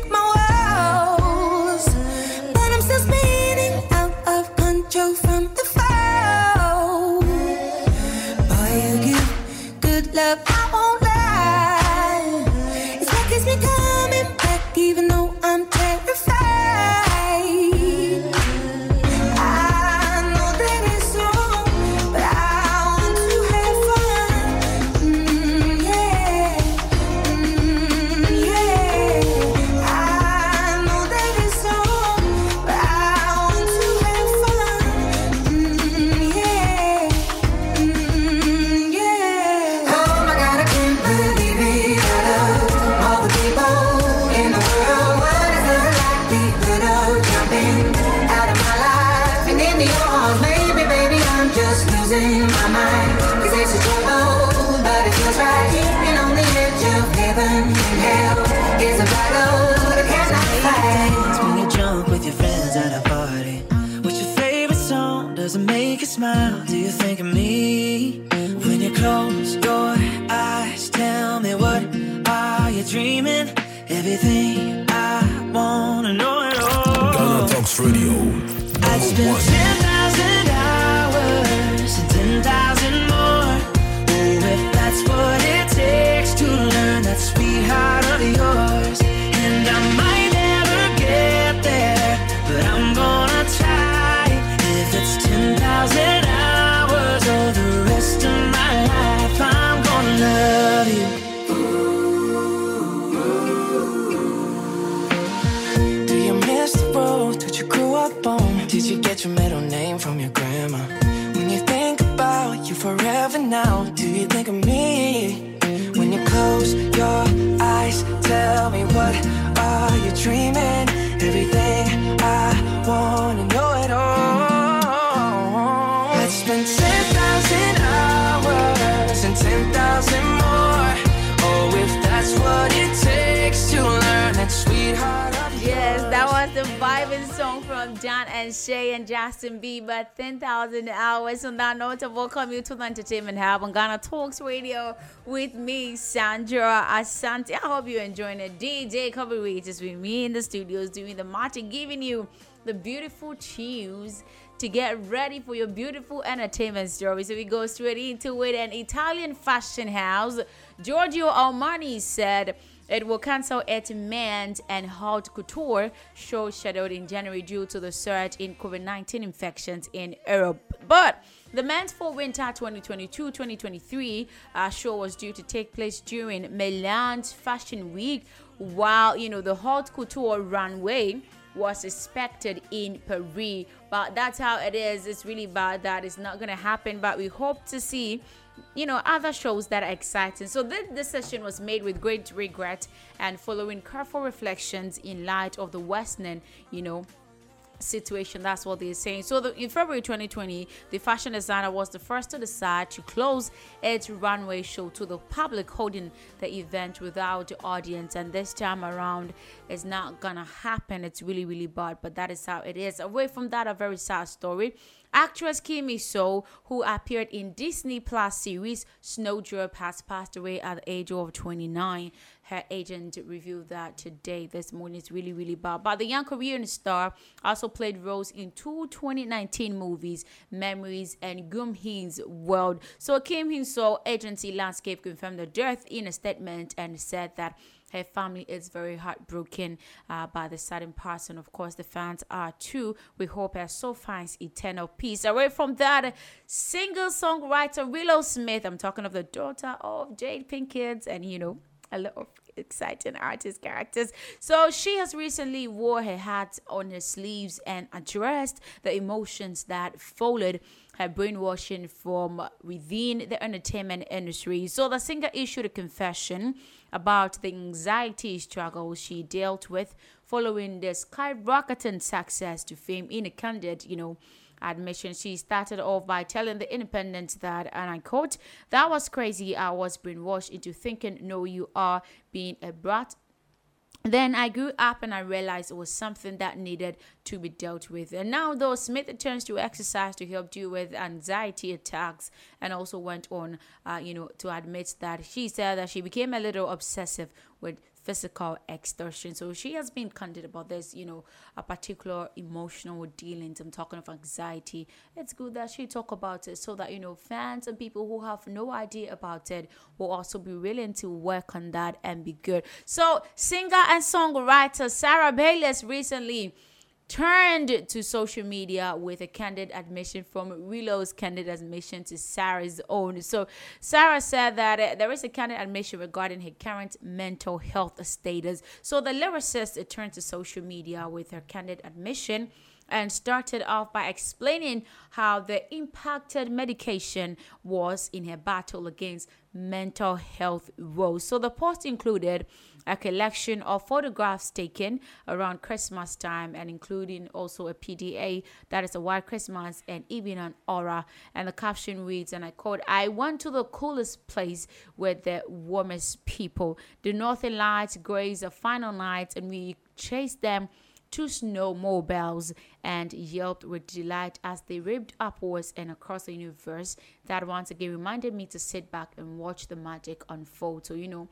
and 138.94 139.08
Justin 139.08 139.60
Bieber, 139.62 140.06
10,000 140.16 140.90
hours. 140.90 141.46
On 141.46 141.56
that 141.58 141.78
note, 141.78 142.04
I 142.04 142.08
welcome 142.08 142.52
you 142.52 142.62
to 142.62 142.76
the 142.76 142.84
Entertainment 142.84 143.38
Hub 143.38 143.64
on 143.64 143.72
Ghana 143.72 144.00
Talks 144.00 144.42
Radio 144.42 144.96
with 145.26 145.54
me, 145.54 145.96
Sandra 145.96 146.86
Asante. 146.90 147.54
I 147.54 147.68
hope 147.68 147.88
you're 147.88 148.02
enjoying 148.02 148.40
it. 148.40 148.60
DJ 148.60 149.14
Coverage 149.14 149.68
is 149.68 149.82
with 149.82 149.98
me 149.98 150.26
in 150.26 150.34
the 150.34 150.42
studios 150.42 150.90
doing 150.90 151.16
the 151.16 151.24
marching, 151.24 151.70
giving 151.70 152.02
you 152.02 152.28
the 152.66 152.74
beautiful 152.74 153.36
tunes 153.36 154.24
to 154.60 154.70
get 154.70 155.02
ready 155.08 155.40
for 155.40 155.56
your 155.56 155.68
beautiful 155.68 156.22
entertainment 156.24 156.90
story. 156.90 157.24
So 157.24 157.34
we 157.34 157.46
go 157.46 157.66
straight 157.68 157.98
into 157.98 158.44
it. 158.44 158.56
An 158.56 158.72
Italian 158.74 159.34
fashion 159.34 159.88
house, 159.88 160.40
Giorgio 160.82 161.30
Armani, 161.30 162.00
said 162.02 162.56
it 162.92 163.08
will 163.08 163.18
cancel 163.18 163.64
its 163.68 163.90
men's 163.90 164.62
and 164.68 164.86
haute 164.86 165.34
couture 165.34 165.92
show 166.14 166.50
scheduled 166.50 166.92
in 166.92 167.08
January 167.08 167.42
due 167.42 167.66
to 167.66 167.80
the 167.80 167.92
surge 167.92 168.36
in 168.38 168.54
COVID 168.56 168.82
19 168.82 169.24
infections 169.24 169.90
in 169.94 170.16
Europe. 170.28 170.60
But 170.88 171.24
the 171.54 171.64
men's 171.64 171.94
fall 171.94 172.14
winter 172.14 172.52
2022 172.54 173.32
2023 173.32 174.28
uh, 174.54 174.70
show 174.70 174.98
was 174.98 175.16
due 175.16 175.32
to 175.32 175.42
take 175.42 175.74
place 175.74 176.02
during 176.02 176.56
Milan's 176.56 177.32
Fashion 177.32 177.94
Week, 177.94 178.26
while 178.58 179.16
you 179.16 179.30
know 179.30 179.42
the 179.42 179.56
haute 179.56 179.92
couture 179.94 180.42
runway 180.42 181.22
was 181.56 181.84
expected 181.84 182.62
in 182.72 183.00
Paris. 183.08 183.66
But 183.90 184.16
that's 184.16 184.40
how 184.40 184.60
it 184.60 184.76
is. 184.76 185.08
It's 185.08 185.26
really 185.26 185.48
bad 185.48 185.84
that 185.84 186.06
it's 186.06 186.18
not 186.18 186.40
going 186.40 186.50
to 186.50 186.56
happen. 186.56 187.00
But 187.00 187.18
we 187.18 187.28
hope 187.28 187.66
to 187.68 187.80
see, 187.80 188.22
you 188.76 188.86
know, 188.86 189.02
other 189.06 189.34
shows 189.34 189.68
that 189.68 189.84
are 189.84 189.90
exciting. 189.92 190.48
So 190.48 190.64
this 190.64 190.90
decision 190.90 191.44
was 191.44 191.60
made 191.60 191.84
with 191.84 192.02
great 192.02 192.32
regret 192.36 192.88
and 193.20 193.40
following 193.40 193.82
careful 193.82 194.22
reflections 194.22 194.98
in 195.00 195.26
light 195.26 195.60
of 195.60 195.72
the 195.72 195.80
worsening, 195.80 196.42
you 196.72 196.82
know, 196.82 197.06
situation. 197.84 198.42
That's 198.42 198.66
what 198.66 198.80
they're 198.80 198.94
saying. 198.94 199.24
So, 199.24 199.40
the, 199.40 199.56
in 199.56 199.70
February 199.70 200.02
2020, 200.02 200.68
the 200.90 200.98
fashion 200.98 201.34
designer 201.34 201.72
was 201.72 201.90
the 201.90 202.00
first 202.00 202.30
to 202.32 202.40
decide 202.40 202.90
to 202.92 203.02
close 203.02 203.52
its 203.82 204.10
runway 204.10 204.62
show 204.62 204.90
to 204.90 205.06
the 205.06 205.18
public, 205.18 205.70
holding 205.70 206.12
the 206.40 206.60
event 206.60 207.02
without 207.02 207.50
the 207.50 207.62
audience. 207.64 208.16
And 208.16 208.32
this 208.32 208.54
time 208.54 208.86
around, 208.86 209.34
it's 209.70 209.84
not 209.84 210.20
gonna 210.20 210.46
happen. 210.46 211.04
It's 211.04 211.22
really, 211.22 211.46
really 211.46 211.68
bad, 211.68 211.98
but 212.02 212.16
that 212.16 212.32
is 212.32 212.46
how 212.46 212.62
it 212.62 212.78
is. 212.78 213.00
Away 213.00 213.28
from 213.28 213.50
that, 213.50 213.68
a 213.68 213.74
very 213.74 213.98
sad 213.98 214.26
story. 214.26 214.76
Actress 215.14 215.60
Kim 215.60 215.98
So, 215.98 216.46
who 216.66 216.84
appeared 216.84 217.28
in 217.32 217.52
Disney 217.52 218.00
Plus 218.00 218.38
series 218.38 218.86
Snowdrop, 219.02 219.76
has 219.76 220.02
passed 220.02 220.38
away 220.38 220.62
at 220.62 220.76
the 220.76 220.90
age 220.90 221.12
of 221.12 221.34
29. 221.34 222.12
Her 222.44 222.64
agent 222.72 223.18
revealed 223.26 223.68
that 223.70 223.98
today, 223.98 224.48
this 224.48 224.72
morning. 224.72 225.00
It's 225.00 225.12
really, 225.12 225.34
really 225.34 225.56
bad. 225.56 225.84
But 225.84 226.00
the 226.00 226.06
young 226.06 226.24
Korean 226.24 226.66
star 226.66 227.14
also 227.44 227.68
played 227.68 227.98
roles 227.98 228.32
in 228.32 228.52
two 228.52 228.88
2019 228.88 229.78
movies, 229.78 230.24
Memories 230.50 231.18
and 231.22 231.50
Gum 231.50 231.74
Heen's 231.74 232.22
World. 232.26 232.82
So 232.98 233.20
Kim 233.20 233.50
Hin 233.50 233.66
So 233.66 234.02
agency 234.06 234.54
Landscape 234.54 235.04
confirmed 235.04 235.40
the 235.40 235.46
death 235.46 235.86
in 235.90 236.08
a 236.08 236.12
statement 236.14 236.74
and 236.78 237.00
said 237.00 237.32
that 237.36 237.58
her 237.92 238.04
family 238.04 238.46
is 238.48 238.70
very 238.70 238.98
heartbroken 238.98 239.78
uh, 240.10 240.28
by 240.28 240.48
the 240.48 240.58
sudden 240.58 240.94
passing. 240.94 241.38
Of 241.38 241.52
course, 241.52 241.76
the 241.76 241.84
fans 241.84 242.24
are 242.30 242.54
too. 242.60 242.96
We 243.18 243.26
hope 243.26 243.56
her 243.56 243.68
soul 243.68 243.94
finds 243.94 244.38
eternal 244.42 244.88
peace. 244.88 245.26
Away 245.26 245.50
from 245.50 245.76
that, 245.76 246.16
single 246.46 247.10
songwriter 247.10 247.90
Willow 247.90 248.22
Smith. 248.22 248.66
I'm 248.66 248.78
talking 248.78 249.06
of 249.06 249.14
the 249.14 249.24
daughter 249.24 249.76
of 249.82 250.16
Jada 250.18 250.48
Pinkett, 250.48 251.08
and 251.08 251.26
you 251.26 251.40
know 251.40 251.58
a 251.92 252.00
lot 252.00 252.14
of 252.16 252.28
exciting 252.58 253.16
artist 253.16 253.62
characters. 253.62 254.12
So 254.40 254.70
she 254.72 254.98
has 254.98 255.14
recently 255.14 255.68
wore 255.68 256.04
her 256.04 256.18
hat 256.18 256.60
on 256.68 256.92
her 256.92 257.02
sleeves 257.02 257.60
and 257.66 257.88
addressed 257.94 258.62
the 258.84 258.96
emotions 258.96 259.66
that 259.66 260.00
followed 260.00 260.60
brainwashing 261.16 261.88
from 261.88 262.48
within 262.64 263.26
the 263.30 263.44
entertainment 263.44 264.08
industry. 264.12 264.68
So 264.68 264.88
the 264.88 265.00
singer 265.00 265.30
issued 265.34 265.66
a 265.66 265.70
confession 265.70 266.56
about 266.94 267.42
the 267.42 267.50
anxiety 267.50 268.38
struggle 268.40 268.94
she 268.96 269.24
dealt 269.24 269.70
with 269.70 269.96
following 270.22 270.80
the 270.80 270.88
skyrocketing 270.88 272.02
success 272.02 272.64
to 272.66 272.76
fame 272.76 273.08
in 273.10 273.26
a 273.26 273.30
candid, 273.30 273.86
you 273.86 273.96
know, 273.96 274.18
admission. 274.62 275.14
She 275.14 275.36
started 275.38 275.80
off 275.80 276.06
by 276.06 276.24
telling 276.24 276.60
the 276.60 276.72
Independent 276.72 277.38
that, 277.42 277.70
and 277.74 277.90
I 277.90 278.00
quote, 278.00 278.38
that 278.70 278.90
was 278.90 279.10
crazy. 279.10 279.56
I 279.56 279.72
was 279.72 279.98
brainwashed 279.98 280.52
into 280.52 280.72
thinking, 280.72 281.18
no, 281.22 281.46
you 281.46 281.70
are 281.76 282.02
being 282.32 282.58
a 282.62 282.72
brat. 282.72 283.16
Then 284.04 284.34
I 284.34 284.50
grew 284.50 284.72
up 284.80 285.04
and 285.04 285.14
I 285.14 285.20
realized 285.20 285.70
it 285.70 285.76
was 285.76 285.92
something 285.92 286.38
that 286.38 286.58
needed 286.58 286.98
to 287.26 287.38
be 287.38 287.50
dealt 287.50 287.90
with. 287.92 288.14
And 288.14 288.32
now, 288.32 288.56
though, 288.56 288.74
Smith 288.74 289.16
turns 289.20 289.44
to 289.44 289.60
exercise 289.60 290.16
to 290.16 290.26
help 290.26 290.50
deal 290.50 290.72
with 290.72 290.94
anxiety 290.94 291.72
attacks 291.72 292.32
and 292.60 292.74
also 292.74 292.98
went 292.98 293.28
on, 293.30 293.60
uh, 293.86 294.00
you 294.02 294.16
know, 294.16 294.30
to 294.40 294.56
admit 294.56 294.96
that 295.02 295.24
she 295.24 295.48
said 295.48 295.78
that 295.78 295.90
she 295.90 296.02
became 296.02 296.34
a 296.34 296.40
little 296.40 296.70
obsessive 296.70 297.32
with 297.60 297.80
physical 298.04 298.58
extortion. 298.68 299.36
So 299.36 299.54
she 299.54 299.74
has 299.74 299.90
been 299.90 300.10
candid 300.10 300.46
about 300.46 300.70
this, 300.70 300.94
you 300.94 301.06
know, 301.06 301.24
a 301.56 301.64
particular 301.64 302.30
emotional 302.36 303.06
dealings. 303.18 303.60
I'm 303.60 303.72
talking 303.72 304.00
of 304.00 304.10
anxiety. 304.10 304.88
It's 305.16 305.34
good 305.34 305.54
that 305.54 305.70
she 305.70 305.88
talk 305.88 306.12
about 306.12 306.48
it 306.48 306.58
so 306.58 306.76
that, 306.76 306.92
you 306.92 307.00
know, 307.00 307.16
fans 307.16 307.68
and 307.68 307.78
people 307.78 308.08
who 308.08 308.26
have 308.26 308.48
no 308.48 308.72
idea 308.72 309.14
about 309.14 309.52
it 309.52 309.70
will 309.98 310.12
also 310.12 310.40
be 310.40 310.56
willing 310.56 310.94
to 310.96 311.10
work 311.10 311.56
on 311.56 311.72
that 311.72 311.98
and 312.04 312.24
be 312.24 312.34
good. 312.42 312.64
So 312.86 313.24
singer 313.36 313.84
and 313.90 314.04
songwriter 314.04 314.90
Sara 314.90 315.32
Bareilles 315.32 315.88
recently 315.88 316.56
turned 317.12 317.90
to 317.90 318.02
social 318.02 318.46
media 318.46 318.96
with 318.98 319.20
a 319.20 319.28
candid 319.28 319.70
admission 319.74 320.24
from 320.24 320.70
Willow's 320.70 321.12
candid 321.12 321.50
admission 321.50 322.06
to 322.06 322.18
Sarah's 322.18 322.80
own. 322.88 323.22
So 323.22 323.48
Sarah 323.82 324.22
said 324.22 324.56
that 324.56 324.80
uh, 324.80 324.96
there 324.96 325.12
is 325.12 325.22
a 325.26 325.28
candid 325.28 325.60
admission 325.60 326.00
regarding 326.00 326.40
her 326.40 326.52
current 326.52 326.96
mental 327.02 327.58
health 327.58 328.06
status. 328.08 328.64
So 328.82 329.02
the 329.02 329.10
lyricist 329.10 329.90
turned 329.90 330.14
to 330.14 330.22
social 330.22 330.64
media 330.64 331.10
with 331.10 331.32
her 331.32 331.42
candid 331.42 331.82
admission 331.84 332.50
and 332.88 333.12
started 333.12 333.62
off 333.64 333.92
by 333.92 334.08
explaining 334.08 334.84
how 335.12 335.42
the 335.42 335.74
impacted 335.74 336.50
medication 336.50 337.36
was 337.62 338.10
in 338.14 338.24
her 338.26 338.38
battle 338.38 338.88
against 338.88 339.28
mental 339.54 340.16
health 340.16 340.70
woes. 340.78 341.26
So 341.26 341.40
the 341.40 341.50
post 341.50 341.86
included 341.86 342.46
a 342.88 342.96
collection 342.96 343.62
of 343.62 343.88
photographs 343.88 344.52
taken 344.52 345.00
around 345.28 345.62
Christmas 345.62 346.16
time 346.16 346.56
and 346.56 346.70
including 346.70 347.28
also 347.30 347.68
a 347.68 347.74
PDA 347.74 348.44
that 348.70 348.84
is 348.84 348.96
a 348.96 349.02
white 349.02 349.26
Christmas 349.26 349.84
and 349.88 350.04
even 350.10 350.38
an 350.38 350.54
aura. 350.68 351.06
And 351.36 351.48
the 351.48 351.52
caption 351.52 352.06
reads, 352.06 352.34
and 352.34 352.44
I 352.44 352.52
quote, 352.52 352.82
I 352.88 353.08
went 353.08 353.42
to 353.42 353.52
the 353.52 353.64
coolest 353.66 354.28
place 354.28 354.68
with 354.98 355.24
the 355.24 355.44
warmest 355.48 356.26
people. 356.26 356.78
The 357.04 357.14
Northern 357.14 357.58
Lights 357.58 357.98
graze 357.98 358.42
the 358.42 358.52
final 358.52 358.92
night 358.92 359.36
and 359.36 359.50
we 359.50 359.76
chased 359.96 360.42
them 360.42 360.70
two 361.12 361.26
snowmobiles 361.26 362.54
and 362.84 363.12
yelped 363.14 363.66
with 363.66 363.86
delight 363.86 364.40
as 364.44 364.62
they 364.62 364.80
ripped 364.80 365.14
upwards 365.20 365.74
and 365.76 365.92
across 365.92 366.24
the 366.24 366.34
universe. 366.34 366.96
That 367.26 367.46
once 367.46 367.70
again 367.70 367.92
reminded 367.92 368.34
me 368.34 368.46
to 368.48 368.60
sit 368.60 368.90
back 368.92 369.12
and 369.18 369.38
watch 369.38 369.68
the 369.68 369.76
magic 369.76 370.24
unfold. 370.30 370.86
So, 370.86 370.94
you 370.94 371.10
know, 371.10 371.28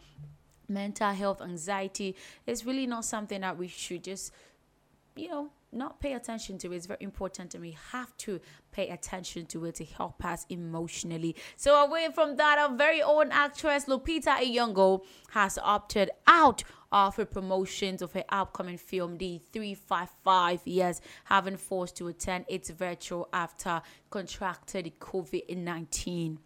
mental 0.70 1.12
health, 1.12 1.42
anxiety 1.42 2.16
is 2.46 2.66
really 2.66 2.88
not 2.88 3.06
something 3.06 3.42
that 3.42 3.58
we 3.58 3.68
should 3.68 4.04
just, 4.04 4.32
you 5.16 5.28
know, 5.30 5.50
not 5.72 6.00
pay 6.00 6.14
attention 6.14 6.58
to. 6.60 6.72
It's 6.72 6.86
very 6.86 6.98
important 7.02 7.54
and 7.54 7.64
we 7.64 7.78
have 7.92 8.16
to 8.18 8.40
pay 8.72 8.90
attention 8.90 9.46
to 9.48 9.66
it 9.66 9.76
to 9.76 9.86
help 9.86 10.24
us 10.26 10.46
emotionally. 10.50 11.36
So 11.58 11.76
away 11.76 12.10
from 12.14 12.38
that, 12.38 12.58
our 12.58 12.76
very 12.76 13.02
own 13.02 13.32
actress 13.32 13.86
Lupita 13.86 14.38
Nyong'o 14.40 15.04
has 15.32 15.58
opted 15.62 16.12
out 16.28 16.64
of 16.92 17.16
her 17.18 17.26
promotions 17.26 18.02
of 18.02 18.14
her 18.14 18.24
upcoming 18.30 18.78
film 18.78 19.18
The 19.18 19.40
355 19.54 20.66
Years, 20.66 21.02
having 21.26 21.58
forced 21.58 21.98
to 21.98 22.08
attend 22.08 22.46
its 22.48 22.72
virtual 22.72 23.30
after 23.32 23.82
contracted 24.10 24.92
COVID-19 25.00 26.38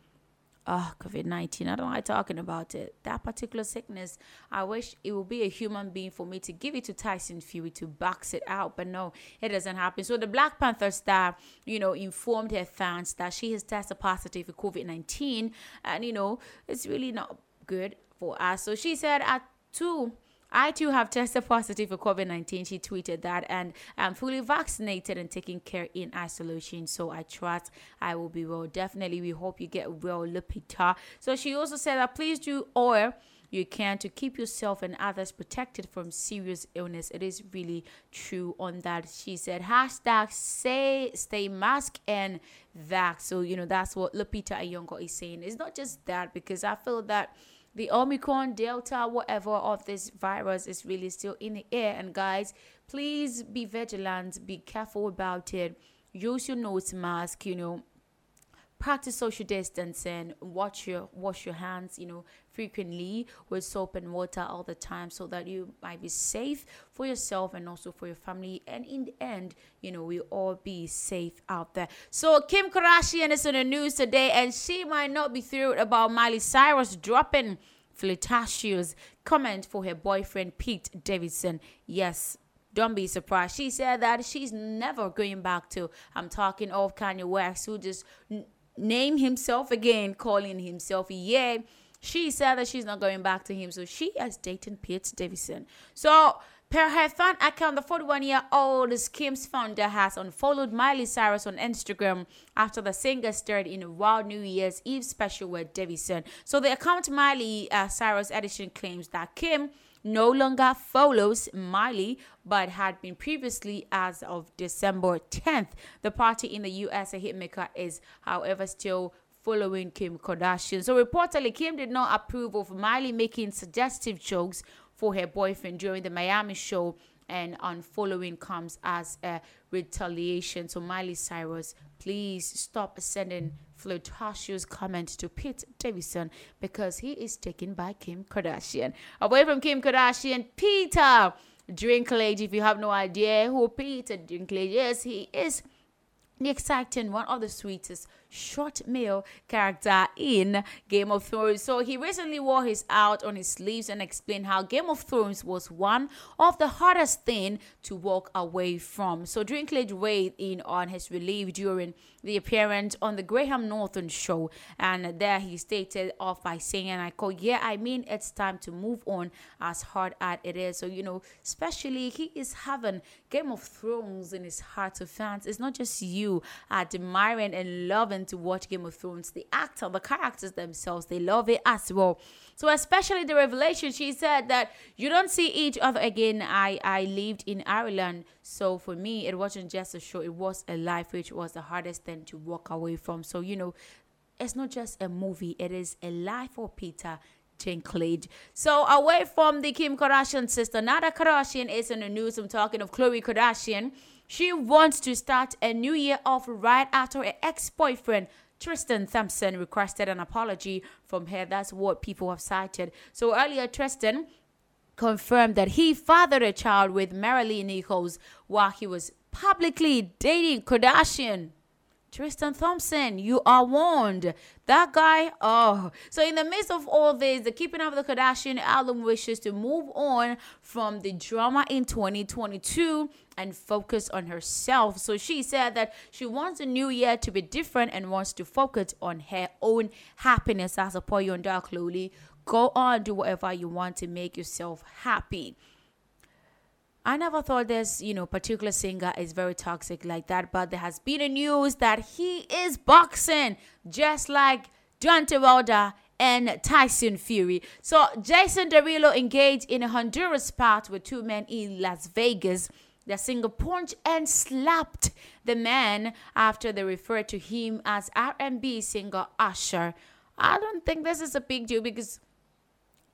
oh, 0.68 0.94
COVID 1.00 1.26
19. 1.26 1.68
I 1.68 1.76
don't 1.76 1.92
like 1.92 2.06
talking 2.06 2.40
about 2.40 2.76
it. 2.76 2.96
That 3.04 3.24
particular 3.24 3.64
sickness, 3.64 4.18
I 4.52 4.64
wish 4.64 4.96
it 5.04 5.12
would 5.12 5.30
be 5.30 5.44
a 5.44 5.50
human 5.50 5.90
being 5.90 6.12
for 6.12 6.26
me 6.26 6.40
to 6.40 6.54
give 6.54 6.76
it 6.76 6.86
to 6.86 6.94
Tyson 6.94 7.42
Fury 7.42 7.70
to 7.72 7.88
box 7.88 8.34
it 8.34 8.44
out, 8.48 8.78
but 8.78 8.88
no, 8.88 9.14
it 9.42 9.50
doesn't 9.50 9.76
happen. 9.76 10.04
So 10.04 10.18
the 10.18 10.28
Black 10.28 10.60
Panther 10.60 10.92
star, 10.92 11.36
you 11.66 11.80
know, 11.80 11.94
informed 11.94 12.52
her 12.52 12.66
fans 12.66 13.14
that 13.16 13.34
she 13.34 13.52
has 13.54 13.64
tested 13.64 14.00
positive 14.00 14.48
for 14.48 14.54
COVID 14.54 14.86
19, 14.86 15.52
and 15.86 16.06
you 16.06 16.14
know, 16.14 16.40
it's 16.68 16.88
really 16.88 17.12
not 17.12 17.38
good 17.66 17.96
for 18.20 18.42
us. 18.42 18.64
So 18.64 18.76
she 18.76 18.96
said, 18.96 19.22
at 19.22 19.44
two, 19.72 20.14
I 20.54 20.72
too 20.72 20.92
have 20.92 21.10
tested 21.10 21.48
positive 21.48 21.90
for 21.90 21.98
COVID 21.98 22.28
19. 22.28 22.66
She 22.66 22.80
tweeted 22.80 23.22
that, 23.24 23.46
and 23.50 23.74
I'm 23.98 24.14
fully 24.14 24.40
vaccinated 24.40 25.18
and 25.18 25.30
taking 25.30 25.60
care 25.60 25.90
in 25.94 26.12
isolation. 26.16 26.88
So 26.88 27.10
I 27.10 27.24
trust 27.24 27.72
I 28.00 28.16
will 28.16 28.30
be 28.30 28.46
well. 28.46 28.68
Definitely, 28.68 29.20
we 29.22 29.32
hope 29.32 29.60
you 29.60 29.68
get 29.68 30.04
well, 30.04 30.22
Lupita. 30.22 30.96
So 31.20 31.36
she 31.36 31.56
also 31.56 31.76
said 31.76 31.96
that 31.96 32.16
please 32.16 32.40
do 32.40 32.68
all 32.76 33.14
you 33.54 33.66
can 33.68 34.00
to 34.00 34.10
keep 34.10 34.40
yourself 34.40 34.82
and 34.82 34.98
others 35.00 35.32
protected 35.32 35.88
from 35.92 36.10
serious 36.10 36.66
illness. 36.74 37.12
It 37.12 37.22
is 37.22 37.44
really 37.54 37.86
true 38.12 38.56
on 38.60 38.80
that. 38.80 39.08
She 39.08 39.38
said, 39.38 39.62
hashtag 39.62 40.32
say 40.32 41.12
stay 41.14 41.48
mask 41.50 42.00
and 42.08 42.40
vax. 42.76 43.22
So, 43.22 43.42
you 43.42 43.56
know, 43.56 43.68
that's 43.68 43.96
what 43.96 44.14
Lupita 44.14 44.58
Nyong'o 44.58 45.04
is 45.04 45.12
saying. 45.12 45.44
It's 45.44 45.60
not 45.60 45.76
just 45.76 46.04
that 46.08 46.34
because 46.34 46.64
I 46.64 46.74
feel 46.74 47.04
that 47.04 47.36
the 47.76 47.90
Omicron, 47.92 48.54
Delta, 48.54 49.08
whatever 49.10 49.52
of 49.52 49.86
this 49.86 50.10
virus 50.12 50.68
is 50.68 50.86
really 50.86 51.10
still 51.10 51.36
in 51.40 51.54
the 51.56 51.66
air. 51.72 51.96
And 51.98 52.14
guys, 52.14 52.54
please 52.88 53.44
be 53.44 53.66
vigilant, 53.66 54.46
be 54.46 54.58
careful 54.58 55.08
about 55.08 55.54
it. 55.54 55.80
Use 56.12 56.48
your 56.48 56.58
nose 56.58 56.94
mask, 56.94 57.46
you 57.46 57.56
know, 57.56 57.84
practice 58.78 59.16
social 59.16 59.46
distancing, 59.46 60.34
watch 60.40 60.88
your 60.88 61.10
wash 61.14 61.46
your 61.46 61.56
hands, 61.56 61.98
you 61.98 62.06
know, 62.06 62.26
frequently 62.54 63.28
with 63.50 63.64
soap 63.64 63.96
and 63.96 64.14
water 64.14 64.46
all 64.48 64.64
the 64.64 64.76
time 64.76 65.10
so 65.10 65.28
that 65.28 65.48
you 65.48 65.74
might 65.82 66.02
be 66.02 66.10
safe 66.10 66.66
for 66.92 67.06
yourself 67.06 67.54
and 67.54 67.68
also 67.68 67.92
for 67.92 68.08
your 68.08 68.16
family. 68.16 68.62
And 68.68 68.86
in 68.86 69.06
the 69.06 69.16
end, 69.22 69.56
you 69.82 69.92
know, 69.92 70.04
we 70.04 70.20
all 70.20 70.60
be 70.64 70.88
safe 70.88 71.34
out 71.50 71.74
there. 71.74 71.88
So 72.10 72.42
Kim 72.42 72.70
Kardashian 72.70 73.30
is 73.32 73.46
in 73.46 73.56
the 73.56 73.64
news 73.64 73.96
today 73.96 74.32
and 74.32 74.54
she 74.54 74.84
might 74.84 75.12
not 75.12 75.34
be 75.34 75.42
thrilled 75.42 75.78
about 75.78 76.12
Miley 76.12 76.40
Cyrus 76.40 76.96
dropping 76.96 77.58
flirtatious 77.94 78.96
comment 79.24 79.66
for 79.66 79.84
her 79.86 79.96
boyfriend 79.96 80.58
Pete 80.58 80.90
Davidson. 81.04 81.60
Yes, 81.86 82.38
don't 82.74 82.96
be 82.96 83.08
surprised. 83.08 83.56
She 83.56 83.70
said 83.70 84.02
that 84.02 84.26
she's 84.26 84.52
never 84.52 85.10
going 85.10 85.42
back 85.42 85.70
to. 85.72 85.90
I'm 86.16 86.30
talking 86.30 86.72
of 86.72 86.96
Kanye 86.96 87.24
West, 87.24 87.66
who 87.66 87.78
just 87.78 88.04
n- 88.32 88.46
named 88.78 89.20
himself 89.20 89.72
again, 89.72 90.16
calling 90.16 90.60
himself 90.60 91.08
yeah. 91.10 91.58
She 92.04 92.32
said 92.32 92.56
that 92.56 92.68
she's 92.68 92.84
not 92.84 93.00
going 93.00 93.22
back 93.22 93.46
to 93.46 93.56
him, 93.56 93.72
so 93.72 93.86
she 93.86 94.08
is 94.20 94.36
dating 94.36 94.78
Pete 94.78 95.14
Davidson. 95.16 95.66
So 95.94 96.36
Per 96.70 96.90
her 96.90 97.08
fan 97.08 97.36
account, 97.40 97.76
the 97.76 97.84
41 97.84 98.24
year 98.24 98.42
old 98.52 98.98
Skims 98.98 99.46
founder 99.46 99.88
has 99.88 100.18
unfollowed 100.18 100.74
Miley 100.74 101.06
Cyrus 101.06 101.46
on 101.46 101.58
Instagram 101.58 102.26
after 102.58 102.82
the 102.82 102.94
singer 102.94 103.32
starred 103.32 103.68
in 103.68 103.84
a 103.84 103.92
Wild 103.92 104.26
New 104.26 104.40
Year's 104.40 104.82
Eve 104.84 105.06
special 105.06 105.50
with 105.50 105.72
Davidson. 105.74 106.24
So 106.44 106.60
the 106.60 106.74
account 106.74 107.12
Miley 107.12 107.70
uh, 107.70 107.90
Cyrus 107.90 108.32
edition 108.32 108.72
claims 108.74 109.10
that 109.10 109.36
Kim 109.36 109.70
no 110.04 110.30
longer 110.30 110.74
follows 110.74 111.48
Miley, 111.54 112.18
but 112.44 112.70
had 112.70 113.00
been 113.02 113.16
previously 113.16 113.88
as 113.92 114.24
of 114.24 114.52
December 114.58 115.20
10th. 115.30 115.70
The 116.02 116.10
party 116.12 116.48
in 116.48 116.64
the 116.64 116.72
US, 116.72 117.14
a 117.14 117.20
hitmaker, 117.20 117.70
is, 117.76 118.02
however, 118.22 118.66
still 118.66 119.14
following 119.44 119.92
Kim 119.92 120.18
Kardashian. 120.18 120.84
So 120.84 121.04
reportedly, 121.04 121.54
Kim 121.54 121.76
did 121.76 121.92
not 121.92 122.16
approve 122.16 122.56
of 122.56 122.72
Miley 122.72 123.12
making 123.12 123.52
suggestive 123.52 124.20
jokes 124.20 124.64
for 124.96 125.14
her 125.16 125.28
boyfriend 125.28 125.80
during 125.80 126.04
the 126.04 126.10
Miami 126.10 126.54
show, 126.54 126.96
and 127.30 127.58
unfollowing 127.60 128.40
comes 128.40 128.80
as 128.84 129.18
a 129.24 129.42
retaliation. 129.72 130.70
So 130.70 130.80
Miley 130.80 131.16
Cyrus, 131.16 131.74
please 132.00 132.46
stop 132.46 133.00
sending 133.00 133.54
flirtatious 133.76 134.66
comments 134.66 135.16
to 135.18 135.30
Pete 135.30 135.64
Davidson 135.80 136.32
because 136.60 137.00
he 137.00 137.12
is 137.14 137.38
taken 137.38 137.74
by 137.74 137.94
Kim 137.94 138.24
Kardashian. 138.24 138.94
Away 139.20 139.44
from 139.46 139.62
Kim 139.62 139.82
Kardashian, 139.82 140.46
Peter 140.56 141.34
Dinklage. 141.72 142.42
If 142.42 142.54
you 142.54 142.62
have 142.62 142.80
no 142.80 142.92
idea 142.92 143.48
who 143.48 143.68
Peter 143.70 144.18
Dinklage 144.18 144.92
is, 144.92 145.04
he 145.04 145.30
is 145.34 145.64
the 146.40 146.50
exciting 146.50 147.12
one 147.12 147.26
of 147.26 147.42
the 147.42 147.50
sweetest 147.50 148.08
short 148.34 148.86
male 148.88 149.26
character 149.48 150.08
in 150.18 150.64
Game 150.90 151.12
of 151.12 151.24
Thrones. 151.24 151.62
So 151.62 151.80
he 151.80 151.98
recently 151.98 152.40
wore 152.40 152.66
his 152.66 152.86
out 152.90 153.24
on 153.24 153.36
his 153.36 153.48
sleeves 153.48 153.90
and 153.90 154.02
explained 154.02 154.48
how 154.48 154.64
Game 154.64 154.90
of 154.90 155.02
Thrones 155.02 155.44
was 155.44 155.70
one 155.70 156.10
of 156.40 156.58
the 156.58 156.68
hardest 156.68 157.26
thing 157.26 157.60
to 157.84 157.96
walk 157.96 158.32
away 158.36 158.78
from. 158.78 159.26
So 159.26 159.44
Dinklage 159.44 159.92
weighed 159.92 160.34
in 160.38 160.62
on 160.62 160.90
his 160.90 161.12
relief 161.12 161.54
during 161.54 161.94
the 162.24 162.38
appearance 162.38 162.96
on 163.02 163.18
the 163.18 163.24
Graham 163.24 163.68
Norton 163.68 164.08
show, 164.08 164.50
and 164.80 165.20
there 165.20 165.40
he 165.40 165.58
stated 165.58 166.14
off 166.20 166.42
by 166.42 166.58
saying, 166.58 166.90
and 166.90 167.02
I 167.02 167.10
quote, 167.10 167.40
"Yeah, 167.40 167.60
I 167.62 167.76
mean 167.78 168.06
it's 168.08 168.32
time 168.32 168.58
to 168.60 168.72
move 168.72 169.04
on 169.06 169.32
as 169.60 169.82
hard 169.82 170.16
as 170.22 170.40
it 170.44 170.56
is." 170.56 170.78
So 170.78 170.86
you 170.86 171.04
know, 171.04 171.22
especially 171.44 172.10
he 172.10 172.32
is 172.34 172.54
having 172.54 173.02
Game 173.30 173.52
of 173.52 173.62
Thrones 173.62 174.32
in 174.32 174.46
his 174.46 174.62
heart 174.62 175.02
of 175.02 175.10
fans. 175.10 175.46
It's 175.46 175.60
not 175.60 175.76
just 175.76 176.02
you 176.02 176.42
admiring 176.72 177.54
and 177.54 177.88
loving 177.88 178.23
to 178.28 178.38
watch 178.38 178.70
Game 178.70 178.86
of 178.86 178.96
Thrones. 178.96 179.32
The 179.32 179.46
actor, 179.52 179.90
the 179.90 180.00
characters 180.00 180.54
themselves, 180.54 181.08
they 181.08 181.20
love 181.20 181.50
it 181.50 181.62
as 181.66 181.92
well. 181.92 182.20
So 182.56 182.70
especially 182.70 183.24
the 183.24 183.36
revelation, 183.36 183.92
she 183.92 184.12
said 184.12 184.48
that 184.50 184.72
you 184.96 185.10
don't 185.10 185.30
see 185.30 185.48
each 185.48 185.78
other 185.82 186.00
again. 186.00 186.42
I 186.42 186.80
I 186.84 187.04
lived 187.04 187.44
in 187.46 187.64
Ireland, 187.66 188.26
so 188.42 188.78
for 188.78 188.96
me 188.96 189.28
it 189.28 189.38
wasn't 189.38 189.72
just 189.72 189.96
a 189.96 190.00
show; 190.00 190.22
it 190.22 190.34
was 190.34 190.64
a 190.68 190.78
life, 190.78 191.14
which 191.14 191.32
was 191.32 191.54
the 191.54 191.62
hardest 191.62 192.04
thing 192.04 192.24
to 192.26 192.38
walk 192.38 192.70
away 192.70 192.96
from. 192.96 193.24
So 193.24 193.40
you 193.40 193.56
know, 193.56 193.74
it's 194.40 194.56
not 194.56 194.70
just 194.70 195.02
a 195.02 195.10
movie; 195.10 195.56
it 195.60 195.72
is 195.72 195.98
a 196.02 196.12
life 196.12 196.52
for 196.52 196.70
Peter. 196.70 197.20
Dinklage. 197.60 198.28
So 198.54 198.86
away 198.88 199.26
from 199.34 199.62
the 199.62 199.72
Kim 199.72 199.96
Kardashian 199.96 200.50
sister, 200.50 200.82
Nada 200.82 201.12
Kardashian 201.12 201.72
is 201.72 201.92
in 201.92 202.02
the 202.02 202.10
news. 202.10 202.38
I'm 202.38 202.48
talking 202.48 202.82
of 202.82 202.92
Khloe 202.92 203.24
Kardashian. 203.24 203.92
She 204.36 204.52
wants 204.52 205.00
to 205.02 205.16
start 205.16 205.54
a 205.62 205.76
new 205.76 205.94
year 205.94 206.18
off 206.26 206.46
right 206.48 206.88
after 206.92 207.24
her 207.24 207.34
ex-boyfriend 207.44 208.26
Tristan 208.60 209.06
Thompson 209.06 209.60
requested 209.60 210.10
an 210.10 210.20
apology 210.20 210.82
from 211.06 211.28
her. 211.28 211.46
That's 211.46 211.72
what 211.72 212.02
people 212.02 212.32
have 212.32 212.42
cited. 212.42 212.92
So 213.12 213.40
earlier, 213.40 213.68
Tristan 213.68 214.26
confirmed 214.96 215.54
that 215.54 215.78
he 215.78 215.94
fathered 215.94 216.42
a 216.42 216.52
child 216.52 216.90
with 216.90 217.14
Maralee 217.14 217.64
Nichols 217.64 218.18
while 218.48 218.72
he 218.72 218.88
was 218.88 219.12
publicly 219.30 220.16
dating 220.18 220.64
Kardashian. 220.64 221.50
Tristan 222.14 222.54
Thompson, 222.54 223.18
you 223.18 223.42
are 223.44 223.66
warned. 223.66 224.36
That 224.68 224.94
guy, 224.94 225.32
oh. 225.42 225.92
So, 226.12 226.24
in 226.24 226.36
the 226.36 226.44
midst 226.44 226.70
of 226.70 226.88
all 226.88 227.16
this, 227.16 227.42
the 227.42 227.52
Keeping 227.52 227.82
Up 227.82 227.96
the 227.96 228.04
Kardashian 228.04 228.60
album 228.60 229.02
wishes 229.02 229.40
to 229.40 229.52
move 229.52 229.90
on 229.96 230.38
from 230.62 231.00
the 231.00 231.14
drama 231.14 231.66
in 231.72 231.86
2022 231.86 233.10
and 233.36 233.56
focus 233.56 234.10
on 234.10 234.28
herself. 234.28 235.00
So, 235.00 235.18
she 235.18 235.42
said 235.42 235.74
that 235.74 235.96
she 236.12 236.28
wants 236.28 236.60
the 236.60 236.68
new 236.68 236.90
year 236.90 237.18
to 237.18 237.32
be 237.32 237.42
different 237.42 237.96
and 237.96 238.12
wants 238.12 238.32
to 238.34 238.46
focus 238.46 238.94
on 239.02 239.20
her 239.32 239.50
own 239.60 239.90
happiness. 240.18 240.78
I 240.78 240.90
support 240.90 241.24
you 241.24 241.34
on 241.34 241.42
Dark 241.42 241.72
Lowly, 241.72 242.12
go 242.46 242.72
on, 242.76 243.02
do 243.02 243.16
whatever 243.16 243.52
you 243.52 243.68
want 243.68 243.98
to 243.98 244.08
make 244.08 244.38
yourself 244.38 244.84
happy. 245.02 245.58
I 247.06 247.18
never 247.18 247.42
thought 247.42 247.68
this, 247.68 248.02
you 248.02 248.14
know, 248.14 248.26
particular 248.26 248.72
singer 248.72 249.14
is 249.18 249.34
very 249.34 249.54
toxic 249.54 250.06
like 250.06 250.28
that, 250.28 250.54
but 250.54 250.72
there 250.72 250.80
has 250.80 251.00
been 251.00 251.20
a 251.20 251.28
news 251.28 251.76
that 251.76 252.00
he 252.00 252.40
is 252.50 252.78
boxing 252.78 253.58
just 253.90 254.30
like 254.30 254.68
Deontay 255.02 255.42
Wilder 255.42 255.94
and 256.18 256.62
Tyson 256.64 257.18
Fury. 257.18 257.62
So 257.82 258.06
Jason 258.22 258.70
Derulo 258.70 259.14
engaged 259.16 259.70
in 259.70 259.84
a 259.84 259.90
Honduras 259.90 260.50
bout 260.52 260.90
with 260.90 261.04
two 261.04 261.24
men 261.24 261.46
in 261.50 261.82
Las 261.82 262.08
Vegas. 262.08 262.70
The 263.06 263.18
singer 263.18 263.50
punched 263.50 263.96
and 264.06 264.30
slapped 264.30 265.12
the 265.44 265.58
man 265.58 266.14
after 266.38 266.72
they 266.72 266.86
referred 266.86 267.28
to 267.30 267.38
him 267.38 267.82
as 267.84 268.10
R&B 268.16 268.80
singer 268.80 269.28
Usher. 269.38 269.94
I 270.38 270.58
don't 270.58 270.86
think 270.86 271.04
this 271.04 271.20
is 271.20 271.36
a 271.36 271.42
big 271.42 271.68
deal 271.68 271.82
because 271.82 272.22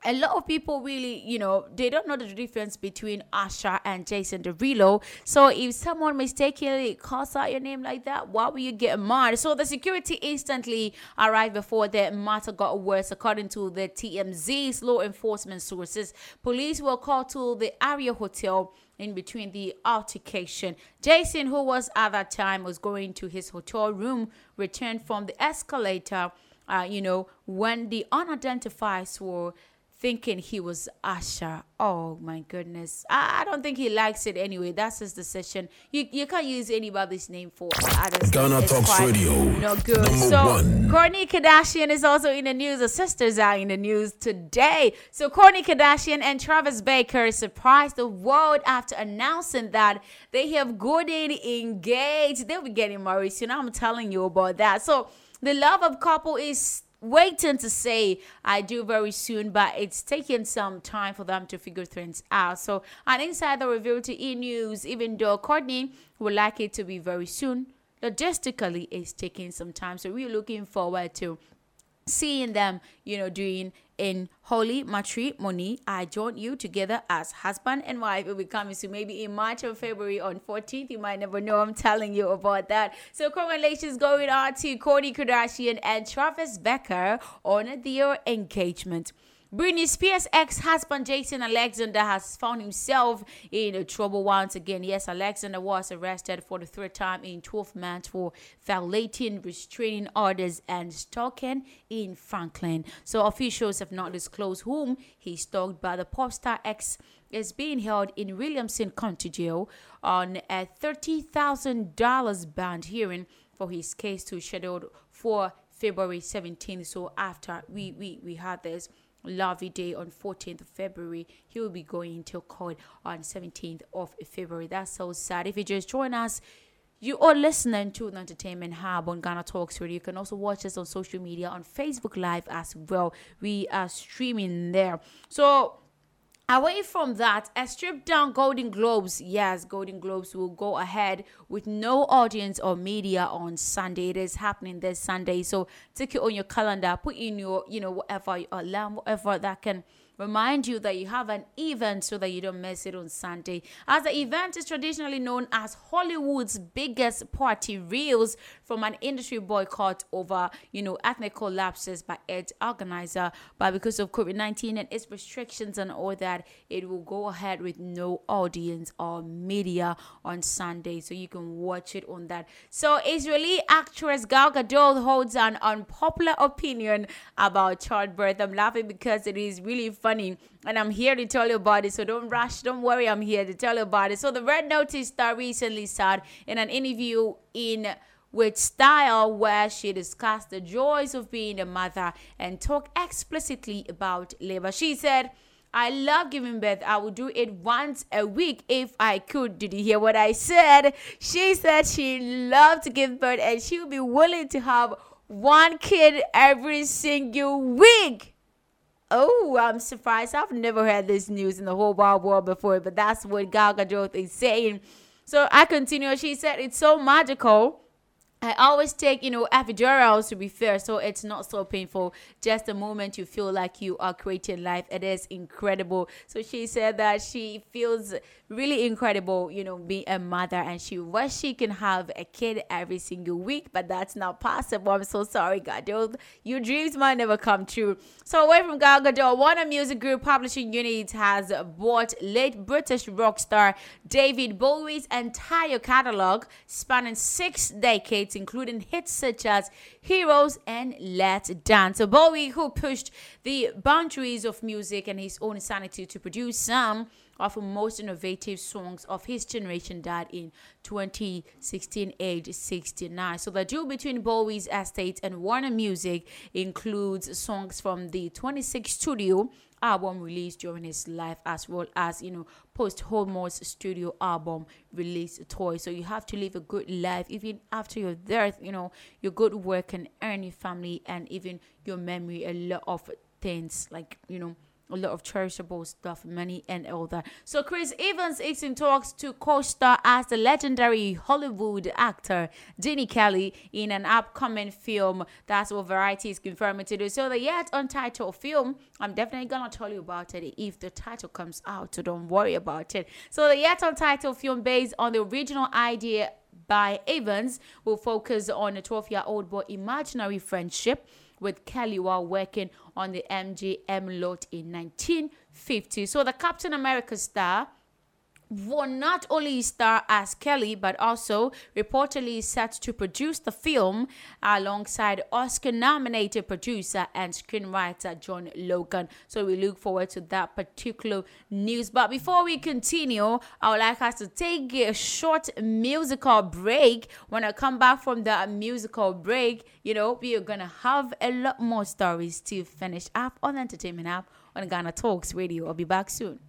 a 0.06 0.14
lot 0.14 0.36
of 0.38 0.48
people 0.48 0.82
really, 0.82 1.20
you 1.26 1.38
know, 1.38 1.66
they 1.76 1.90
don't 1.90 2.08
know 2.08 2.16
the 2.16 2.28
difference 2.28 2.78
between 2.78 3.24
Usher 3.34 3.80
and 3.84 4.08
Jason 4.08 4.44
Derulo. 4.44 5.04
So 5.26 5.48
if 5.48 5.74
someone 5.74 6.16
mistakenly 6.16 6.96
calls 6.96 7.36
out 7.36 7.52
your 7.52 7.60
name 7.60 7.84
like 7.84 8.06
that, 8.06 8.30
why 8.30 8.48
will 8.48 8.60
you 8.60 8.72
get 8.72 9.00
mad? 9.00 9.38
So 9.40 9.56
the 9.56 9.66
security 9.66 10.16
instantly 10.16 10.94
arrived 11.18 11.54
before 11.54 11.88
the 11.90 12.12
matter 12.12 12.52
got 12.52 12.80
worse, 12.80 13.12
according 13.12 13.50
to 13.50 13.70
the 13.70 13.90
TMZ's 13.90 14.82
law 14.82 15.02
enforcement 15.02 15.62
sources. 15.62 16.14
Police 16.44 16.82
were 16.82 16.98
called 16.98 17.30
to 17.30 17.56
the 17.56 17.74
Aria 17.82 18.14
Hotel 18.14 18.74
in 18.98 19.14
between 19.14 19.52
the 19.52 19.74
altercation. 19.86 20.76
Jason, 21.02 21.48
who 21.48 21.64
was 21.64 21.90
at 21.96 22.12
that 22.12 22.32
time 22.32 22.64
was 22.64 22.78
going 22.78 23.14
to 23.14 23.28
his 23.28 23.50
hotel 23.50 23.92
room, 23.92 24.30
returned 24.56 25.02
from 25.02 25.26
the 25.26 25.44
escalator. 25.44 26.32
Uh, 26.68 26.86
you 26.88 27.02
know, 27.02 27.28
when 27.48 27.90
the 27.90 28.06
unidentified 28.12 29.08
were 29.20 29.54
thinking 30.00 30.40
he 30.40 30.60
was 30.60 30.88
Usher. 31.04 31.64
Oh 31.80 32.18
my 32.22 32.40
goodness. 32.48 33.06
I, 33.10 33.42
I 33.42 33.46
don't 33.46 33.62
think 33.62 33.78
he 33.78 33.90
likes 33.90 34.26
it 34.28 34.38
anyway. 34.38 34.72
That's 34.72 35.00
his 35.00 35.14
decision. 35.14 35.68
You 35.92 36.08
you 36.12 36.26
can't 36.26 36.46
use 36.46 36.70
anybody's 36.70 37.30
name 37.30 37.52
for 37.54 37.70
others. 37.98 38.30
Ghana 38.32 38.60
It's 38.60 38.72
Talks 38.72 39.00
Radio, 39.00 39.44
No 39.60 39.76
good. 39.76 39.98
number 39.98 40.10
so 40.18 40.46
one. 40.46 40.90
Kourtney 40.90 41.28
Kardashian 41.30 41.90
is 41.90 42.04
also 42.04 42.32
in 42.32 42.46
the 42.46 42.54
news. 42.54 42.80
The 42.80 42.90
sisters 42.90 43.38
are 43.38 43.58
in 43.58 43.68
the 43.68 43.78
news 43.78 44.14
today. 44.14 44.94
So 45.12 45.30
Kourtney 45.30 45.64
Kardashian 45.66 46.22
and 46.22 46.40
Travis 46.40 46.82
Barker 46.82 47.32
surprised 47.32 47.98
the 47.98 48.08
world 48.08 48.62
after 48.66 48.96
announcing 48.96 49.72
that 49.72 50.02
they 50.32 50.50
have 50.52 50.78
gotten 50.78 51.32
engaged. 51.32 52.48
They'll 52.48 52.62
be 52.62 52.70
getting 52.70 53.04
married 53.04 53.34
soon. 53.34 53.52
I'm 53.52 53.72
telling 53.72 54.12
you 54.12 54.24
about 54.24 54.58
that. 54.58 54.82
So 54.82 55.10
the 55.42 55.54
love 55.54 55.84
of 55.84 56.00
couple 56.00 56.36
is 56.38 56.84
waiting 57.02 57.58
to 57.58 57.70
say 57.70 58.20
I 58.44 58.62
do 58.62 58.84
very 58.84 59.12
soon, 59.12 59.52
but 59.52 59.74
it's 59.78 60.02
taking 60.02 60.46
some 60.46 60.82
time 60.82 61.14
for 61.14 61.24
them 61.24 61.48
to 61.48 61.58
figure 61.58 61.86
things 61.86 62.24
out. 62.32 62.60
So 62.60 62.84
an 63.08 63.22
insider 63.22 63.68
revealed 63.68 64.04
to 64.06 64.22
E 64.22 64.36
News, 64.36 64.86
even 64.86 65.18
though 65.18 65.38
Kourtney 65.38 65.94
would 66.20 66.34
like 66.34 66.60
it 66.60 66.74
to 66.74 66.84
be 66.84 67.00
very 67.00 67.26
soon, 67.26 67.68
logistically 68.04 68.88
it's 68.92 69.14
taking 69.14 69.52
some 69.52 69.74
time. 69.74 69.98
So 69.98 70.12
we're 70.12 70.30
looking 70.30 70.66
forward 70.66 71.14
to 71.16 71.38
seeing 72.10 72.54
them, 72.54 72.82
you 73.04 73.18
know, 73.18 73.30
doing 73.30 73.72
in 73.98 74.30
holy 74.44 74.84
matrimony. 74.84 75.80
I 75.86 76.06
join 76.06 76.38
you 76.38 76.56
together 76.56 77.04
as 77.10 77.32
husband 77.32 77.84
and 77.86 78.02
wife. 78.02 78.26
It 78.26 78.30
will 78.30 78.36
be 78.36 78.46
coming 78.46 78.74
soon, 78.74 78.92
maybe 78.92 79.24
in 79.24 79.36
March 79.36 79.64
or 79.64 79.76
February 79.76 80.20
on 80.20 80.40
14th. 80.40 80.90
You 80.90 81.00
might 81.00 81.20
never 81.20 81.42
know. 81.42 81.60
I'm 81.60 81.74
telling 81.74 82.14
you 82.14 82.30
about 82.30 82.70
that. 82.70 82.96
So 83.12 83.30
congratulations 83.30 83.98
going 83.98 84.30
on 84.30 84.56
to 84.56 84.78
Kourtney 84.78 85.16
Kardashian 85.16 85.80
and 85.84 86.08
Travis 86.08 86.58
Barker 86.58 87.20
on 87.44 87.82
their 87.84 88.20
engagement. 88.26 89.12
Britney 89.52 89.88
Spears' 89.88 90.28
ex-husband 90.32 91.08
Jason 91.08 91.42
Alexander 91.42 92.02
has 92.02 92.38
found 92.38 92.62
himself 92.62 93.24
in 93.52 93.84
trouble 93.88 94.24
once 94.24 94.54
again. 94.54 94.84
Yes, 94.84 95.10
Alexander 95.10 95.60
was 95.60 95.92
arrested 95.92 96.44
for 96.44 96.60
the 96.60 96.68
third 96.68 96.94
time 96.94 97.24
in 97.24 97.42
12 97.42 97.76
months 97.76 98.10
for 98.10 98.32
violating 98.64 99.42
restraining 99.42 100.08
orders 100.16 100.62
and 100.68 100.94
stalking 100.94 101.66
in 101.90 102.14
Franklin. 102.14 102.86
So 103.04 103.26
officials 103.26 103.80
have 103.80 103.92
not 103.92 104.12
disclosed 104.14 104.62
whom 104.62 104.98
he 105.18 105.36
stalked, 105.36 105.82
but 105.82 105.96
the 105.96 106.06
pop 106.06 106.32
star 106.32 106.60
ex 106.64 107.00
is 107.32 107.52
being 107.52 107.80
held 107.80 108.12
in 108.16 108.38
Williamson 108.38 108.92
County 108.92 109.32
Jail 109.32 109.68
on 110.04 110.42
a 110.48 110.68
$30,000 110.80 112.56
bond 112.56 112.86
hearing 112.86 113.26
for 113.58 113.72
his 113.72 113.96
case 113.96 114.24
to 114.26 114.36
be 114.36 114.42
scheduled 114.42 114.86
for 115.10 115.54
February 115.72 116.20
17th. 116.20 116.86
So 116.86 117.12
after 117.18 117.64
we 117.68 117.94
we 117.94 118.20
we 118.24 118.36
had 118.36 118.62
this 118.62 118.90
lovely 119.24 119.70
day 119.70 119.94
on 119.94 120.12
14th 120.12 120.62
of 120.62 120.68
February, 120.68 121.28
he 121.48 121.60
will 121.60 121.70
be 121.70 121.84
going 121.84 122.24
to 122.26 122.42
court 122.42 122.78
on 123.06 123.20
17th 123.20 123.82
of 123.94 124.16
February. 124.26 124.68
That's 124.68 124.92
so 124.92 125.14
sad. 125.14 125.48
If 125.48 125.58
you 125.58 125.64
just 125.64 125.90
join 125.90 126.14
us, 126.14 126.42
you 127.02 127.18
are 127.20 127.34
listening 127.34 127.92
to 127.94 128.12
the 128.12 128.18
Entertainment 128.18 128.74
Hub 128.74 129.08
on 129.08 129.22
Ghana 129.22 129.44
Talks 129.44 129.80
Radio. 129.80 129.94
You 129.94 130.00
can 130.02 130.18
also 130.18 130.36
watch 130.36 130.66
us 130.66 130.78
on 130.78 130.86
social 130.86 131.22
media 131.22 131.48
on 131.48 131.64
Facebook 131.64 132.18
Live 132.18 132.46
as 132.50 132.76
well. 132.76 133.14
We 133.40 133.68
are 133.72 133.88
streaming 133.88 134.74
there. 134.74 135.00
So 135.30 135.80
Away 136.52 136.82
from 136.82 137.14
that, 137.18 137.52
a 137.56 137.68
stripped 137.68 138.08
down 138.08 138.32
Golden 138.32 138.72
Globes. 138.72 139.22
Yes, 139.22 139.66
Golden 139.66 140.00
Globes 140.00 140.34
will 140.36 140.50
go 140.50 140.80
ahead 140.80 141.24
with 141.48 141.68
no 141.68 142.06
audience 142.06 142.60
or 142.60 142.76
media 142.76 143.26
on 143.26 143.56
Sunday. 143.56 144.10
It 144.10 144.18
is 144.18 144.34
happening 144.34 144.80
this 144.80 145.00
Sunday. 145.00 145.44
So 145.44 145.68
take 145.94 146.16
it 146.16 146.22
on 146.22 146.34
your 146.34 146.46
calendar, 146.46 146.98
put 147.04 147.16
in 147.18 147.38
your, 147.38 147.66
you 147.70 147.80
know, 147.80 147.92
whatever 147.92 148.40
alarm, 148.52 148.96
whatever 148.96 149.38
that 149.38 149.62
can 149.62 149.84
remind 150.20 150.68
you 150.68 150.80
that 150.80 150.98
you 150.98 151.08
have 151.08 151.30
an 151.30 151.46
event 151.58 152.04
so 152.04 152.18
that 152.18 152.30
you 152.30 152.42
don't 152.42 152.60
miss 152.62 152.86
it 152.86 152.94
on 152.94 153.08
Sunday. 153.08 153.64
As 153.88 154.04
the 154.04 154.16
event 154.16 154.58
is 154.58 154.66
traditionally 154.66 155.18
known 155.18 155.48
as 155.52 155.76
Hollywood's 155.90 156.60
biggest 156.60 157.32
party 157.32 157.80
reels 157.80 158.36
from 158.62 158.84
an 158.84 158.96
industry 159.00 159.40
boycott 159.40 160.04
over, 160.12 160.50
you 160.72 160.82
know, 160.82 160.98
ethnic 161.04 161.40
lapses 161.40 162.04
by 162.04 162.18
its 162.28 162.52
organizer. 162.62 163.32
But 163.58 163.72
because 163.72 163.98
of 164.00 164.12
COVID 164.12 164.36
19 164.36 164.78
and 164.78 164.88
its 164.92 165.08
restrictions 165.10 165.78
and 165.78 165.92
all 165.92 166.16
that, 166.18 166.46
it 166.70 166.90
will 166.90 167.02
go 167.02 167.30
ahead 167.30 167.62
with 167.62 167.80
no 167.80 168.22
audience 168.28 168.92
or 169.00 169.22
media 169.22 169.96
on 170.26 170.42
Sunday. 170.42 171.00
So 171.00 171.14
you 171.14 171.30
can 171.30 171.58
watch 171.58 171.96
it 171.96 172.04
on 172.10 172.28
that. 172.28 172.50
So 172.70 173.00
Israeli 173.06 173.62
actress 173.70 174.26
Gal 174.26 174.52
Gadot 174.52 175.02
holds 175.02 175.36
an 175.38 175.58
unpopular 175.62 176.36
opinion 176.38 177.08
about 177.38 177.80
childbirth. 177.80 178.42
I'm 178.42 178.54
laughing 178.54 178.88
because 178.88 179.26
it 179.26 179.38
is 179.38 179.62
really 179.62 179.90
funny 179.90 180.09
and 180.18 180.80
I'm 180.80 180.90
here 180.90 181.16
to 181.16 181.26
tell 181.26 181.48
you 181.48 181.56
about 181.56 181.86
it. 181.86 181.94
So 181.94 182.04
don't 182.04 182.30
rush, 182.30 182.62
don't 182.62 182.82
worry, 182.82 183.08
I'm 183.08 183.22
here 183.22 183.46
to 183.46 183.54
tell 183.54 183.76
you 183.76 183.84
about 183.84 184.12
it. 184.12 184.20
So 184.20 184.32
the 184.32 184.42
Red 184.42 184.68
Notice 184.68 185.10
star 185.10 185.36
recently 185.36 185.86
said 185.86 186.22
in 186.48 186.58
an 186.58 186.70
interview 186.70 187.34
in 187.54 187.88
with 188.32 188.58
Style 188.58 189.34
where 189.34 189.70
she 189.70 189.92
discussed 189.92 190.50
the 190.50 190.62
joys 190.62 191.16
of 191.16 191.32
being 191.32 191.60
a 191.60 191.66
mother 191.66 192.14
and 192.38 192.62
talked 192.62 192.98
explicitly 192.98 193.86
about 193.90 194.34
labor. 194.40 194.72
She 194.72 194.96
said, 194.96 195.32
I 195.74 195.90
love 195.90 196.32
giving 196.32 196.60
birth. 196.60 196.82
I 196.86 196.98
would 196.98 197.16
do 197.16 197.32
it 197.34 197.54
once 197.54 198.06
a 198.12 198.26
week 198.26 198.64
if 198.68 198.94
I 199.00 199.20
could. 199.20 199.60
Did 199.60 199.74
you 199.74 199.84
hear 199.84 200.00
what 200.00 200.16
I 200.16 200.32
said? 200.32 200.94
She 201.20 201.54
said 201.54 201.86
she 201.86 202.20
loved 202.20 202.84
to 202.84 202.90
give 202.90 203.20
birth 203.20 203.40
and 203.40 203.62
she 203.62 203.80
would 203.80 203.90
be 203.90 204.00
willing 204.00 204.48
to 204.50 204.60
have 204.62 204.96
one 205.28 205.78
kid 205.78 206.24
every 206.34 206.86
single 206.86 207.62
week. 207.62 208.34
Oh, 209.12 209.58
I'm 209.60 209.80
surprised. 209.80 210.36
I've 210.36 210.52
never 210.52 210.86
heard 210.88 211.08
this 211.08 211.30
news 211.30 211.60
in 211.60 211.66
the 211.66 211.76
whole 211.76 211.94
wide 211.94 212.22
world 212.22 212.46
before, 212.46 212.80
but 212.80 212.96
that's 212.96 213.26
what 213.26 213.52
Gal 213.52 213.74
Gadot 213.74 214.14
is 214.14 214.32
saying. 214.32 214.82
So 215.26 215.48
I 215.52 215.66
continue. 215.66 216.16
She 216.16 216.36
said 216.36 216.60
it's 216.60 216.78
so 216.78 217.00
magical. 217.00 217.82
I 218.42 218.54
always 218.54 218.94
take, 218.94 219.22
you 219.22 219.32
know, 219.32 219.48
epidurals 219.52 220.30
to 220.30 220.36
be 220.36 220.48
fair, 220.48 220.80
so 220.80 220.98
it's 220.98 221.26
not 221.26 221.50
so 221.50 221.66
painful. 221.66 222.14
Just 222.42 222.68
the 222.68 222.74
moment 222.74 223.18
you 223.18 223.26
feel 223.26 223.52
like 223.52 223.82
you 223.82 223.98
are 223.98 224.14
creating 224.14 224.64
life, 224.64 224.86
it 224.90 225.04
is 225.04 225.26
incredible. 225.26 226.08
So 226.26 226.42
she 226.42 226.66
said 226.68 226.98
that 226.98 227.22
she 227.22 227.66
feels 227.72 228.14
really 228.50 228.86
incredible, 228.88 229.52
you 229.52 229.64
know, 229.64 229.78
being 229.78 230.04
a 230.08 230.18
mother, 230.18 230.58
and 230.58 230.82
she 230.82 230.98
wish 230.98 231.36
she 231.36 231.54
can 231.54 231.70
have 231.70 232.10
a 232.16 232.26
kid 232.26 232.64
every 232.70 232.98
single 232.98 233.38
week, 233.38 233.68
but 233.72 233.88
that's 233.88 234.16
not 234.16 234.40
possible. 234.40 234.92
I'm 234.92 235.04
so 235.04 235.24
sorry, 235.24 235.60
Gadot. 235.62 236.16
Your 236.44 236.60
dreams 236.60 236.98
might 236.98 237.18
never 237.18 237.38
come 237.38 237.66
true. 237.66 237.98
So 238.26 238.46
away 238.46 238.62
from 238.64 238.80
Gal 238.80 239.02
Gadot, 239.02 239.38
Warner 239.38 239.66
Music 239.66 240.00
Group 240.00 240.24
Publishing 240.24 240.74
Unit 240.74 241.12
has 241.12 241.54
bought 241.78 242.14
late 242.22 242.66
British 242.66 243.08
rock 243.08 243.40
star 243.40 243.76
David 244.08 244.58
Bowie's 244.58 245.06
entire 245.12 245.80
catalog, 245.80 246.46
spanning 246.66 247.16
six 247.16 247.70
decades, 247.70 248.36
including 248.36 248.82
hits 248.82 249.12
such 249.12 249.46
as 249.46 249.70
Heroes 250.02 250.58
and 250.66 250.96
Let's 251.00 251.50
Dance. 251.50 252.00
So 252.00 252.08
Bowie, 252.08 252.50
who 252.50 252.70
pushed 252.72 253.12
the 253.44 253.70
boundaries 253.76 254.44
of 254.44 254.64
music 254.64 255.08
and 255.08 255.20
his 255.20 255.38
own 255.40 255.60
sanity 255.60 256.08
to 256.08 256.20
produce 256.20 256.58
some 256.58 257.08
of 257.40 257.56
most 257.58 258.00
innovative 258.00 258.60
songs 258.60 259.06
of 259.06 259.26
his 259.26 259.46
generation, 259.46 260.02
died 260.02 260.28
in 260.32 260.52
2016, 260.84 262.14
aged 262.20 262.54
69. 262.54 263.38
So 263.38 263.52
the 263.52 263.66
deal 263.66 263.86
between 263.86 264.22
Bowie's 264.22 264.68
estate 264.72 265.20
and 265.24 265.42
Warner 265.42 265.72
Music 265.72 266.28
includes 266.54 267.38
songs 267.38 267.80
from 267.82 268.10
the 268.10 268.30
26 268.30 268.92
studio 268.92 269.50
album 269.82 270.22
released 270.22 270.60
during 270.60 270.84
his 270.84 271.08
life 271.08 271.38
as 271.46 271.70
well 271.70 271.86
as 271.96 272.22
you 272.22 272.32
know 272.32 272.46
posthumous 272.74 273.60
studio 273.64 274.14
album 274.20 274.66
release 274.94 275.40
toy 275.48 275.78
so 275.78 275.90
you 275.90 276.04
have 276.04 276.26
to 276.26 276.38
live 276.38 276.56
a 276.56 276.60
good 276.60 276.90
life 276.90 277.26
even 277.30 277.60
after 277.72 278.00
your 278.00 278.16
death 278.16 278.58
you 278.62 278.72
know 278.72 278.92
your 279.22 279.32
good 279.32 279.54
work 279.54 279.88
can 279.90 280.08
earn 280.22 280.44
your 280.44 280.52
family 280.52 281.02
and 281.06 281.32
even 281.32 281.60
your 281.86 281.98
memory 281.98 282.46
a 282.46 282.54
lot 282.54 282.84
of 282.88 283.10
things 283.42 283.88
like 283.92 284.18
you 284.28 284.40
know 284.40 284.56
a 284.92 284.98
lot 284.98 285.12
of 285.12 285.24
cherishable 285.24 285.86
stuff, 285.86 286.26
money, 286.26 286.64
and 286.68 286.88
all 286.88 287.08
that. 287.08 287.26
So, 287.46 287.62
Chris 287.64 287.94
Evans 288.00 288.40
is 288.40 288.64
in 288.64 288.76
talks 288.76 289.12
to 289.14 289.34
co 289.34 289.62
star 289.62 290.00
as 290.04 290.28
the 290.28 290.38
legendary 290.38 291.14
Hollywood 291.14 291.92
actor 291.96 292.50
Gene 292.80 293.08
Kelly 293.08 293.54
in 293.72 293.92
an 293.92 294.06
upcoming 294.06 294.72
film. 294.72 295.26
That's 295.48 295.72
what 295.72 295.88
Variety 295.88 296.32
is 296.32 296.40
confirming 296.40 296.86
to 296.88 296.98
do. 296.98 297.10
So, 297.10 297.30
the 297.30 297.40
yet 297.40 297.70
untitled 297.74 298.36
film, 298.36 298.76
I'm 299.00 299.14
definitely 299.14 299.48
gonna 299.48 299.70
tell 299.70 299.90
you 299.90 300.00
about 300.00 300.34
it 300.34 300.54
if 300.58 300.80
the 300.80 300.90
title 300.90 301.30
comes 301.30 301.62
out, 301.66 301.96
so 301.96 302.02
don't 302.02 302.28
worry 302.28 302.56
about 302.56 302.96
it. 302.96 303.08
So, 303.30 303.48
the 303.48 303.58
yet 303.58 303.82
untitled 303.82 304.38
film, 304.38 304.62
based 304.62 304.94
on 304.98 305.14
the 305.14 305.22
original 305.22 305.68
idea 305.74 306.32
by 306.68 307.00
Evans, 307.08 307.60
will 307.86 307.98
focus 307.98 308.50
on 308.50 308.78
a 308.78 308.82
12 308.82 309.12
year 309.12 309.24
old 309.26 309.50
boy 309.50 309.64
imaginary 309.68 310.40
friendship 310.40 311.08
with 311.40 311.66
Kelly 311.66 312.00
while 312.00 312.26
working 312.26 312.70
on 312.96 313.12
the 313.12 313.24
MGM 313.30 314.20
lot 314.20 314.46
in 314.52 314.72
1950. 314.72 316.06
So 316.06 316.24
the 316.24 316.34
Captain 316.34 316.74
America 316.74 317.18
star 317.18 317.68
will 318.50 318.88
not 318.88 319.26
only 319.30 319.62
star 319.62 320.04
as 320.10 320.34
Kelly, 320.34 320.76
but 320.76 321.00
also 321.00 321.52
reportedly 321.76 322.44
set 322.44 322.72
to 322.72 322.92
produce 322.94 323.40
the 323.40 323.52
film 323.52 324.08
alongside 324.42 325.22
Oscar 325.32 325.72
nominated 325.72 326.48
producer 326.48 327.08
and 327.14 327.34
screenwriter 327.34 328.20
John 328.20 328.50
Logan. 328.56 329.08
So 329.28 329.46
we 329.46 329.56
look 329.56 329.78
forward 329.78 330.10
to 330.12 330.22
that 330.22 330.56
particular 330.56 331.24
news. 331.50 331.90
But 331.90 332.10
before 332.10 332.44
we 332.44 332.58
continue, 332.58 333.40
I 333.62 333.72
would 333.72 333.80
like 333.80 334.02
us 334.02 334.16
to 334.16 334.28
take 334.28 334.74
a 334.74 334.94
short 334.94 335.50
musical 335.62 336.42
break. 336.42 337.10
When 337.30 337.44
I 337.44 337.52
come 337.52 337.78
back 337.78 338.04
from 338.04 338.24
the 338.24 338.48
musical 338.48 339.14
break, 339.14 339.66
you 339.84 339.94
know, 339.94 340.18
we 340.22 340.36
are 340.36 340.42
gonna 340.42 340.72
have 340.82 341.14
a 341.22 341.32
lot 341.32 341.60
more 341.60 341.86
stories 341.86 342.42
to 342.42 342.64
finish 342.64 343.08
up 343.14 343.38
on 343.44 343.58
entertainment 343.58 344.08
app 344.08 344.30
on 344.56 344.68
Ghana 344.68 344.94
Talks 344.94 345.34
Radio. 345.34 345.68
I'll 345.68 345.74
be 345.74 345.84
back 345.84 346.10
soon. 346.10 346.49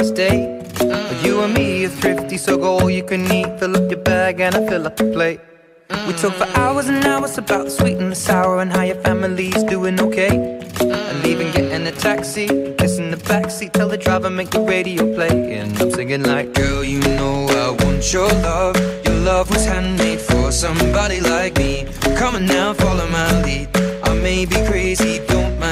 First 0.00 0.14
date. 0.14 0.48
You 1.22 1.42
and 1.42 1.54
me 1.54 1.84
are 1.84 1.88
thrifty, 1.88 2.36
so 2.36 2.56
go 2.56 2.78
all 2.78 2.90
you 2.90 3.02
can 3.02 3.22
eat. 3.30 3.58
Fill 3.58 3.76
up 3.76 3.90
your 3.90 4.00
bag 4.00 4.40
and 4.40 4.54
I 4.54 4.66
fill 4.68 4.86
up 4.86 4.96
the 4.96 5.04
plate. 5.12 5.40
We 6.06 6.12
talk 6.14 6.34
for 6.34 6.48
hours 6.58 6.88
and 6.88 7.04
hours 7.04 7.38
about 7.38 7.64
the 7.66 7.70
sweet 7.70 7.98
and 7.98 8.10
the 8.10 8.16
sour 8.16 8.60
and 8.60 8.72
how 8.72 8.82
your 8.82 9.00
family's 9.02 9.62
doing 9.64 10.00
okay. 10.00 10.34
And 10.80 11.22
leaving, 11.22 11.50
getting 11.52 11.86
a 11.86 11.92
taxi, 11.92 12.46
kissing 12.78 13.10
the 13.10 13.16
backseat, 13.16 13.72
tell 13.72 13.88
the 13.88 13.98
driver 13.98 14.30
make 14.30 14.50
the 14.50 14.60
radio 14.60 15.02
play. 15.14 15.58
And 15.58 15.76
I'm 15.80 15.90
singing 15.90 16.22
like, 16.22 16.54
girl, 16.54 16.82
you 16.82 17.00
know 17.18 17.46
I 17.48 17.84
want 17.84 18.12
your 18.12 18.28
love. 18.28 18.76
Your 19.04 19.18
love 19.30 19.50
was 19.50 19.66
handmade 19.66 20.20
for 20.20 20.50
somebody 20.50 21.20
like 21.20 21.56
me. 21.58 21.86
Come 22.16 22.36
on 22.36 22.46
now, 22.46 22.74
follow 22.74 23.08
my 23.08 23.42
lead. 23.42 23.68
I 24.04 24.14
may 24.14 24.46
be 24.46 24.56
crazy, 24.66 25.20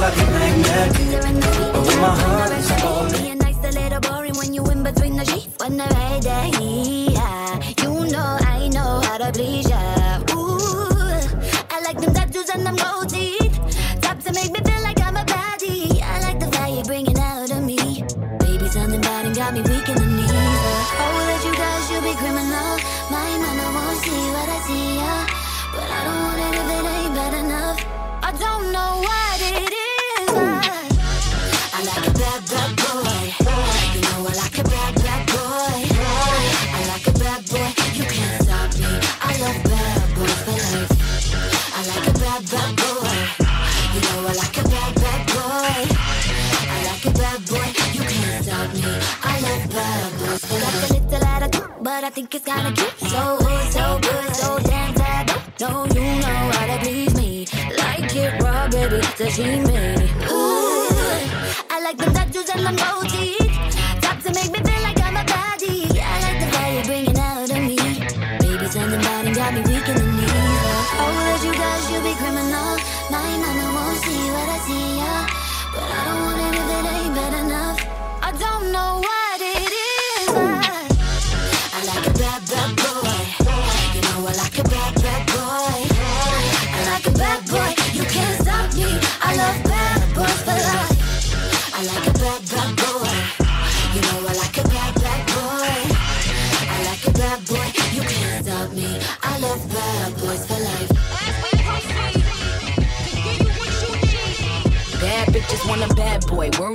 Like 0.00 0.16
a 0.16 0.30
magnet. 0.30 1.72
But 1.72 1.86
when 1.86 2.00
my 2.00 2.16
heart 2.16 2.52
is 2.52 2.69
kinda 52.50 52.72
cute. 52.72 53.10
So 53.10 53.38
good, 53.38 53.72
so 53.72 53.98
good, 54.00 54.34
so 54.34 54.58
damn 54.58 54.94
bad. 54.94 55.30
No, 55.60 55.86
you 55.94 56.00
know 56.20 56.42
how 56.56 56.66
to 56.66 56.78
please 56.82 57.14
me. 57.14 57.46
Like 57.78 58.14
it 58.16 58.42
raw, 58.42 58.68
baby, 58.68 59.00
sashimi 59.18 59.99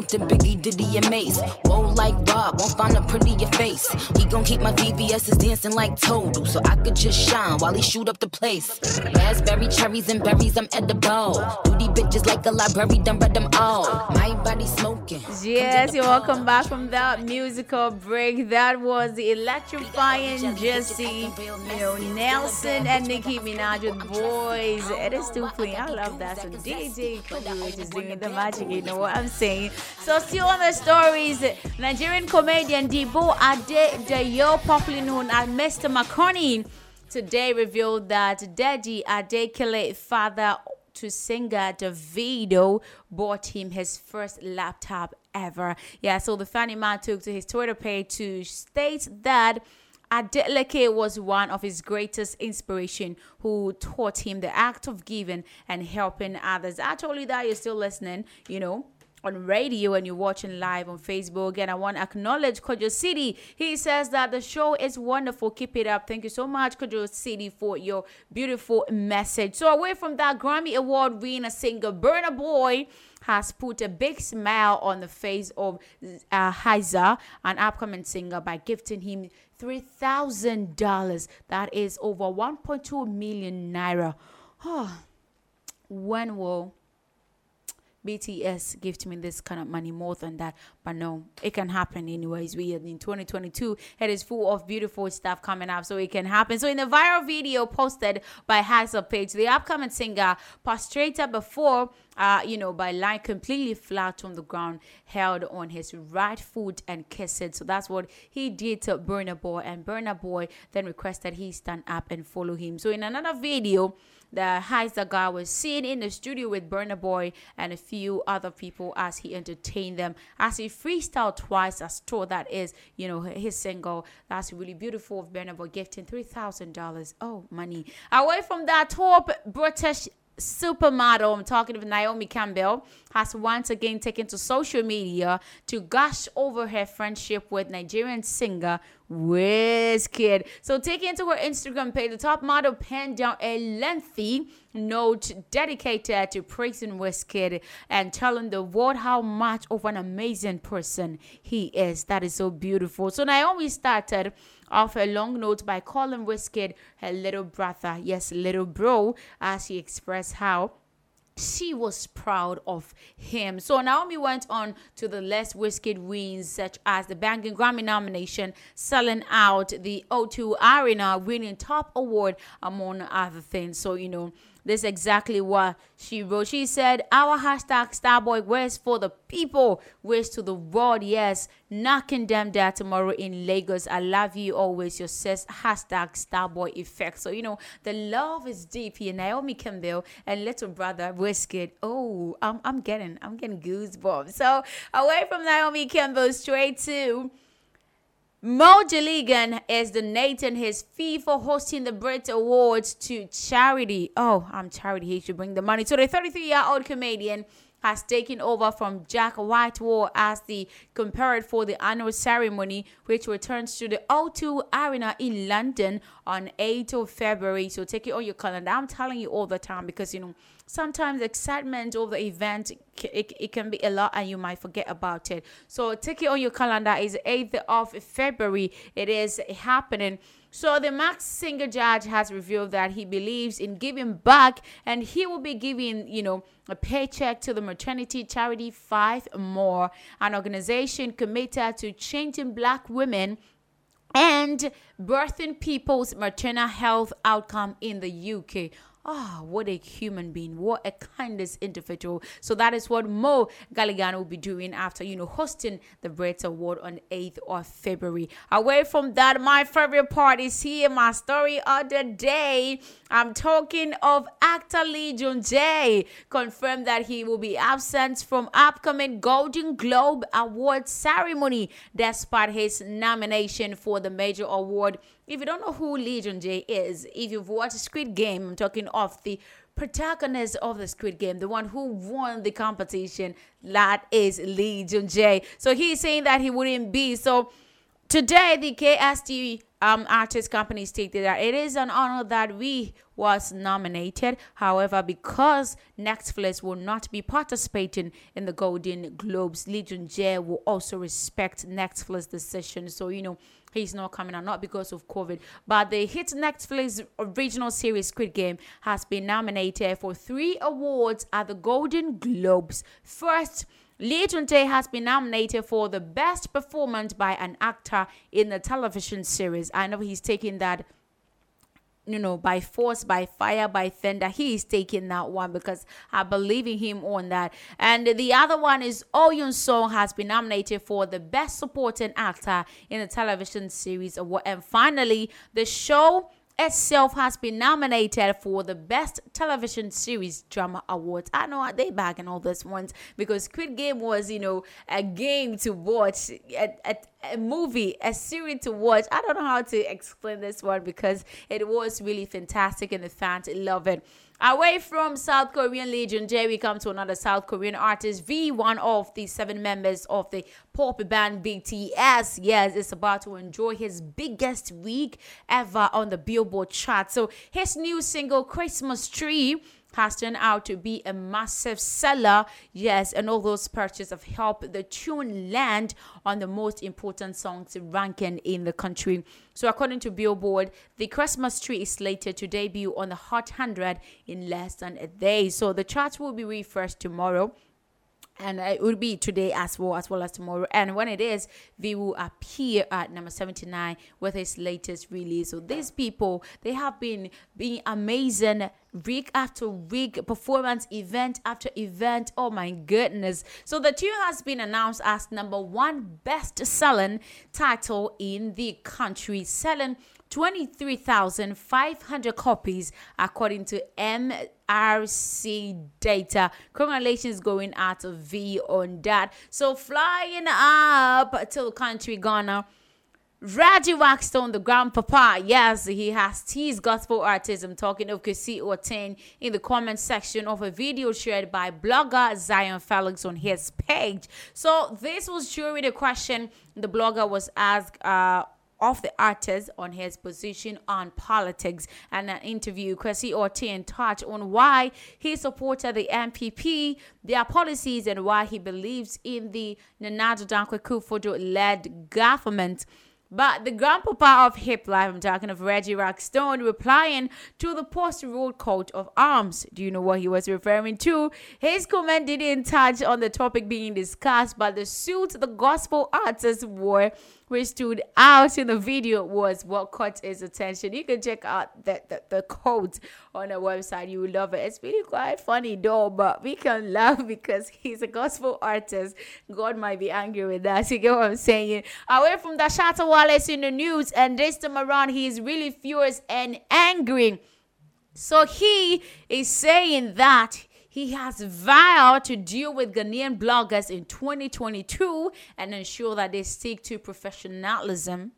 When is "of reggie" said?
455.50-455.96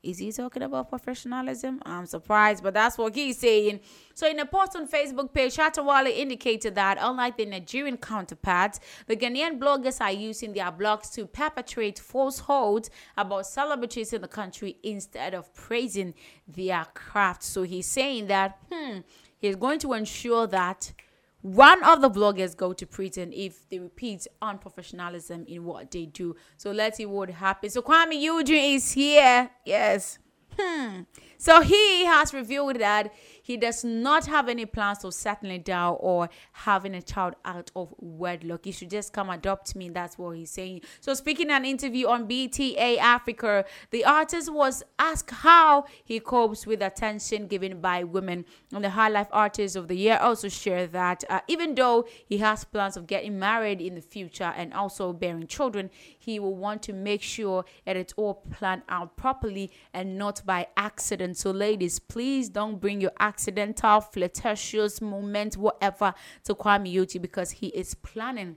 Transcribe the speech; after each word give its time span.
Is 0.00 0.18
he 0.18 0.30
talking 0.30 0.62
about 0.62 0.90
professionalism? 0.90 1.82
I'm 1.84 2.06
surprised, 2.06 2.62
but 2.62 2.72
that's 2.72 2.96
what 2.98 3.16
he's 3.16 3.38
saying. 3.38 3.80
So, 4.14 4.28
in 4.28 4.38
a 4.38 4.46
post 4.46 4.76
on 4.76 4.86
Facebook 4.86 5.34
page, 5.34 5.56
Shatta 5.56 5.84
Wale 5.84 6.06
indicated 6.06 6.76
that, 6.76 6.98
unlike 7.00 7.36
the 7.36 7.46
Nigerian 7.46 7.96
counterparts, 7.96 8.78
the 9.08 9.16
Ghanaian 9.16 9.58
bloggers 9.58 10.00
are 10.00 10.12
using 10.12 10.52
their 10.52 10.70
blogs 10.70 11.12
to 11.14 11.26
perpetrate 11.26 11.98
falsehoods 11.98 12.90
about 13.16 13.44
celebrities 13.48 14.12
in 14.12 14.20
the 14.22 14.28
country 14.28 14.76
instead 14.84 15.34
of 15.34 15.52
praising 15.52 16.14
their 16.46 16.86
craft. 16.94 17.42
So, 17.42 17.64
he's 17.64 17.88
saying 17.88 18.28
that, 18.28 18.56
hmm, 18.70 18.98
he's 19.40 19.56
going 19.56 19.80
to 19.80 19.94
ensure 19.94 20.46
that 20.46 20.92
one 21.44 21.84
of 21.84 22.00
the 22.00 22.08
bloggers 22.08 22.56
go 22.56 22.72
to 22.72 22.86
prison 22.86 23.30
if 23.34 23.68
they 23.68 23.78
repeat 23.78 24.26
unprofessionalism 24.40 25.46
in 25.46 25.62
what 25.66 25.90
they 25.90 26.06
do. 26.06 26.34
So 26.56 26.70
let's 26.70 26.96
see 26.96 27.04
what 27.04 27.28
happens. 27.28 27.74
So 27.74 27.82
Kuami 27.82 28.18
Eugene 28.18 28.76
is 28.76 28.92
here. 28.92 29.50
Yes. 29.66 30.18
Hmm. 30.58 31.00
So 31.36 31.60
he 31.60 32.06
has 32.06 32.32
revealed 32.32 32.76
that 32.80 33.12
he 33.44 33.58
does 33.58 33.84
not 33.84 34.24
have 34.24 34.48
any 34.48 34.64
plans 34.64 35.04
of 35.04 35.12
settling 35.12 35.60
down 35.60 35.98
or 36.00 36.30
having 36.52 36.94
a 36.94 37.02
child 37.02 37.34
out 37.44 37.70
of 37.76 37.94
wedlock. 37.98 38.64
He 38.64 38.72
should 38.72 38.88
just 38.88 39.12
come 39.12 39.28
adopt 39.28 39.76
me. 39.76 39.90
That's 39.90 40.16
what 40.16 40.30
he's 40.30 40.50
saying. 40.50 40.80
So 41.00 41.12
speaking 41.12 41.50
in 41.50 41.50
an 41.50 41.66
interview 41.66 42.08
on 42.08 42.26
BTA 42.26 42.96
Africa, 42.96 43.66
the 43.90 44.06
artist 44.06 44.50
was 44.50 44.82
asked 44.98 45.30
how 45.30 45.84
he 46.02 46.20
copes 46.20 46.66
with 46.66 46.80
attention 46.80 47.46
given 47.46 47.82
by 47.82 48.02
women. 48.02 48.46
And 48.72 48.82
the 48.82 48.88
High 48.88 49.10
Life 49.10 49.28
Artist 49.30 49.76
of 49.76 49.88
the 49.88 49.96
Year 49.96 50.16
also 50.22 50.48
shared 50.48 50.92
that 50.92 51.22
uh, 51.28 51.40
even 51.46 51.74
though 51.74 52.06
he 52.24 52.38
has 52.38 52.64
plans 52.64 52.96
of 52.96 53.06
getting 53.06 53.38
married 53.38 53.82
in 53.82 53.94
the 53.94 54.00
future 54.00 54.54
and 54.56 54.72
also 54.72 55.12
bearing 55.12 55.46
children, 55.46 55.90
he 56.18 56.38
will 56.38 56.56
want 56.56 56.82
to 56.84 56.94
make 56.94 57.20
sure 57.20 57.66
that 57.84 57.94
it's 57.94 58.14
all 58.16 58.42
planned 58.50 58.82
out 58.88 59.18
properly 59.18 59.70
and 59.92 60.16
not 60.16 60.40
by 60.46 60.66
accident. 60.78 61.36
So, 61.36 61.50
ladies, 61.50 61.98
please 61.98 62.48
don't 62.48 62.80
bring 62.80 63.02
your 63.02 63.12
accidental, 63.34 64.00
flirtatious 64.00 65.00
moment, 65.00 65.56
whatever, 65.56 66.14
to 66.44 66.54
Kwame 66.54 66.92
Yuti 66.94 67.20
because 67.20 67.50
he 67.50 67.66
is 67.68 67.92
planning 67.94 68.56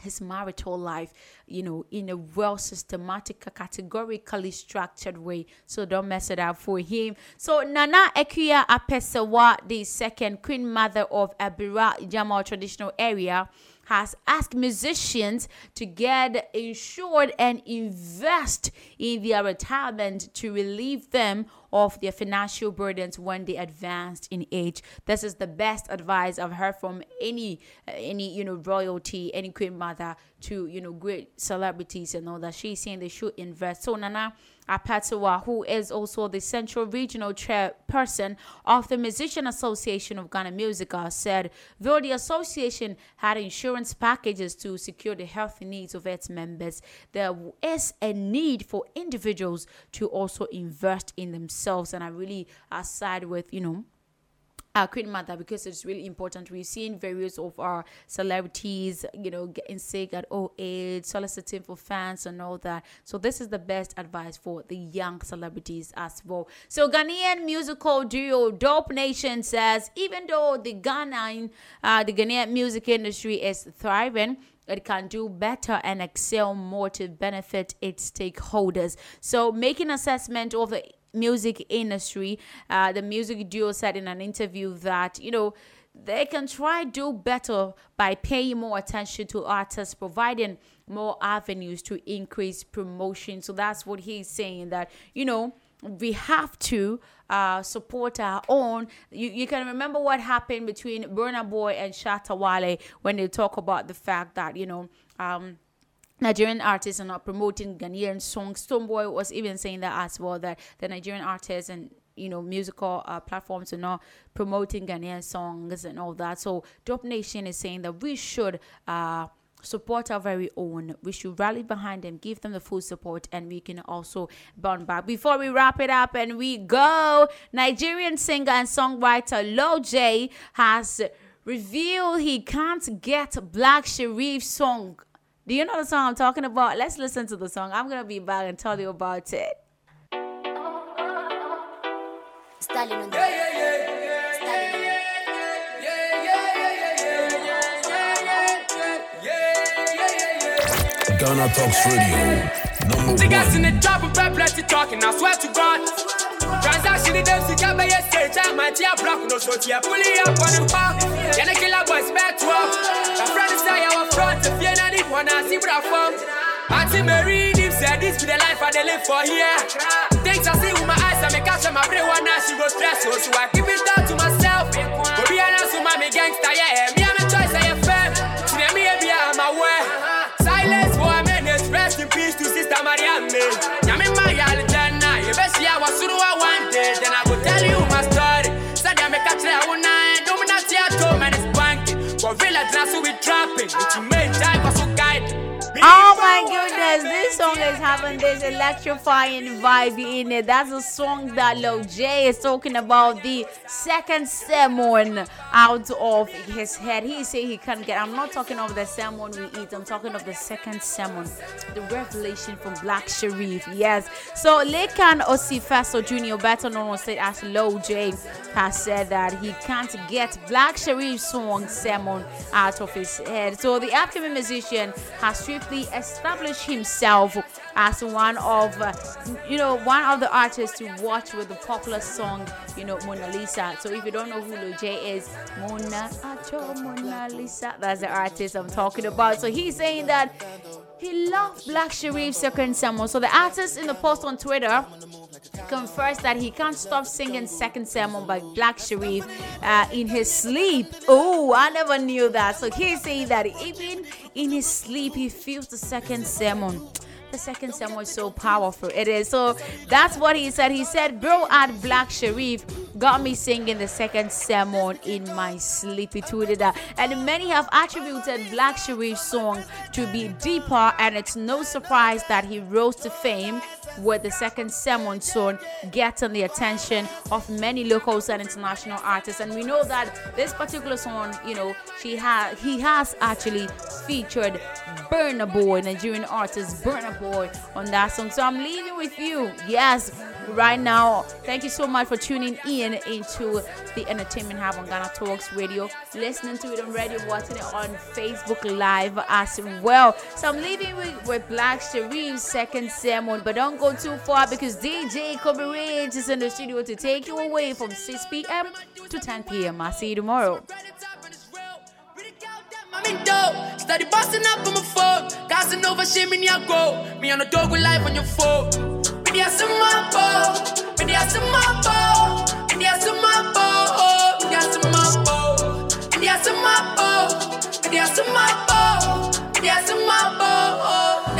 his 0.00 0.22
marital 0.22 0.78
life, 0.78 1.12
you 1.46 1.62
know, 1.62 1.84
in 1.90 2.08
a 2.08 2.16
well 2.16 2.56
systematic, 2.56 3.44
categorically 3.54 4.50
structured 4.50 5.18
way. 5.18 5.44
So 5.66 5.84
don't 5.84 6.08
mess 6.08 6.30
it 6.30 6.38
up 6.38 6.56
for 6.56 6.78
him. 6.78 7.16
So 7.36 7.60
Nana 7.60 8.10
Ekuya 8.16 8.66
Apesawa, 8.66 9.58
the 9.68 9.84
second 9.84 10.40
queen 10.40 10.72
mother 10.72 11.02
of 11.02 11.36
Abira 11.36 12.08
Jamal 12.08 12.42
traditional 12.42 12.92
area, 12.98 13.50
has 13.90 14.14
asked 14.28 14.54
musicians 14.54 15.48
to 15.74 15.84
get 15.84 16.48
insured 16.54 17.32
and 17.40 17.60
invest 17.66 18.70
in 19.00 19.20
their 19.24 19.42
retirement 19.42 20.32
to 20.32 20.52
relieve 20.52 21.10
them 21.10 21.44
of 21.72 22.00
their 22.00 22.12
financial 22.12 22.70
burdens 22.70 23.18
when 23.18 23.44
they 23.46 23.56
advanced 23.56 24.28
in 24.30 24.46
age. 24.52 24.80
This 25.06 25.24
is 25.24 25.34
the 25.34 25.48
best 25.48 25.86
advice 25.90 26.38
I've 26.38 26.52
heard 26.52 26.76
from 26.76 27.02
any 27.20 27.58
uh, 27.88 27.92
any 27.96 28.32
you 28.32 28.44
know 28.44 28.54
royalty, 28.54 29.34
any 29.34 29.50
queen 29.50 29.76
mother 29.76 30.14
to 30.42 30.66
you 30.66 30.80
know 30.80 30.92
great 30.92 31.40
celebrities 31.40 32.14
and 32.14 32.28
all 32.28 32.38
that. 32.38 32.54
She's 32.54 32.80
saying 32.80 33.00
they 33.00 33.08
should 33.08 33.34
invest. 33.36 33.82
So 33.82 33.96
Nana 33.96 34.34
Apatawa, 34.70 35.44
who 35.44 35.64
is 35.64 35.90
also 35.90 36.28
the 36.28 36.40
Central 36.40 36.86
Regional 36.86 37.32
Chairperson 37.32 38.36
of 38.64 38.86
the 38.88 38.96
Musician 38.96 39.48
Association 39.48 40.18
of 40.18 40.30
Ghana 40.30 40.52
MUSIGA, 40.52 41.12
said 41.12 41.50
though 41.80 42.00
the 42.00 42.12
association 42.12 42.96
had 43.16 43.36
insurance 43.36 43.92
packages 43.94 44.54
to 44.54 44.78
secure 44.78 45.16
the 45.16 45.24
health 45.24 45.60
needs 45.60 45.94
of 45.94 46.06
its 46.06 46.30
members, 46.30 46.80
there 47.12 47.34
is 47.62 47.92
a 48.00 48.12
need 48.12 48.64
for 48.64 48.84
individuals 48.94 49.66
to 49.92 50.06
also 50.06 50.44
invest 50.46 51.12
in 51.16 51.32
themselves. 51.32 51.92
And 51.92 52.04
I 52.04 52.08
really 52.08 52.46
uh, 52.70 52.82
side 52.82 53.24
with, 53.24 53.52
you 53.52 53.60
know, 53.60 53.84
our 54.74 54.86
queen 54.86 55.10
mother 55.10 55.36
because 55.36 55.66
it's 55.66 55.84
really 55.84 56.06
important. 56.06 56.50
We've 56.50 56.66
seen 56.66 56.98
various 56.98 57.38
of 57.38 57.58
our 57.58 57.84
celebrities, 58.06 59.04
you 59.14 59.30
know, 59.30 59.46
getting 59.46 59.78
sick 59.78 60.14
at 60.14 60.26
old 60.30 60.52
age, 60.58 61.04
soliciting 61.04 61.62
for 61.62 61.76
fans 61.76 62.26
and 62.26 62.40
all 62.40 62.58
that. 62.58 62.84
So 63.04 63.18
this 63.18 63.40
is 63.40 63.48
the 63.48 63.58
best 63.58 63.94
advice 63.96 64.36
for 64.36 64.62
the 64.68 64.76
young 64.76 65.20
celebrities 65.22 65.92
as 65.96 66.22
well. 66.24 66.48
So 66.68 66.88
Ghanaian 66.88 67.44
musical 67.44 68.04
duo 68.04 68.50
Dope 68.52 68.92
Nation 68.92 69.42
says 69.42 69.90
even 69.96 70.26
though 70.26 70.60
the 70.62 70.74
Ghanaian, 70.74 71.50
uh, 71.82 72.04
the 72.04 72.12
Ghanaian 72.12 72.50
music 72.50 72.88
industry 72.88 73.42
is 73.42 73.68
thriving, 73.76 74.36
it 74.68 74.84
can 74.84 75.08
do 75.08 75.28
better 75.28 75.80
and 75.82 76.00
excel 76.00 76.54
more 76.54 76.88
to 76.90 77.08
benefit 77.08 77.74
its 77.80 78.08
stakeholders. 78.08 78.96
So, 79.20 79.50
making 79.50 79.90
assessment 79.90 80.54
of 80.54 80.70
the 80.70 80.84
music 81.12 81.66
industry, 81.68 82.38
uh, 82.68 82.92
the 82.92 83.02
music 83.02 83.48
duo 83.48 83.72
said 83.72 83.96
in 83.96 84.08
an 84.08 84.20
interview 84.20 84.74
that 84.78 85.18
you 85.20 85.30
know 85.30 85.54
they 85.94 86.24
can 86.24 86.46
try 86.46 86.84
do 86.84 87.12
better 87.12 87.72
by 87.96 88.14
paying 88.14 88.58
more 88.58 88.78
attention 88.78 89.26
to 89.28 89.44
artists, 89.44 89.94
providing 89.94 90.56
more 90.88 91.16
avenues 91.20 91.82
to 91.82 92.00
increase 92.10 92.62
promotion. 92.62 93.42
So 93.42 93.52
that's 93.52 93.84
what 93.84 94.00
he's 94.00 94.28
saying 94.28 94.70
that 94.70 94.90
you 95.14 95.24
know 95.24 95.54
we 95.82 96.12
have 96.12 96.58
to 96.58 97.00
uh, 97.28 97.62
support 97.62 98.20
our 98.20 98.42
own. 98.48 98.88
You, 99.10 99.30
you 99.30 99.46
can 99.46 99.66
remember 99.66 100.00
what 100.00 100.20
happened 100.20 100.66
between 100.66 101.04
Burna 101.04 101.48
Boy 101.48 101.72
and 101.72 101.92
Shatta 101.92 102.36
Wale 102.36 102.76
when 103.02 103.16
they 103.16 103.28
talk 103.28 103.56
about 103.56 103.88
the 103.88 103.94
fact 103.94 104.34
that, 104.34 104.56
you 104.56 104.66
know, 104.66 104.88
um, 105.18 105.58
Nigerian 106.20 106.60
artists 106.60 107.00
are 107.00 107.04
not 107.04 107.24
promoting 107.24 107.78
Ghanaian 107.78 108.20
songs. 108.20 108.66
Stonebwoy 108.66 109.12
was 109.12 109.32
even 109.32 109.56
saying 109.56 109.80
that 109.80 110.04
as 110.04 110.20
well, 110.20 110.38
that 110.38 110.58
the 110.78 110.88
Nigerian 110.88 111.24
artists 111.24 111.70
and 111.70 111.90
you 112.16 112.28
know 112.28 112.42
musical 112.42 113.02
uh, 113.06 113.20
platforms 113.20 113.72
are 113.72 113.78
not 113.78 114.02
promoting 114.34 114.86
Ghanaian 114.86 115.22
songs 115.22 115.84
and 115.84 115.98
all 115.98 116.14
that. 116.14 116.38
So 116.38 116.64
Dope 116.84 117.04
Nation 117.04 117.46
is 117.46 117.56
saying 117.56 117.82
that 117.82 118.02
we 118.02 118.16
should 118.16 118.60
uh, 118.86 119.28
support 119.62 120.10
our 120.10 120.20
very 120.20 120.50
own. 120.56 120.94
We 121.02 121.12
should 121.12 121.38
rally 121.38 121.62
behind 121.62 122.02
them, 122.02 122.18
give 122.18 122.40
them 122.40 122.52
the 122.52 122.60
full 122.60 122.80
support, 122.80 123.28
and 123.32 123.48
we 123.48 123.60
can 123.60 123.80
also 123.80 124.28
bounce 124.56 124.84
back. 124.84 125.06
Before 125.06 125.38
we 125.38 125.48
wrap 125.48 125.80
it 125.80 125.90
up 125.90 126.14
and 126.14 126.36
we 126.36 126.58
go, 126.58 127.28
Nigerian 127.52 128.16
singer 128.16 128.52
and 128.52 128.68
songwriter 128.68 129.56
Lojay 129.56 130.30
has 130.54 131.00
revealed 131.44 132.20
he 132.20 132.40
can't 132.40 133.00
get 133.00 133.36
Black 133.52 133.84
Sherif 133.84 134.42
song. 134.42 134.98
Do 135.50 135.56
you 135.56 135.64
know 135.64 135.78
the 135.78 135.84
song 135.84 136.10
I'm 136.10 136.14
talking 136.14 136.44
about? 136.44 136.78
Let's 136.78 136.96
listen 136.96 137.26
to 137.26 137.36
the 137.36 137.48
song. 137.48 137.72
I'm 137.72 137.88
gonna 137.88 138.04
be 138.04 138.20
back 138.20 138.46
and 138.46 138.56
tell 138.56 138.78
you 138.78 138.90
about 138.90 139.32
it. 139.32 139.58
Stallion 142.60 143.00
on 143.00 143.10
the 143.10 143.16
Ghana 151.18 151.48
Talks 151.50 151.84
Radio. 151.84 152.70
Number 152.86 153.18
Niggas 153.18 153.56
in 153.56 153.62
one. 153.62 153.74
the 153.74 153.80
job 153.80 154.02
with 154.04 154.14
plenty 154.14 154.62
talking, 154.62 155.02
I 155.02 155.10
swear 155.18 155.34
to 155.34 155.48
God. 155.52 155.80
Transaction 156.62 157.16
in 157.16 157.24
them 157.24 157.42
sick 157.48 157.58
by 157.76 157.90
your 157.90 158.02
stage, 158.06 158.38
I 158.38 158.52
might 158.54 158.76
tear 158.76 158.94
block, 159.02 159.28
no 159.28 159.38
so 159.38 159.58
tear 159.58 159.80
pulling 159.82 160.14
up 160.22 160.38
on 160.46 160.52
the 160.54 160.68
park. 160.70 161.00
Then 161.34 161.46
the 161.50 161.54
killer 161.58 161.82
boys 161.90 162.10
back 162.12 162.38
to 162.38 162.46
up. 162.46 162.70
My 163.18 163.26
friend 163.34 163.50
is 163.52 163.60
say 163.60 163.84
our 163.84 164.06
front, 164.12 164.46
if 164.46 164.62
you 164.62 164.79
one, 165.10 165.28
I 165.28 165.42
see 165.42 165.58
what 165.58 165.68
I 165.68 165.82
found. 165.82 166.16
Auntie 166.70 167.02
Mary 167.02 167.50
Deep 167.52 167.74
said 167.74 167.98
this 167.98 168.22
be 168.22 168.30
the 168.30 168.38
life 168.38 168.62
I 168.62 168.70
they 168.70 168.86
live 168.86 169.02
for 169.02 169.18
here. 169.26 169.58
Things 170.22 170.46
I 170.46 170.54
see 170.62 170.70
with 170.70 170.86
my 170.86 170.94
eyes, 170.94 171.18
I 171.18 171.28
make 171.34 171.42
catch 171.42 171.66
my 171.66 171.82
brain 171.90 172.06
one 172.06 172.22
now 172.22 172.38
she 172.46 172.54
go 172.54 172.70
stress, 172.70 173.02
so, 173.02 173.10
so 173.18 173.30
I 173.34 173.50
keep 173.50 173.66
it 173.66 173.82
down 173.90 174.06
to 174.06 174.14
myself. 174.14 174.70
Go 174.70 175.22
be 175.26 175.42
an 175.42 175.50
answer, 175.58 175.82
mommy 175.82 176.14
gangster, 176.14 176.54
yeah. 176.54 176.94
Me, 176.94 177.02
I'm 177.02 177.18
a 177.18 177.24
choice, 177.26 177.50
I 177.50 177.74
am 177.74 177.78
fair. 177.82 178.14
To 178.14 178.54
them, 178.54 178.70
me, 178.70 178.86
be 179.02 179.10
I'm 179.10 179.34
aware. 179.34 179.84
Silence 180.46 180.94
for 180.94 181.10
a 181.10 181.20
minute, 181.26 181.66
rest 181.74 181.98
in 181.98 182.08
peace 182.14 182.38
to 182.38 182.46
Sister 182.46 182.78
Marianne. 182.86 183.34
Yami 183.82 184.06
Maya 184.14 184.46
Alejandra, 184.54 185.26
you 185.26 185.34
best 185.34 185.58
see 185.58 185.66
I 185.66 185.74
was 185.82 185.90
sure 185.98 186.14
I 186.14 186.32
wanted. 186.38 187.02
Then 187.02 187.10
I 187.10 187.22
go 187.26 187.34
tell 187.42 187.62
you 187.66 187.82
my 187.90 188.06
story. 188.06 188.54
Said 188.78 188.94
I 189.02 189.10
make 189.10 189.26
a 189.26 189.34
try 189.34 189.58
one 189.66 189.82
night, 189.82 190.22
don't 190.22 190.46
not 190.46 190.62
see 190.62 190.78
at 190.78 190.94
home 191.02 191.20
and 191.20 191.34
it's 191.34 191.46
banking. 191.58 191.98
For 192.22 192.34
village, 192.38 192.70
that's 192.70 192.94
who 192.94 193.02
we 193.02 193.12
trapping. 193.18 193.68
My 196.30 196.44
goodness, 196.44 197.02
this 197.02 197.36
song 197.38 197.58
is 197.58 197.78
having 197.78 198.16
this 198.16 198.44
electrifying 198.44 199.60
vibe 199.60 199.98
in 199.98 200.30
it. 200.30 200.46
That's 200.46 200.70
a 200.70 200.80
song 200.80 201.34
that 201.34 201.56
Lojay 201.56 202.28
is 202.28 202.38
talking 202.38 202.76
about 202.76 203.20
the 203.24 203.46
second 203.66 204.28
sermon 204.28 205.26
out 205.52 205.90
of 205.90 206.28
his 206.28 206.76
head. 206.76 207.02
He 207.02 207.24
say 207.24 207.46
he 207.46 207.56
can't 207.56 207.84
get. 207.84 208.00
I'm 208.00 208.14
not 208.14 208.30
talking 208.30 208.60
of 208.60 208.76
the 208.76 208.84
sermon 208.84 209.32
we 209.32 209.60
eat. 209.60 209.72
I'm 209.72 209.84
talking 209.84 210.14
of 210.14 210.24
the 210.24 210.32
second 210.32 210.80
sermon, 210.80 211.28
the 211.74 211.80
revelation 211.92 212.54
from 212.56 212.74
Black 212.74 213.06
Sherif. 213.06 213.66
Yes. 213.74 214.08
So 214.36 214.64
Lekan 214.64 215.22
Osifeso 215.22 216.00
Jr., 216.00 216.40
better 216.40 216.70
known 216.70 216.94
as 216.94 217.08
as 217.08 217.42
Lil 217.42 217.80
J, 217.80 218.12
has 218.54 218.84
said 218.84 219.08
that 219.08 219.36
he 219.40 219.52
can't 219.64 219.96
get 220.08 220.38
Black 220.46 220.76
Sherif's 220.76 221.28
song 221.28 221.66
sermon 221.66 222.24
out 222.52 222.80
of 222.80 222.94
his 222.94 223.18
head. 223.18 223.58
So 223.58 223.80
the 223.80 223.92
upcoming 223.92 224.34
musician 224.34 224.92
has 225.20 225.40
swiftly 225.40 225.80
established 225.92 226.19
himself 226.66 227.36
as 227.76 228.02
one 228.02 228.36
of, 228.38 228.80
uh, 228.80 228.92
you 229.48 229.56
know, 229.56 229.76
one 229.78 230.02
of 230.04 230.20
the 230.20 230.32
artists 230.34 230.78
to 230.78 230.86
watch 231.02 231.32
with 231.32 231.48
the 231.48 231.54
popular 231.54 232.00
song, 232.00 232.46
you 232.76 232.84
know, 232.84 232.98
Mona 233.06 233.28
Lisa. 233.32 233.76
So 233.80 233.90
if 233.90 234.04
you 234.04 234.10
don't 234.10 234.28
know 234.28 234.40
who 234.40 234.52
Lil 234.52 234.76
J 234.78 235.16
is, 235.16 235.28
Mona 235.60 236.08
Acho 236.22 236.82
Mona 236.82 237.28
Lisa, 237.32 237.74
that's 237.80 238.00
the 238.00 238.08
artist 238.08 238.54
I'm 238.54 238.68
talking 238.68 239.06
about. 239.06 239.40
So 239.40 239.50
he's 239.50 239.76
saying 239.76 240.06
that 240.06 240.32
he 240.98 241.30
loved 241.30 241.66
Black 241.66 241.90
Sherif's 241.90 242.36
second 242.36 242.76
sermon. 242.76 243.08
So 243.08 243.20
the 243.20 243.34
artist 243.34 243.78
in 243.78 243.86
the 243.86 243.94
post 243.94 244.24
on 244.24 244.36
Twitter 244.36 244.84
confessed 245.68 246.22
that 246.22 246.36
he 246.36 246.50
can't 246.50 246.76
stop 246.76 247.06
singing 247.06 247.46
second 247.46 247.86
sermon 247.88 248.26
by 248.26 248.40
Black 248.54 248.78
Sherif 248.78 249.28
uh, 249.62 249.86
in 249.92 250.08
his 250.08 250.30
sleep. 250.30 250.86
Oh, 251.08 251.54
I 251.54 251.70
never 251.70 251.98
knew 251.98 252.28
that. 252.30 252.56
So 252.56 252.70
he's 252.70 253.02
saying 253.02 253.28
that 253.28 253.46
even 253.46 254.04
in 254.34 254.50
his 254.50 254.66
sleep, 254.66 255.14
he 255.14 255.28
feels 255.28 255.68
the 255.68 255.78
second 255.78 256.26
sermon. 256.26 256.80
The 257.30 257.38
second 257.38 257.74
sermon 257.74 258.00
is 258.00 258.10
so 258.10 258.30
powerful. 258.30 258.90
It 258.94 259.08
is. 259.08 259.28
So 259.28 259.56
that's 259.88 260.16
what 260.16 260.36
he 260.36 260.50
said. 260.50 260.72
He 260.72 260.84
said, 260.84 261.20
Bro 261.20 261.46
at 261.50 261.70
Black 261.80 262.08
Sherif 262.08 262.64
got 262.98 263.22
me 263.22 263.34
singing 263.34 263.78
the 263.78 263.88
second 263.88 264.32
sermon 264.32 264.98
in 265.04 265.24
my 265.34 265.56
sleep. 265.56 266.14
He 266.14 266.22
tweeted 266.22 266.58
that. 266.58 266.76
And 266.98 267.24
many 267.24 267.48
have 267.48 267.68
attributed 267.72 268.50
Black 268.50 268.76
Sherif's 268.76 269.20
song 269.22 269.62
to 269.92 270.06
be 270.12 270.28
deeper, 270.42 270.92
and 270.98 271.16
it's 271.16 271.36
no 271.36 271.62
surprise 271.62 272.22
that 272.28 272.44
he 272.44 272.58
rose 272.60 272.96
to 272.96 273.10
fame 273.10 273.60
with 273.98 274.22
the 274.22 274.30
second 274.30 274.72
sermon 274.72 275.20
song 275.20 275.58
getting 275.90 276.32
the 276.32 276.42
attention 276.42 277.08
of 277.30 277.48
many 277.48 277.84
locals 277.84 278.28
and 278.28 278.42
international 278.42 278.98
artists. 279.02 279.40
And 279.40 279.54
we 279.54 279.62
know 279.62 279.84
that 279.84 280.34
this 280.36 280.52
particular 280.52 280.96
song, 280.96 281.36
you 281.46 281.54
know, 281.54 281.74
she 282.00 282.10
he 282.10 282.80
has 282.80 283.16
actually 283.20 283.68
featured 284.06 284.60
Burna 285.10 285.50
Boy, 285.50 285.80
Nigerian 285.80 286.24
artist 286.24 286.82
Burna 286.84 287.18
Boy, 287.20 287.50
on 287.74 287.84
that 287.86 288.12
song. 288.12 288.30
So 288.30 288.42
I'm 288.42 288.58
leaving 288.58 288.96
with 288.96 289.18
you. 289.18 289.52
Yes, 289.68 290.10
right 290.48 290.80
now. 290.80 291.22
Thank 291.44 291.64
you 291.64 291.70
so 291.70 291.86
much 291.86 292.08
for 292.08 292.16
tuning 292.16 292.58
in 292.66 292.94
into 293.06 293.62
the 293.94 294.08
Entertainment 294.08 294.58
Hub 294.58 294.76
on 294.76 294.86
Ghana 294.86 295.10
Talks 295.14 295.52
Radio, 295.52 295.88
listening 296.14 296.58
to 296.58 296.72
it 296.72 296.80
on 296.80 296.92
radio, 296.92 297.18
watching 297.28 297.56
it 297.56 297.74
on 297.74 297.88
Facebook 298.14 298.64
Live 298.64 299.18
as 299.28 299.60
well. 299.82 300.16
So 300.36 300.48
I'm 300.48 300.56
leaving 300.62 300.96
with, 300.96 301.26
with 301.26 301.48
Black 301.48 301.80
Sherif's 301.80 302.42
second 302.42 302.90
sermon, 302.90 303.42
but 303.44 303.54
don't 303.54 303.78
go 303.78 303.92
too 303.92 304.16
far 304.18 304.46
because 304.48 304.76
DJ 304.76 305.38
Kobe 305.38 305.64
Rich 305.64 306.16
is 306.16 306.28
in 306.28 306.38
the 306.38 306.50
studio 306.50 306.82
to 306.82 306.96
take 306.96 307.26
you 307.26 307.38
away 307.38 307.74
from 307.74 307.90
6 307.90 308.26
p.m. 308.26 308.66
to 309.08 309.18
10 309.18 309.44
p.m. 309.44 309.80
I'll 309.80 309.92
see 309.92 310.10
you 310.10 310.14
tomorrow 310.16 310.62
me 313.04 313.12
dope, 313.24 313.80
Study 313.80 314.04
busting 314.10 314.42
up 314.46 314.66
on 314.66 314.74
my 314.74 314.82
phone. 314.82 315.22
Gossing 315.48 315.84
over 315.84 316.04
shit, 316.04 316.28
me 316.28 316.36
need 316.38 316.50
go. 316.66 317.04
Me 317.20 317.30
on 317.30 317.40
a 317.40 317.48
dog 317.50 317.70
with 317.70 317.82
life 317.82 318.04
on 318.06 318.14
your 318.14 318.24
phone. 318.24 318.70
Me 319.24 319.30
need 319.32 319.50
some 319.50 319.70
mambo. 319.82 320.24
Me 320.98 321.04
need 321.06 321.30
some 321.30 321.44
mambo. 321.50 322.44
Me 322.68 322.76
need 322.76 323.00
some 323.00 323.20
mambo. 323.20 323.66
Me 324.42 324.50
need 324.50 324.68
some 324.72 324.88
mambo. 324.92 325.36
Me 326.12 326.26
need 326.26 326.38
some 326.44 326.62
mambo. 326.62 327.60
Me 327.82 327.98
need 327.98 328.06
some. 328.14 328.30
Me 329.62 329.68
some 329.86 330.06
mambo. 330.06 331.39